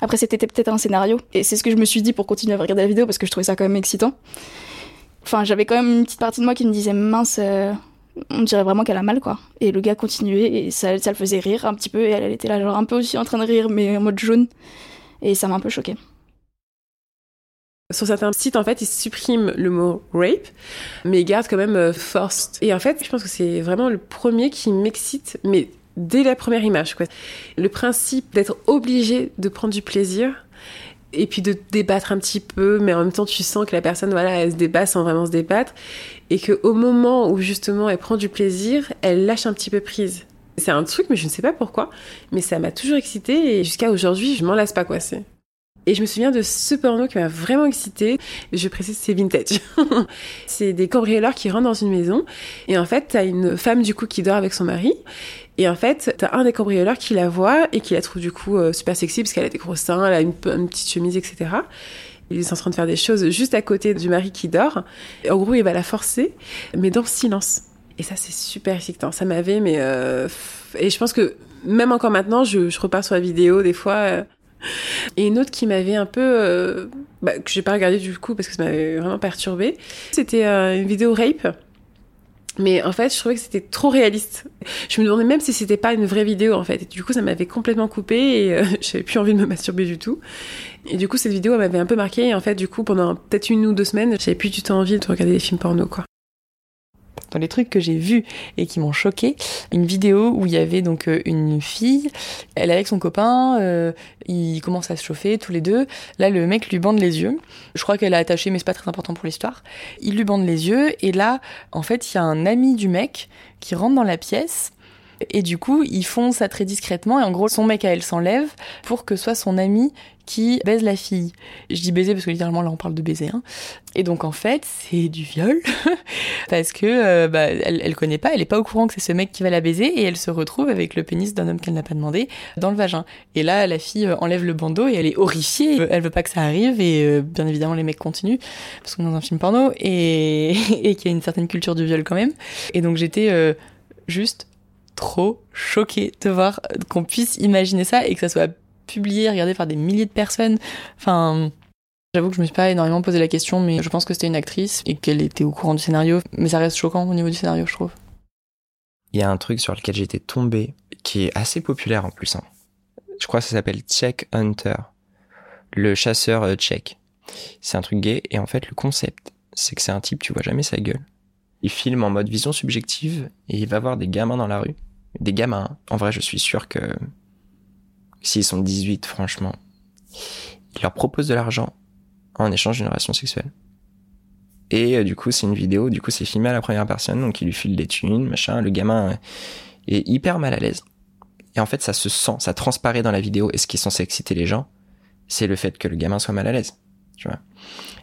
Après 0.00 0.16
c'était 0.16 0.38
peut-être 0.38 0.68
un 0.68 0.78
scénario 0.78 1.18
et 1.34 1.42
c'est 1.42 1.56
ce 1.56 1.62
que 1.62 1.70
je 1.70 1.76
me 1.76 1.84
suis 1.84 2.02
dit 2.02 2.12
pour 2.12 2.26
continuer 2.26 2.54
à 2.54 2.58
regarder 2.58 2.82
la 2.82 2.88
vidéo 2.88 3.06
parce 3.06 3.18
que 3.18 3.26
je 3.26 3.30
trouvais 3.30 3.44
ça 3.44 3.56
quand 3.56 3.64
même 3.64 3.76
excitant. 3.76 4.12
Enfin 5.22 5.44
j'avais 5.44 5.64
quand 5.64 5.76
même 5.76 5.98
une 5.98 6.04
petite 6.04 6.20
partie 6.20 6.40
de 6.40 6.44
moi 6.44 6.54
qui 6.54 6.66
me 6.66 6.72
disait 6.72 6.92
mince, 6.92 7.38
euh, 7.38 7.72
on 8.30 8.42
dirait 8.42 8.62
vraiment 8.62 8.84
qu'elle 8.84 8.96
a 8.96 9.02
mal 9.02 9.20
quoi. 9.20 9.38
Et 9.60 9.72
le 9.72 9.80
gars 9.80 9.94
continuait 9.94 10.66
et 10.66 10.70
ça, 10.70 10.98
ça 10.98 11.10
le 11.10 11.16
faisait 11.16 11.40
rire 11.40 11.64
un 11.64 11.74
petit 11.74 11.88
peu 11.88 12.00
et 12.00 12.10
elle, 12.10 12.32
était 12.32 12.48
là 12.48 12.60
genre 12.60 12.76
un 12.76 12.84
peu 12.84 12.96
aussi 12.96 13.16
en 13.18 13.24
train 13.24 13.38
de 13.38 13.44
rire 13.44 13.68
mais 13.70 13.96
en 13.96 14.00
mode 14.00 14.18
jaune 14.18 14.46
et 15.22 15.34
ça 15.34 15.48
m'a 15.48 15.54
un 15.54 15.60
peu 15.60 15.68
choqué. 15.68 15.96
Sur 17.92 18.06
certains 18.06 18.30
sites, 18.32 18.54
en 18.54 18.62
fait, 18.62 18.82
ils 18.82 18.86
suppriment 18.86 19.52
le 19.56 19.68
mot 19.68 20.02
rape, 20.12 20.46
mais 21.04 21.22
ils 21.22 21.24
gardent 21.24 21.48
quand 21.48 21.56
même 21.56 21.74
euh, 21.74 21.92
forced. 21.92 22.56
Et 22.62 22.72
en 22.72 22.78
fait, 22.78 23.04
je 23.04 23.10
pense 23.10 23.20
que 23.20 23.28
c'est 23.28 23.60
vraiment 23.60 23.88
le 23.88 23.98
premier 23.98 24.50
qui 24.50 24.70
m'excite, 24.70 25.40
mais 25.42 25.70
dès 25.96 26.22
la 26.22 26.36
première 26.36 26.62
image. 26.62 26.94
Quoi. 26.94 27.06
Le 27.56 27.68
principe 27.68 28.32
d'être 28.34 28.56
obligé 28.66 29.32
de 29.38 29.48
prendre 29.48 29.74
du 29.74 29.82
plaisir 29.82 30.46
et 31.12 31.26
puis 31.26 31.42
de 31.42 31.56
débattre 31.72 32.12
un 32.12 32.18
petit 32.18 32.40
peu, 32.40 32.78
mais 32.78 32.94
en 32.94 33.00
même 33.00 33.12
temps 33.12 33.24
tu 33.24 33.42
sens 33.42 33.66
que 33.66 33.74
la 33.74 33.82
personne, 33.82 34.10
voilà, 34.10 34.30
elle 34.30 34.52
se 34.52 34.56
débat 34.56 34.86
sans 34.86 35.02
vraiment 35.02 35.26
se 35.26 35.32
débattre, 35.32 35.74
et 36.30 36.38
que 36.38 36.60
au 36.62 36.72
moment 36.72 37.30
où 37.30 37.38
justement 37.38 37.88
elle 37.88 37.98
prend 37.98 38.16
du 38.16 38.28
plaisir, 38.28 38.92
elle 39.02 39.26
lâche 39.26 39.46
un 39.46 39.52
petit 39.52 39.70
peu 39.70 39.80
prise. 39.80 40.26
C'est 40.56 40.70
un 40.70 40.84
truc, 40.84 41.06
mais 41.10 41.16
je 41.16 41.24
ne 41.24 41.30
sais 41.30 41.42
pas 41.42 41.52
pourquoi, 41.52 41.90
mais 42.32 42.40
ça 42.40 42.58
m'a 42.58 42.70
toujours 42.70 42.96
excité 42.96 43.58
et 43.58 43.64
jusqu'à 43.64 43.90
aujourd'hui, 43.90 44.36
je 44.36 44.44
m'en 44.44 44.54
lasse 44.54 44.72
pas 44.72 44.84
quoi. 44.84 45.00
C'est. 45.00 45.22
Et 45.86 45.94
je 45.94 46.02
me 46.02 46.06
souviens 46.06 46.30
de 46.30 46.42
ce 46.42 46.74
porno 46.74 47.08
qui 47.08 47.18
m'a 47.18 47.28
vraiment 47.28 47.64
excité. 47.64 48.18
Je 48.52 48.68
précise, 48.68 48.98
c'est 48.98 49.14
vintage. 49.14 49.60
c'est 50.46 50.72
des 50.72 50.88
cambrioleurs 50.88 51.34
qui 51.34 51.50
rentrent 51.50 51.64
dans 51.64 51.74
une 51.74 51.90
maison. 51.90 52.24
Et 52.68 52.76
en 52.76 52.84
fait, 52.84 53.06
t'as 53.08 53.24
une 53.24 53.56
femme, 53.56 53.82
du 53.82 53.94
coup, 53.94 54.06
qui 54.06 54.22
dort 54.22 54.36
avec 54.36 54.52
son 54.52 54.64
mari. 54.64 54.92
Et 55.56 55.68
en 55.68 55.74
fait, 55.74 56.14
t'as 56.18 56.36
un 56.36 56.44
des 56.44 56.52
cambrioleurs 56.52 56.98
qui 56.98 57.14
la 57.14 57.28
voit 57.28 57.66
et 57.72 57.80
qui 57.80 57.94
la 57.94 58.02
trouve, 58.02 58.20
du 58.20 58.30
coup, 58.30 58.58
euh, 58.58 58.72
super 58.72 58.94
sexy 58.94 59.22
parce 59.22 59.32
qu'elle 59.32 59.46
a 59.46 59.48
des 59.48 59.58
gros 59.58 59.74
seins, 59.74 60.06
elle 60.06 60.12
a 60.12 60.20
une, 60.20 60.34
une 60.44 60.68
petite 60.68 60.90
chemise, 60.90 61.16
etc. 61.16 61.46
Il 62.30 62.38
est 62.38 62.52
en 62.52 62.56
train 62.56 62.70
de 62.70 62.74
faire 62.74 62.86
des 62.86 62.96
choses 62.96 63.28
juste 63.30 63.54
à 63.54 63.62
côté 63.62 63.92
du 63.92 64.08
mari 64.08 64.30
qui 64.30 64.48
dort. 64.48 64.84
En 65.28 65.36
gros, 65.36 65.54
il 65.54 65.62
va 65.62 65.72
la 65.72 65.82
forcer, 65.82 66.34
mais 66.76 66.90
dans 66.90 67.00
le 67.00 67.06
silence. 67.06 67.62
Et 67.98 68.02
ça, 68.02 68.14
c'est 68.16 68.32
super 68.32 68.76
excitant. 68.76 69.12
Ça 69.12 69.24
m'avait, 69.24 69.60
mais... 69.60 69.76
Euh... 69.78 70.28
Et 70.78 70.90
je 70.90 70.98
pense 70.98 71.12
que 71.12 71.34
même 71.64 71.92
encore 71.92 72.10
maintenant, 72.10 72.44
je, 72.44 72.70
je 72.70 72.80
repars 72.80 73.04
sur 73.04 73.14
la 73.14 73.20
vidéo, 73.20 73.62
des 73.62 73.72
fois... 73.72 73.94
Euh... 73.94 74.22
Et 75.16 75.26
une 75.26 75.38
autre 75.38 75.50
qui 75.50 75.66
m'avait 75.66 75.96
un 75.96 76.06
peu, 76.06 76.20
euh, 76.20 76.86
bah, 77.22 77.38
que 77.38 77.50
j'ai 77.50 77.62
pas 77.62 77.72
regardé 77.72 77.98
du 77.98 78.16
coup 78.18 78.34
parce 78.34 78.46
que 78.46 78.54
ça 78.54 78.64
m'avait 78.64 78.98
vraiment 78.98 79.18
perturbé, 79.18 79.76
c'était 80.12 80.44
euh, 80.44 80.76
une 80.76 80.86
vidéo 80.86 81.14
rape. 81.14 81.56
Mais 82.60 82.82
en 82.82 82.92
fait, 82.92 83.12
je 83.12 83.18
trouvais 83.18 83.34
que 83.34 83.40
c'était 83.40 83.60
trop 83.60 83.88
réaliste. 83.88 84.44
Je 84.88 85.00
me 85.00 85.06
demandais 85.06 85.24
même 85.24 85.40
si 85.40 85.52
c'était 85.52 85.76
pas 85.76 85.92
une 85.92 86.06
vraie 86.06 86.24
vidéo 86.24 86.54
en 86.54 86.64
fait. 86.64 86.82
Et 86.82 86.86
du 86.86 87.02
coup, 87.04 87.12
ça 87.12 87.22
m'avait 87.22 87.46
complètement 87.46 87.88
coupé 87.88 88.16
et 88.16 88.54
euh, 88.54 88.64
j'avais 88.80 89.04
plus 89.04 89.18
envie 89.18 89.34
de 89.34 89.38
me 89.38 89.46
masturber 89.46 89.84
du 89.84 89.98
tout. 89.98 90.20
Et 90.86 90.96
du 90.96 91.08
coup, 91.08 91.16
cette 91.16 91.32
vidéo 91.32 91.56
m'avait 91.56 91.78
un 91.78 91.86
peu 91.86 91.96
marqué. 91.96 92.28
Et 92.28 92.34
en 92.34 92.40
fait, 92.40 92.54
du 92.54 92.68
coup, 92.68 92.84
pendant 92.84 93.14
peut-être 93.14 93.50
une 93.50 93.66
ou 93.66 93.72
deux 93.72 93.84
semaines, 93.84 94.16
j'avais 94.18 94.36
plus 94.36 94.50
du 94.50 94.62
tout 94.62 94.72
envie 94.72 94.98
de 94.98 95.06
regarder 95.06 95.32
des 95.32 95.38
films 95.38 95.58
porno 95.58 95.86
quoi 95.86 96.04
dans 97.30 97.38
les 97.38 97.48
trucs 97.48 97.70
que 97.70 97.80
j'ai 97.80 97.96
vus 97.96 98.24
et 98.56 98.66
qui 98.66 98.80
m'ont 98.80 98.92
choqué, 98.92 99.36
une 99.72 99.86
vidéo 99.86 100.32
où 100.34 100.46
il 100.46 100.52
y 100.52 100.56
avait 100.56 100.82
donc 100.82 101.08
une 101.24 101.60
fille, 101.60 102.10
elle 102.54 102.70
est 102.70 102.74
avec 102.74 102.88
son 102.88 102.98
copain, 102.98 103.58
euh, 103.60 103.92
ils 104.26 104.60
commencent 104.60 104.90
à 104.90 104.96
se 104.96 105.04
chauffer 105.04 105.38
tous 105.38 105.52
les 105.52 105.60
deux. 105.60 105.86
Là, 106.18 106.30
le 106.30 106.46
mec 106.46 106.70
lui 106.70 106.78
bande 106.78 106.98
les 106.98 107.20
yeux. 107.22 107.38
Je 107.74 107.82
crois 107.82 107.98
qu'elle 107.98 108.14
a 108.14 108.18
attaché, 108.18 108.50
mais 108.50 108.58
c'est 108.58 108.64
pas 108.64 108.74
très 108.74 108.88
important 108.88 109.14
pour 109.14 109.26
l'histoire. 109.26 109.62
Il 110.00 110.16
lui 110.16 110.24
bande 110.24 110.46
les 110.46 110.68
yeux 110.68 110.92
et 111.04 111.12
là, 111.12 111.40
en 111.72 111.82
fait, 111.82 112.12
il 112.12 112.16
y 112.16 112.18
a 112.18 112.22
un 112.22 112.46
ami 112.46 112.74
du 112.74 112.88
mec 112.88 113.28
qui 113.60 113.74
rentre 113.74 113.94
dans 113.94 114.04
la 114.04 114.16
pièce. 114.16 114.72
Et 115.30 115.42
du 115.42 115.58
coup, 115.58 115.84
ils 115.84 116.04
font 116.04 116.32
ça 116.32 116.48
très 116.48 116.64
discrètement. 116.64 117.20
Et 117.20 117.22
en 117.22 117.30
gros, 117.30 117.48
son 117.48 117.64
mec 117.64 117.84
à 117.84 117.92
elle 117.92 118.02
s'enlève 118.02 118.48
pour 118.84 119.04
que 119.04 119.16
soit 119.16 119.34
son 119.34 119.58
ami 119.58 119.92
qui 120.30 120.60
baise 120.64 120.82
la 120.82 120.94
fille. 120.94 121.32
Je 121.70 121.80
dis 121.80 121.90
baiser 121.90 122.12
parce 122.12 122.24
que 122.24 122.30
littéralement 122.30 122.62
là 122.62 122.70
on 122.70 122.76
parle 122.76 122.94
de 122.94 123.02
baiser. 123.02 123.30
Hein. 123.34 123.42
Et 123.96 124.04
donc 124.04 124.22
en 124.22 124.30
fait 124.30 124.64
c'est 124.64 125.08
du 125.08 125.24
viol 125.24 125.56
parce 126.48 126.70
que 126.70 126.86
euh, 126.86 127.26
bah, 127.26 127.46
elle, 127.46 127.96
connaît 127.96 128.16
pas, 128.16 128.30
elle 128.32 128.40
est 128.40 128.44
pas 128.44 128.60
au 128.60 128.62
courant 128.62 128.86
que 128.86 128.94
c'est 128.94 129.00
ce 129.00 129.12
mec 129.12 129.32
qui 129.32 129.42
va 129.42 129.50
la 129.50 129.60
baiser 129.60 129.86
et 129.86 130.04
elle 130.04 130.16
se 130.16 130.30
retrouve 130.30 130.68
avec 130.68 130.94
le 130.94 131.02
pénis 131.02 131.34
d'un 131.34 131.48
homme 131.48 131.58
qu'elle 131.58 131.74
n'a 131.74 131.82
pas 131.82 131.96
demandé 131.96 132.28
dans 132.56 132.70
le 132.70 132.76
vagin. 132.76 133.04
Et 133.34 133.42
là 133.42 133.66
la 133.66 133.80
fille 133.80 134.06
euh, 134.06 134.16
enlève 134.18 134.44
le 134.44 134.52
bandeau 134.52 134.86
et 134.86 134.94
elle 134.94 135.06
est 135.06 135.16
horrifiée. 135.16 135.78
Elle 135.90 136.02
veut 136.02 136.10
pas 136.10 136.22
que 136.22 136.30
ça 136.30 136.42
arrive 136.42 136.80
et 136.80 137.02
euh, 137.04 137.22
bien 137.22 137.48
évidemment 137.48 137.74
les 137.74 137.82
mecs 137.82 137.98
continuent 137.98 138.38
parce 138.82 138.94
qu'on 138.94 139.02
est 139.02 139.10
dans 139.10 139.16
un 139.16 139.20
film 139.20 139.40
porno 139.40 139.72
et, 139.78 140.50
et 140.84 140.94
qu'il 140.94 141.10
y 141.10 141.12
a 141.12 141.16
une 141.16 141.22
certaine 141.22 141.48
culture 141.48 141.74
du 141.74 141.84
viol 141.86 142.04
quand 142.04 142.14
même. 142.14 142.32
Et 142.72 142.82
donc 142.82 142.98
j'étais 142.98 143.30
euh, 143.30 143.54
juste 144.06 144.46
trop 145.00 145.42
choquée 145.52 146.12
de 146.20 146.30
voir 146.30 146.60
qu'on 146.88 147.04
puisse 147.04 147.36
imaginer 147.38 147.84
ça 147.84 148.06
et 148.06 148.14
que 148.14 148.20
ça 148.20 148.28
soit 148.28 148.52
publié, 148.86 149.30
regardé 149.30 149.54
par 149.54 149.66
des 149.66 149.74
milliers 149.74 150.04
de 150.04 150.10
personnes. 150.10 150.58
Enfin, 150.98 151.50
j'avoue 152.14 152.28
que 152.28 152.36
je 152.36 152.40
me 152.40 152.46
suis 152.46 152.54
pas 152.54 152.70
énormément 152.70 153.00
posé 153.00 153.18
la 153.18 153.26
question, 153.26 153.60
mais 153.60 153.82
je 153.82 153.88
pense 153.88 154.04
que 154.04 154.12
c'était 154.12 154.26
une 154.26 154.36
actrice 154.36 154.82
et 154.84 154.96
qu'elle 154.96 155.22
était 155.22 155.42
au 155.42 155.52
courant 155.52 155.74
du 155.74 155.82
scénario. 155.82 156.20
Mais 156.36 156.50
ça 156.50 156.58
reste 156.58 156.76
choquant 156.76 157.08
au 157.08 157.14
niveau 157.14 157.28
du 157.28 157.34
scénario, 157.34 157.66
je 157.66 157.72
trouve. 157.72 157.92
Il 159.12 159.20
y 159.20 159.22
a 159.22 159.30
un 159.30 159.38
truc 159.38 159.58
sur 159.58 159.74
lequel 159.74 159.94
j'étais 159.94 160.20
tombé, 160.20 160.74
qui 161.02 161.24
est 161.24 161.36
assez 161.36 161.62
populaire 161.62 162.04
en 162.04 162.10
plus. 162.10 162.36
Hein. 162.36 162.42
Je 163.18 163.26
crois 163.26 163.40
que 163.40 163.46
ça 163.46 163.52
s'appelle 163.52 163.80
Check 163.80 164.28
Hunter, 164.32 164.76
le 165.72 165.94
chasseur 165.94 166.42
euh, 166.42 166.54
tchèque. 166.54 166.98
C'est 167.60 167.78
un 167.78 167.82
truc 167.82 168.00
gay 168.00 168.22
et 168.30 168.38
en 168.38 168.46
fait 168.46 168.68
le 168.68 168.74
concept, 168.74 169.32
c'est 169.54 169.74
que 169.74 169.82
c'est 169.82 169.92
un 169.92 170.00
type, 170.00 170.22
tu 170.22 170.32
vois 170.32 170.42
jamais 170.42 170.62
sa 170.62 170.76
gueule. 170.76 171.00
Il 171.62 171.70
filme 171.70 172.04
en 172.04 172.10
mode 172.10 172.28
vision 172.28 172.52
subjective 172.52 173.30
et 173.48 173.58
il 173.58 173.66
va 173.66 173.78
voir 173.80 173.96
des 173.96 174.08
gamins 174.08 174.36
dans 174.36 174.46
la 174.46 174.60
rue. 174.60 174.74
Des 175.18 175.32
gamins. 175.32 175.76
En 175.90 175.96
vrai, 175.96 176.12
je 176.12 176.20
suis 176.20 176.38
sûr 176.38 176.68
que 176.68 176.78
s'ils 178.22 178.44
sont 178.44 178.60
18, 178.60 179.06
franchement, 179.06 179.54
il 180.76 180.82
leur 180.82 180.92
propose 180.92 181.28
de 181.28 181.34
l'argent 181.34 181.74
en 182.36 182.52
échange 182.52 182.78
d'une 182.78 182.86
relation 182.86 183.12
sexuelle. 183.12 183.50
Et 184.70 184.96
euh, 184.96 185.04
du 185.04 185.16
coup, 185.16 185.30
c'est 185.30 185.46
une 185.46 185.54
vidéo, 185.54 185.90
du 185.90 186.00
coup, 186.00 186.10
c'est 186.10 186.24
filmé 186.24 186.48
à 186.48 186.52
la 186.52 186.60
première 186.60 186.86
personne, 186.86 187.20
donc 187.20 187.40
il 187.40 187.46
lui 187.46 187.52
file 187.52 187.76
des 187.76 187.86
thunes, 187.86 188.28
machin. 188.28 188.60
Le 188.60 188.70
gamin 188.70 189.18
est 189.88 190.06
hyper 190.08 190.38
mal 190.38 190.54
à 190.54 190.58
l'aise. 190.58 190.84
Et 191.56 191.60
en 191.60 191.66
fait, 191.66 191.82
ça 191.82 191.92
se 191.92 192.08
sent, 192.08 192.36
ça 192.38 192.54
transparaît 192.54 193.02
dans 193.02 193.10
la 193.10 193.20
vidéo. 193.20 193.50
Et 193.52 193.58
ce 193.58 193.66
qui 193.66 193.76
est 193.76 193.80
censé 193.80 194.02
exciter 194.02 194.34
les 194.34 194.46
gens, 194.46 194.68
c'est 195.26 195.48
le 195.48 195.56
fait 195.56 195.76
que 195.76 195.88
le 195.88 195.96
gamin 195.96 196.18
soit 196.18 196.34
mal 196.34 196.46
à 196.46 196.52
l'aise. 196.52 196.74
Tu 197.16 197.28
vois. 197.28 197.38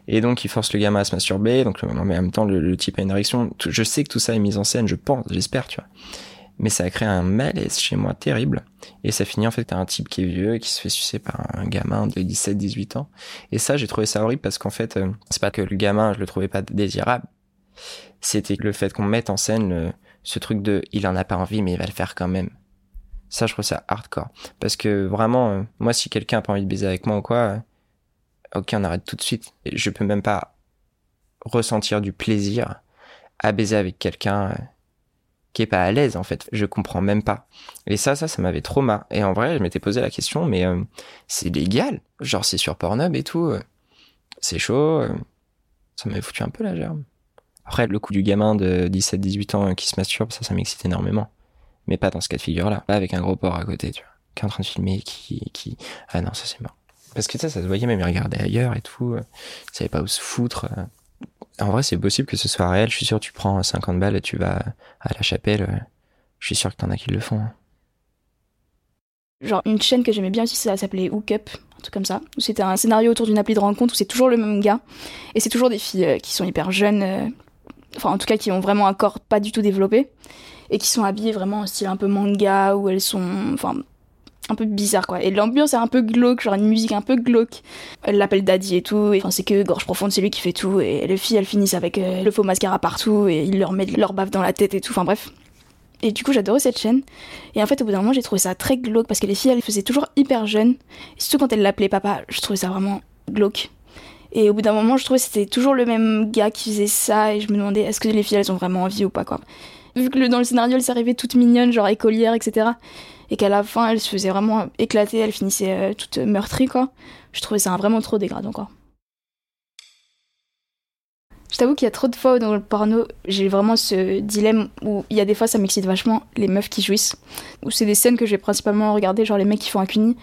Et 0.08 0.22
donc, 0.22 0.44
il 0.44 0.50
force 0.50 0.74
le 0.74 0.80
gamin 0.80 1.00
à 1.00 1.04
se 1.06 1.16
masturber. 1.16 1.64
Donc, 1.64 1.82
mais 1.84 1.98
en 1.98 2.06
même 2.06 2.32
temps, 2.32 2.46
le, 2.46 2.60
le 2.60 2.76
type 2.76 3.00
a 3.00 3.02
une 3.02 3.12
érection. 3.12 3.52
Je 3.66 3.84
sais 3.84 4.04
que 4.04 4.10
tout 4.10 4.20
ça 4.20 4.36
est 4.36 4.40
mis 4.40 4.58
en 4.58 4.64
scène, 4.64 4.88
je 4.88 4.96
pense, 4.96 5.26
j'espère, 5.30 5.68
tu 5.68 5.80
vois. 5.80 5.88
Mais 6.60 6.70
ça 6.70 6.86
a 6.86 6.90
créé 6.90 7.08
un 7.08 7.22
malaise 7.22 7.78
chez 7.78 7.96
moi 7.96 8.14
terrible. 8.14 8.66
Et 9.04 9.12
ça 9.12 9.26
finit 9.26 9.48
en 9.48 9.52
fait, 9.52 9.66
t'as 9.66 9.78
un 9.78 9.86
type 9.86 10.10
qui 10.10 10.24
est 10.24 10.26
vieux 10.26 10.58
qui 10.58 10.70
se 10.70 10.82
fait 10.82 10.90
sucer 10.90 11.20
par 11.20 11.56
un 11.56 11.66
gamin 11.66 12.08
de 12.08 12.22
17, 12.22 12.58
18 12.58 12.96
ans. 12.96 13.10
Et 13.52 13.60
ça, 13.60 13.78
j'ai 13.78 13.88
trouvé 13.88 14.08
ça 14.08 14.24
horrible 14.24 14.42
parce 14.42 14.58
qu'en 14.58 14.70
fait, 14.70 14.98
euh, 14.98 15.12
c'est 15.30 15.42
pas 15.42 15.52
que 15.52 15.62
le 15.62 15.76
gamin, 15.76 16.14
je 16.14 16.20
le 16.20 16.26
trouvais 16.26 16.48
pas 16.48 16.62
désirable. 16.62 17.26
C'était 18.22 18.56
le 18.60 18.72
fait 18.72 18.92
qu'on 18.92 19.04
mette 19.04 19.30
en 19.30 19.38
scène 19.38 19.94
ce 20.28 20.40
truc 20.40 20.62
de, 20.62 20.82
il 20.92 21.08
en 21.08 21.16
a 21.16 21.24
pas 21.24 21.38
envie, 21.38 21.62
mais 21.62 21.72
il 21.72 21.78
va 21.78 21.86
le 21.86 21.92
faire 21.92 22.14
quand 22.14 22.28
même. 22.28 22.50
Ça, 23.30 23.48
je 23.48 23.54
trouve 23.54 23.64
ça 23.64 23.86
hardcore. 23.88 24.28
Parce 24.60 24.76
que 24.76 25.06
vraiment, 25.06 25.52
euh, 25.52 25.64
moi, 25.80 25.94
si 25.94 26.10
quelqu'un 26.10 26.40
a 26.40 26.42
pas 26.42 26.52
envie 26.52 26.64
de 26.64 26.68
baiser 26.68 26.86
avec 26.86 27.06
moi 27.06 27.18
ou 27.18 27.22
quoi, 27.22 27.38
euh, 27.38 27.60
ok, 28.56 28.72
on 28.74 28.84
arrête 28.84 29.06
tout 29.06 29.16
de 29.16 29.22
suite. 29.22 29.54
Je 29.72 29.90
peux 29.90 30.04
même 30.06 30.22
pas 30.22 30.56
ressentir 31.46 32.02
du 32.02 32.12
plaisir 32.12 32.82
à 33.40 33.54
baiser 33.54 33.78
avec 33.78 34.00
quelqu'un 34.00 34.52
euh, 34.52 34.56
qui 35.58 35.64
est 35.64 35.68
pas 35.68 35.84
à 35.84 35.92
l'aise 35.92 36.16
en 36.16 36.24
fait. 36.24 36.48
Je 36.52 36.66
comprends 36.66 37.02
même 37.02 37.24
pas. 37.24 37.48
Et 37.88 37.98
ça, 37.98 38.16
ça, 38.16 38.28
ça 38.28 38.42
m'avait 38.42 38.62
trop 38.62 38.82
marre. 38.82 39.06
Et 39.12 39.24
en 39.24 39.34
vrai, 39.34 39.58
je 39.58 39.64
m'étais 39.64 39.80
posé 39.80 40.02
la 40.02 40.10
question, 40.10 40.46
mais 40.46 40.66
c'est 41.28 41.50
légal? 41.50 42.02
Genre, 42.20 42.46
c'est 42.46 42.58
sur 42.58 42.76
Pornhub 42.76 43.16
et 43.16 43.24
tout. 43.24 43.54
c'est 44.40 44.60
chaud. 44.60 45.04
ça 45.96 46.10
m'avait 46.10 46.22
foutu 46.22 46.44
un 46.44 46.50
peu 46.50 46.64
la 46.64 46.76
gerbe. 46.76 47.02
Après, 47.66 47.88
le 47.88 48.00
coup 48.00 48.14
du 48.14 48.24
gamin 48.24 48.56
de 48.56 48.88
17-18 48.88 49.56
ans 49.56 49.76
qui 49.76 49.88
se 49.88 49.96
masturbe, 49.98 50.32
ça, 50.32 50.44
ça 50.44 50.54
m'excite 50.54 50.86
énormément 50.86 51.30
mais 51.88 51.98
pas 51.98 52.10
dans 52.10 52.22
ce 52.22 52.30
cas 52.30 52.38
de 52.38 52.42
figure-là. 52.42 52.84
Pas 52.86 52.96
avec 52.96 53.14
un 53.14 53.22
gros 53.22 53.36
porc 53.36 53.56
à 53.56 53.66
côté, 53.66 53.92
tu 53.92 54.04
vois, 54.04 54.12
qui 54.36 54.44
est 54.44 54.46
en 54.46 54.50
train 54.50 54.62
de 54.62 54.68
filmer, 54.68 55.02
qui, 55.02 55.50
qui, 55.54 55.78
ah 56.10 56.22
non, 56.22 56.34
ça 56.34 56.44
c'est 56.46 56.62
mort. 56.62 56.76
Parce 57.16 57.28
que 57.28 57.38
ça, 57.38 57.50
ça 57.50 57.62
se 57.62 57.68
voyait 57.68 57.88
même, 57.88 58.00
il 58.00 58.06
regardait 58.06 58.42
ailleurs 58.42 58.76
et 58.76 58.82
tout, 58.82 59.14
euh, 59.14 59.22
il 59.72 59.78
savait 59.78 59.90
pas 59.90 60.02
où 60.02 60.08
se 60.08 60.22
foutre. 60.22 60.68
Euh. 61.24 61.66
En 61.66 61.72
vrai, 61.72 61.84
c'est 61.84 61.98
possible 61.98 62.28
que 62.28 62.38
ce 62.38 62.48
soit 62.48 62.70
réel, 62.70 62.90
je 62.90 62.96
suis 62.96 63.06
sûr, 63.06 63.20
tu 63.20 63.34
prends 63.34 63.62
50 63.62 64.00
balles 64.00 64.16
et 64.16 64.22
tu 64.22 64.38
vas 64.38 64.60
à 65.00 65.14
la 65.14 65.22
chapelle, 65.22 65.64
euh, 65.64 65.78
je 66.40 66.48
suis 66.48 66.56
sûr 66.56 66.72
que 66.72 66.76
t'en 66.78 66.92
as 66.92 66.98
qui 66.98 67.10
le 67.10 67.20
font. 67.20 67.40
Hein. 67.40 67.54
Genre, 69.42 69.62
une 69.66 69.82
chaîne 69.82 70.04
que 70.04 70.12
j'aimais 70.12 70.30
bien 70.30 70.44
aussi, 70.44 70.56
ça 70.56 70.78
s'appelait 70.78 71.10
Hookup, 71.10 71.50
un 71.78 71.82
truc 71.82 71.94
comme 71.94 72.06
ça, 72.06 72.22
c'était 72.38 72.64
un 72.64 72.76
scénario 72.76 73.12
autour 73.12 73.28
d'une 73.28 73.38
appli 73.38 73.54
de 73.54 73.60
rencontre 73.60 73.94
où 73.94 73.98
c'est 73.98 74.06
toujours 74.06 74.30
le 74.30 74.38
même 74.38 74.62
gars, 74.62 74.80
et 75.36 75.40
c'est 75.40 75.50
toujours 75.50 75.70
des 75.70 75.80
filles 75.80 76.20
qui 76.22 76.34
sont 76.34 76.44
hyper 76.44 76.72
jeunes, 76.72 77.34
enfin 77.96 78.12
en 78.12 78.18
tout 78.18 78.26
cas 78.26 78.38
qui 78.38 78.52
ont 78.52 78.60
vraiment 78.60 78.88
un 78.88 78.94
corps 78.94 79.20
pas 79.20 79.40
du 79.40 79.52
tout 79.52 79.62
développé 79.62 80.10
et 80.70 80.78
qui 80.78 80.88
sont 80.88 81.04
habillées 81.04 81.32
vraiment 81.32 81.62
en 81.62 81.68
style 81.68 81.88
un 81.88 81.98
peu 81.98 82.08
manga 82.08 82.76
où 82.76 82.90
elles 82.90 83.02
sont 83.02 83.52
enfin 83.54 83.76
un 84.50 84.56
peu 84.56 84.66
bizarre 84.66 85.08
quoi. 85.08 85.22
Et 85.22 85.32
l'ambiance 85.32 85.74
est 85.74 85.78
un 85.78 85.88
peu 85.88 86.02
glauque 86.02 86.42
genre 86.42 86.54
une 86.54 86.68
musique 86.68 86.92
un 86.92 87.02
peu 87.02 87.16
glauque. 87.16 87.62
Elle 88.04 88.18
l'appelle 88.18 88.44
daddy 88.44 88.78
et 88.78 88.82
tout 88.82 89.14
et 89.14 89.18
enfin 89.18 89.32
c'est 89.32 89.44
que 89.44 89.64
gorge 89.64 89.86
profonde 89.86 90.12
c'est 90.12 90.22
lui 90.22 90.30
qui 90.30 90.42
fait 90.42 90.54
tout 90.54 90.80
et 90.80 91.06
les 91.08 91.18
filles 91.18 91.38
elles 91.38 91.46
finissent 91.46 91.74
avec 91.74 91.98
euh, 91.98 92.24
le 92.24 92.32
faux 92.32 92.44
mascara 92.44 92.80
partout 92.80 93.28
et 93.28 93.44
il 93.44 93.60
leur 93.60 93.72
met 93.72 93.86
leur 93.86 94.14
baffe 94.14 94.32
dans 94.32 94.42
la 94.42 94.54
tête 94.54 94.74
et 94.74 94.82
tout 94.82 94.92
enfin 94.92 95.04
bref. 95.04 95.32
Et 96.04 96.12
du 96.12 96.24
coup 96.24 96.32
j'adorais 96.32 96.60
cette 96.60 96.78
chaîne. 96.78 97.02
Et 97.56 97.64
en 97.64 97.66
fait 97.66 97.82
au 97.82 97.86
bout 97.86 97.92
d'un 97.92 98.00
moment 98.00 98.14
j'ai 98.14 98.24
trouvé 98.24 98.40
ça 98.40 98.56
très 98.56 98.78
glauque 98.78 99.08
parce 99.08 99.20
que 99.20 99.28
les 99.28 99.36
filles 99.36 99.52
elles 99.52 99.62
faisaient 99.62 99.84
toujours 99.84 100.08
hyper 100.16 100.46
jeunes 100.48 100.76
surtout 101.18 101.40
quand 101.40 101.54
elles 101.54 101.62
l'appelaient 101.62 101.90
papa 101.90 102.22
je 102.30 102.42
trouvais 102.42 102.58
ça 102.58 102.70
vraiment 102.70 103.02
glauque. 103.30 103.70
Et 104.34 104.50
au 104.50 104.54
bout 104.54 104.62
d'un 104.62 104.74
moment 104.74 104.98
je 104.98 105.06
trouvais 105.06 105.20
que 105.20 105.26
c'était 105.26 105.46
toujours 105.46 105.74
le 105.74 105.86
même 105.86 106.32
gars 106.32 106.52
qui 106.52 106.72
faisait 106.72 106.88
ça 106.88 107.34
et 107.34 107.42
je 107.42 107.52
me 107.52 107.58
demandais 107.58 107.82
est-ce 107.82 108.00
que 108.00 108.08
les 108.08 108.24
filles 108.24 108.38
elles 108.38 108.52
ont 108.52 108.56
vraiment 108.58 108.84
envie 108.84 109.06
ou 109.06 109.10
pas 109.10 109.26
quoi. 109.26 109.40
Vu 109.98 110.12
que 110.12 110.28
dans 110.28 110.38
le 110.38 110.44
scénario, 110.44 110.76
elle 110.76 110.84
s'arrivait 110.84 111.16
toute 111.16 111.34
mignonne, 111.34 111.74
genre 111.74 111.88
écolière, 111.88 112.36
etc. 112.36 112.68
Et 113.30 113.38
qu'à 113.38 113.50
la 113.50 113.64
fin, 113.64 113.90
elle 113.90 114.00
se 114.00 114.10
faisait 114.10 114.30
vraiment 114.30 114.68
éclater, 114.78 115.18
elle 115.18 115.32
finissait 115.32 115.72
euh, 115.72 115.94
toute 115.94 116.18
meurtrie, 116.18 116.68
quoi. 116.68 116.90
Je 117.34 117.42
trouvais 117.42 117.60
ça 117.60 117.76
vraiment 117.78 118.02
trop 118.02 118.18
dégradant, 118.18 118.52
quoi. 118.52 118.70
Je 121.52 121.58
t'avoue 121.58 121.76
qu'il 121.76 121.86
y 121.86 121.88
a 121.88 121.92
trop 121.92 122.10
de 122.10 122.16
fois 122.16 122.40
dans 122.40 122.54
le 122.54 122.62
porno, 122.62 123.06
j'ai 123.26 123.48
vraiment 123.48 123.78
ce 123.78 124.20
dilemme 124.20 124.68
où 124.82 125.06
il 125.10 125.16
y 125.16 125.22
a 125.22 125.26
des 125.26 125.34
fois 125.34 125.48
ça 125.48 125.58
m'excite 125.58 125.86
vachement 125.86 126.24
les 126.36 126.48
meufs 126.50 126.70
qui 126.70 126.82
jouissent. 126.82 127.16
Ou 127.64 127.72
c'est 127.72 127.86
des 127.86 127.96
scènes 127.96 128.18
que 128.18 128.26
j'ai 128.26 128.38
principalement 128.38 128.94
regardées, 128.94 129.24
genre 129.24 129.38
les 129.38 129.46
mecs 129.46 129.60
qui 129.60 129.70
font 129.70 129.80
un 129.80 129.86
cuni, 129.86 130.18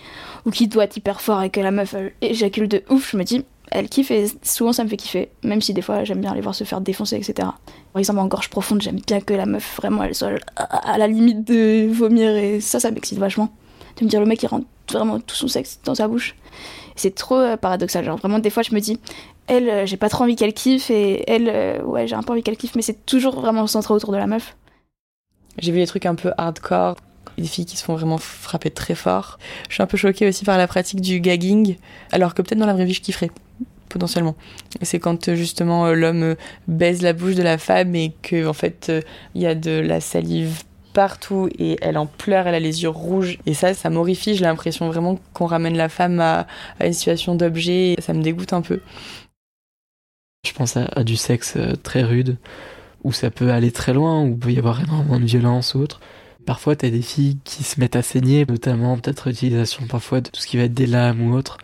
ou 0.44 0.50
qui 0.50 0.68
doivent 0.68 0.90
hyper 0.94 1.22
fort 1.22 1.42
et 1.42 1.48
que 1.48 1.60
la 1.60 1.70
meuf 1.70 1.94
éjacule 2.20 2.68
de 2.68 2.82
ouf. 2.90 3.12
Je 3.12 3.16
me 3.16 3.24
dis, 3.24 3.44
elle 3.70 3.88
kiffe 3.88 4.10
et 4.10 4.26
souvent 4.42 4.72
ça 4.72 4.84
me 4.84 4.88
fait 4.88 4.96
kiffer, 4.96 5.30
même 5.42 5.60
si 5.60 5.74
des 5.74 5.82
fois 5.82 6.04
j'aime 6.04 6.20
bien 6.20 6.32
aller 6.32 6.40
voir 6.40 6.54
se 6.54 6.64
faire 6.64 6.80
défoncer, 6.80 7.16
etc. 7.16 7.48
Par 7.92 7.98
exemple, 7.98 8.20
en 8.20 8.26
gorge 8.26 8.48
profonde, 8.48 8.82
j'aime 8.82 9.00
bien 9.06 9.20
que 9.20 9.34
la 9.34 9.46
meuf 9.46 9.76
vraiment 9.76 10.02
elle 10.04 10.14
soit 10.14 10.32
à 10.56 10.98
la 10.98 11.06
limite 11.06 11.44
de 11.44 11.88
vomir 11.90 12.36
et 12.36 12.60
ça, 12.60 12.80
ça 12.80 12.90
m'excite 12.90 13.18
vachement. 13.18 13.50
De 13.98 14.04
me 14.04 14.10
dire 14.10 14.20
le 14.20 14.26
mec 14.26 14.42
il 14.42 14.46
rentre 14.46 14.66
vraiment 14.90 15.20
tout 15.20 15.34
son 15.34 15.48
sexe 15.48 15.80
dans 15.84 15.94
sa 15.94 16.08
bouche. 16.08 16.34
C'est 16.96 17.14
trop 17.14 17.38
euh, 17.38 17.56
paradoxal, 17.56 18.04
genre 18.04 18.18
vraiment 18.18 18.38
des 18.38 18.50
fois 18.50 18.62
je 18.62 18.74
me 18.74 18.80
dis, 18.80 19.00
elle, 19.46 19.68
euh, 19.68 19.86
j'ai 19.86 19.96
pas 19.96 20.08
trop 20.08 20.24
envie 20.24 20.36
qu'elle 20.36 20.54
kiffe 20.54 20.90
et 20.90 21.28
elle, 21.30 21.48
euh, 21.48 21.82
ouais, 21.82 22.06
j'ai 22.06 22.14
un 22.14 22.22
peu 22.22 22.32
envie 22.32 22.42
qu'elle 22.42 22.56
kiffe, 22.56 22.76
mais 22.76 22.82
c'est 22.82 23.04
toujours 23.04 23.40
vraiment 23.40 23.66
centré 23.66 23.92
autour 23.94 24.12
de 24.12 24.16
la 24.16 24.26
meuf. 24.26 24.56
J'ai 25.58 25.72
vu 25.72 25.78
des 25.78 25.86
trucs 25.86 26.06
un 26.06 26.14
peu 26.14 26.32
hardcore, 26.36 26.96
des 27.38 27.46
filles 27.46 27.66
qui 27.66 27.76
se 27.76 27.84
font 27.84 27.94
vraiment 27.94 28.18
frapper 28.18 28.70
très 28.70 28.94
fort. 28.94 29.38
Je 29.68 29.74
suis 29.74 29.82
un 29.82 29.86
peu 29.86 29.96
choquée 29.96 30.28
aussi 30.28 30.44
par 30.44 30.58
la 30.58 30.66
pratique 30.66 31.00
du 31.00 31.20
gagging, 31.20 31.76
alors 32.12 32.34
que 32.34 32.42
peut-être 32.42 32.58
dans 32.58 32.66
la 32.66 32.74
vraie 32.74 32.84
vie 32.84 32.94
je 32.94 33.00
kifferais 33.00 33.30
potentiellement. 33.94 34.34
C'est 34.82 34.98
quand 34.98 35.28
euh, 35.28 35.36
justement 35.36 35.86
euh, 35.86 35.94
l'homme 35.94 36.22
euh, 36.22 36.34
baise 36.66 37.00
la 37.00 37.12
bouche 37.12 37.36
de 37.36 37.42
la 37.42 37.58
femme 37.58 37.94
et 37.94 38.12
que 38.22 38.46
en 38.46 38.52
fait 38.52 38.92
il 39.34 39.42
y 39.42 39.46
a 39.46 39.54
de 39.54 39.70
la 39.70 40.00
salive 40.00 40.64
partout 40.92 41.48
et 41.58 41.76
elle 41.80 41.96
en 41.96 42.06
pleure, 42.06 42.46
elle 42.46 42.54
a 42.54 42.60
les 42.60 42.82
yeux 42.82 42.88
rouges 42.88 43.38
et 43.46 43.54
ça, 43.54 43.72
ça 43.74 43.90
m'horrifie. 43.90 44.34
J'ai 44.34 44.44
l'impression 44.44 44.88
vraiment 44.88 45.18
qu'on 45.32 45.46
ramène 45.46 45.76
la 45.76 45.88
femme 45.88 46.20
à, 46.20 46.46
une 46.80 46.92
situation 46.92 47.34
d'objet. 47.34 47.96
Ça 48.00 48.14
me 48.14 48.22
dégoûte 48.22 48.52
un 48.52 48.62
peu. 48.62 48.80
Je 50.46 50.52
pense 50.52 50.76
à, 50.76 51.04
du 51.04 51.16
sexe 51.16 51.56
très 51.82 52.02
rude 52.02 52.36
où 53.02 53.12
ça 53.12 53.30
peut 53.30 53.50
aller 53.50 53.72
très 53.72 53.92
loin, 53.92 54.22
où 54.22 54.28
il 54.28 54.38
peut 54.38 54.52
y 54.52 54.58
avoir 54.58 54.80
énormément 54.80 55.18
de 55.18 55.24
violence 55.24 55.74
ou 55.74 55.80
autre. 55.80 56.00
Parfois, 56.46 56.76
t'as 56.76 56.90
des 56.90 57.02
filles 57.02 57.38
qui 57.44 57.64
se 57.64 57.80
mettent 57.80 57.96
à 57.96 58.02
saigner, 58.02 58.44
notamment 58.46 58.98
peut-être 58.98 59.28
l'utilisation 59.28 59.86
parfois 59.86 60.20
de 60.20 60.28
tout 60.28 60.40
ce 60.40 60.46
qui 60.46 60.58
va 60.58 60.64
être 60.64 60.74
des 60.74 60.86
lames 60.86 61.22
ou 61.22 61.34
autre. 61.34 61.56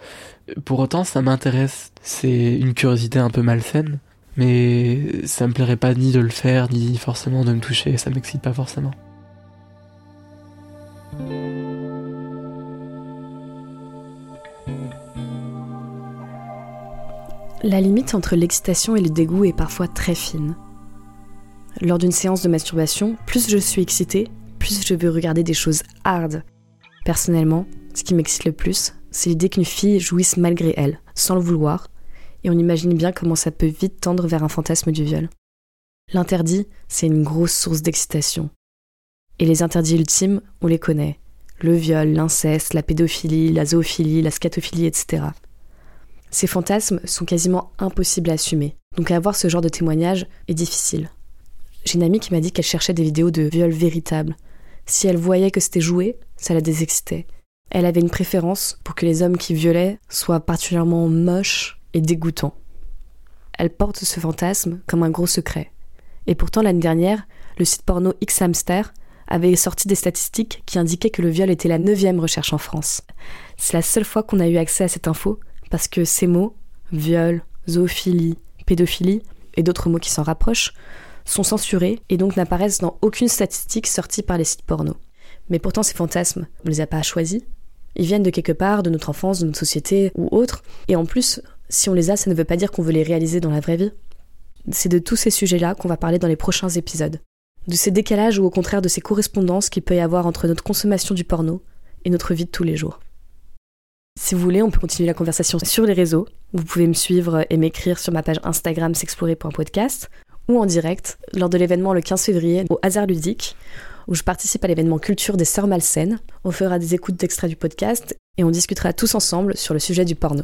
Pour 0.65 0.79
autant, 0.79 1.05
ça 1.05 1.21
m'intéresse. 1.21 1.93
C'est 2.03 2.57
une 2.57 2.73
curiosité 2.73 3.19
un 3.19 3.31
peu 3.31 3.43
malsaine, 3.43 3.99
mais 4.37 5.27
ça 5.27 5.47
me 5.47 5.53
plairait 5.53 5.77
pas 5.77 5.93
ni 5.95 6.13
de 6.13 6.21
le 6.21 6.31
faire, 6.31 6.73
ni 6.73 6.97
forcément 6.97 7.45
de 7.45 7.53
me 7.53 7.61
toucher. 7.61 7.97
Ça 7.99 8.11
m'excite 8.11 8.41
pas 8.41 8.55
forcément. 8.55 8.93
La 17.63 17.83
limite 17.83 18.15
entre 18.15 18.37
l'excitation 18.37 18.97
et 18.97 19.03
le 19.03 19.11
dégoût 19.11 19.45
est 19.45 19.57
parfois 19.57 19.87
très 19.87 20.15
fine. 20.15 20.55
Lors 21.83 21.99
d'une 21.99 22.13
séance 22.13 22.43
de 22.43 22.49
masturbation, 22.49 23.17
plus 23.27 23.51
je 23.51 23.59
suis 23.59 23.83
excitée, 23.83 24.29
plus 24.61 24.87
je 24.87 24.95
veux 24.95 25.11
regarder 25.11 25.43
des 25.43 25.55
choses 25.55 25.83
hard. 26.05 26.45
Personnellement, 27.05 27.67
ce 27.95 28.05
qui 28.05 28.15
m'excite 28.15 28.45
le 28.45 28.53
plus, 28.53 28.95
c'est 29.11 29.31
l'idée 29.31 29.49
qu'une 29.49 29.65
fille 29.65 29.99
jouisse 29.99 30.37
malgré 30.37 30.75
elle, 30.77 31.01
sans 31.17 31.35
le 31.35 31.41
vouloir, 31.41 31.89
et 32.45 32.51
on 32.51 32.59
imagine 32.59 32.95
bien 32.95 33.11
comment 33.11 33.35
ça 33.35 33.51
peut 33.51 33.67
vite 33.67 34.01
tendre 34.01 34.29
vers 34.29 34.45
un 34.45 34.49
fantasme 34.49 34.93
du 34.93 35.03
viol. 35.03 35.29
L'interdit, 36.13 36.67
c'est 36.89 37.07
une 37.07 37.25
grosse 37.25 37.53
source 37.53 37.83
d'excitation. 37.83 38.51
Et 39.39 39.47
les 39.47 39.63
interdits 39.63 39.97
ultimes, 39.97 40.41
on 40.61 40.67
les 40.67 40.79
connaît. 40.79 41.19
Le 41.61 41.75
viol, 41.75 42.09
l'inceste, 42.09 42.75
la 42.75 42.83
pédophilie, 42.83 43.53
la 43.53 43.65
zoophilie, 43.65 44.23
la 44.23 44.31
scatophilie, 44.31 44.87
etc. 44.87 45.25
Ces 46.31 46.47
fantasmes 46.47 47.01
sont 47.05 47.25
quasiment 47.25 47.73
impossibles 47.79 48.31
à 48.31 48.35
assumer, 48.35 48.77
donc 48.97 49.11
avoir 49.11 49.35
ce 49.35 49.49
genre 49.49 49.61
de 49.61 49.69
témoignage 49.69 50.27
est 50.49 50.55
difficile. 50.55 51.11
J'ai 51.85 51.95
une 51.95 52.03
amie 52.03 52.21
qui 52.21 52.33
m'a 52.33 52.41
dit 52.41 52.53
qu'elle 52.53 52.65
cherchait 52.65 52.93
des 52.93 53.03
vidéos 53.03 53.31
de 53.31 53.43
viol 53.43 53.71
véritables, 53.71 54.37
si 54.91 55.07
elle 55.07 55.17
voyait 55.17 55.51
que 55.51 55.61
c'était 55.61 55.81
joué, 55.81 56.19
ça 56.37 56.55
la 56.55 56.61
désexcitait. 56.61 57.27
Elle 57.71 57.87
avait 57.87 58.01
une 58.01 58.11
préférence 58.11 58.79
pour 58.83 58.95
que 58.95 59.07
les 59.07 59.23
hommes 59.23 59.37
qui 59.37 59.55
violaient 59.55 59.99
soient 60.09 60.41
particulièrement 60.41 61.09
moches 61.09 61.81
et 61.95 62.01
dégoûtants. 62.01 62.57
Elle 63.59 63.71
porte 63.71 63.99
ce 63.99 64.21
fantasme 64.21 64.81
comme 64.87 65.03
un 65.03 65.11
gros 65.11 65.27
secret. 65.27 65.71
Et 66.27 66.35
pourtant, 66.35 66.63
l'année 66.63 66.81
dernière, 66.81 67.27
le 67.59 67.65
site 67.65 67.83
porno 67.83 68.15
X-Hamster 68.21 68.93
avait 69.29 69.55
sorti 69.55 69.87
des 69.87 69.95
statistiques 69.95 70.63
qui 70.67 70.79
indiquaient 70.79 71.11
que 71.11 71.23
le 71.23 71.29
viol 71.29 71.51
était 71.51 71.69
la 71.69 71.79
neuvième 71.79 72.19
recherche 72.19 72.53
en 72.53 72.59
France. 72.59 73.03
C'est 73.57 73.75
la 73.75 73.83
seule 73.83 74.05
fois 74.05 74.23
qu'on 74.23 74.41
a 74.41 74.49
eu 74.49 74.57
accès 74.57 74.85
à 74.85 74.89
cette 74.89 75.07
info, 75.07 75.39
parce 75.71 75.87
que 75.87 76.05
ces 76.05 76.27
mots, 76.27 76.57
viol, 76.91 77.43
zoophilie, 77.69 78.39
pédophilie, 78.67 79.23
et 79.55 79.63
d'autres 79.63 79.89
mots 79.89 79.99
qui 79.99 80.11
s'en 80.11 80.23
rapprochent, 80.23 80.75
sont 81.31 81.43
censurés 81.43 82.01
et 82.09 82.17
donc 82.17 82.37
n'apparaissent 82.37 82.79
dans 82.79 82.99
aucune 83.03 83.29
statistique 83.29 83.87
sortie 83.87 84.23
par 84.23 84.39
les 84.39 84.45
sites 84.45 84.63
porno. 84.63 84.97
Mais 85.49 85.59
pourtant, 85.59 85.83
ces 85.83 85.95
fantasmes, 85.95 86.47
on 86.65 86.69
ne 86.69 86.71
les 86.71 86.81
a 86.81 86.87
pas 86.87 87.03
choisis. 87.03 87.43
Ils 87.97 88.07
viennent 88.07 88.23
de 88.23 88.31
quelque 88.31 88.53
part, 88.53 88.83
de 88.83 88.91
notre 88.91 89.11
enfance, 89.11 89.41
de 89.41 89.47
notre 89.47 89.59
société 89.59 90.13
ou 90.15 90.29
autre. 90.31 90.63
Et 90.89 90.97
en 90.97 91.05
plus, 91.05 91.41
si 91.69 91.89
on 91.89 91.95
les 91.95 92.11
a, 92.11 92.17
ça 92.17 92.31
ne 92.31 92.35
veut 92.35 92.45
pas 92.45 92.57
dire 92.57 92.71
qu'on 92.71 92.83
veut 92.83 92.93
les 92.93 93.03
réaliser 93.03 93.41
dans 93.41 93.51
la 93.51 93.61
vraie 93.61 93.77
vie. 93.77 93.93
C'est 94.71 94.89
de 94.89 94.99
tous 94.99 95.17
ces 95.17 95.31
sujets-là 95.31 95.75
qu'on 95.75 95.89
va 95.89 95.97
parler 95.97 96.19
dans 96.19 96.29
les 96.29 96.37
prochains 96.37 96.69
épisodes. 96.69 97.21
De 97.67 97.75
ces 97.75 97.91
décalages 97.91 98.39
ou 98.39 98.45
au 98.45 98.51
contraire 98.51 98.83
de 98.83 98.89
ces 98.89 99.01
correspondances 99.01 99.71
qu'il 99.71 99.83
peut 99.83 99.97
y 99.97 100.01
avoir 100.01 100.27
entre 100.27 100.47
notre 100.47 100.63
consommation 100.63 101.15
du 101.15 101.25
porno 101.25 101.63
et 102.05 102.11
notre 102.11 102.35
vie 102.35 102.45
de 102.45 102.51
tous 102.51 102.65
les 102.65 102.77
jours. 102.77 103.01
Si 104.19 104.35
vous 104.35 104.41
voulez, 104.41 104.63
on 104.63 104.71
peut 104.71 104.81
continuer 104.81 105.07
la 105.07 105.15
conversation 105.15 105.59
sur 105.59 105.85
les 105.85 105.93
réseaux. 105.93 106.27
Vous 106.53 106.65
pouvez 106.65 106.87
me 106.87 106.95
suivre 106.95 107.47
et 107.49 107.57
m'écrire 107.57 107.99
sur 107.99 108.13
ma 108.13 108.23
page 108.23 108.41
Instagram 108.45 108.95
s'explorer.podcast 108.95 110.11
ou 110.49 110.59
en 110.59 110.67
direct 110.67 111.19
lors 111.35 111.49
de 111.49 111.59
l'événement 111.59 111.93
le 111.93 112.01
15 112.01 112.23
février 112.23 112.65
au 112.71 112.79
Hasard 112.83 113.07
Ludique 113.07 113.57
où 114.09 114.15
je 114.15 114.23
participe 114.23 114.65
à 114.65 114.69
l'événement 114.69 114.99
culture 114.99 115.37
des 115.37 115.45
Sœurs 115.45 115.67
Malsaines. 115.69 116.19
On 116.45 116.51
fera 116.51 116.79
des 116.79 116.95
écoutes 116.95 117.17
d'extraits 117.17 117.49
du 117.49 117.57
podcast 117.57 118.17
et 118.37 118.45
on 118.45 118.51
discutera 118.51 118.93
tous 118.93 119.15
ensemble 119.15 119.57
sur 119.57 119.73
le 119.73 119.81
sujet 119.81 120.05
du 120.05 120.17
porno. 120.17 120.43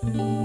thank 0.00 0.14
you 0.14 0.37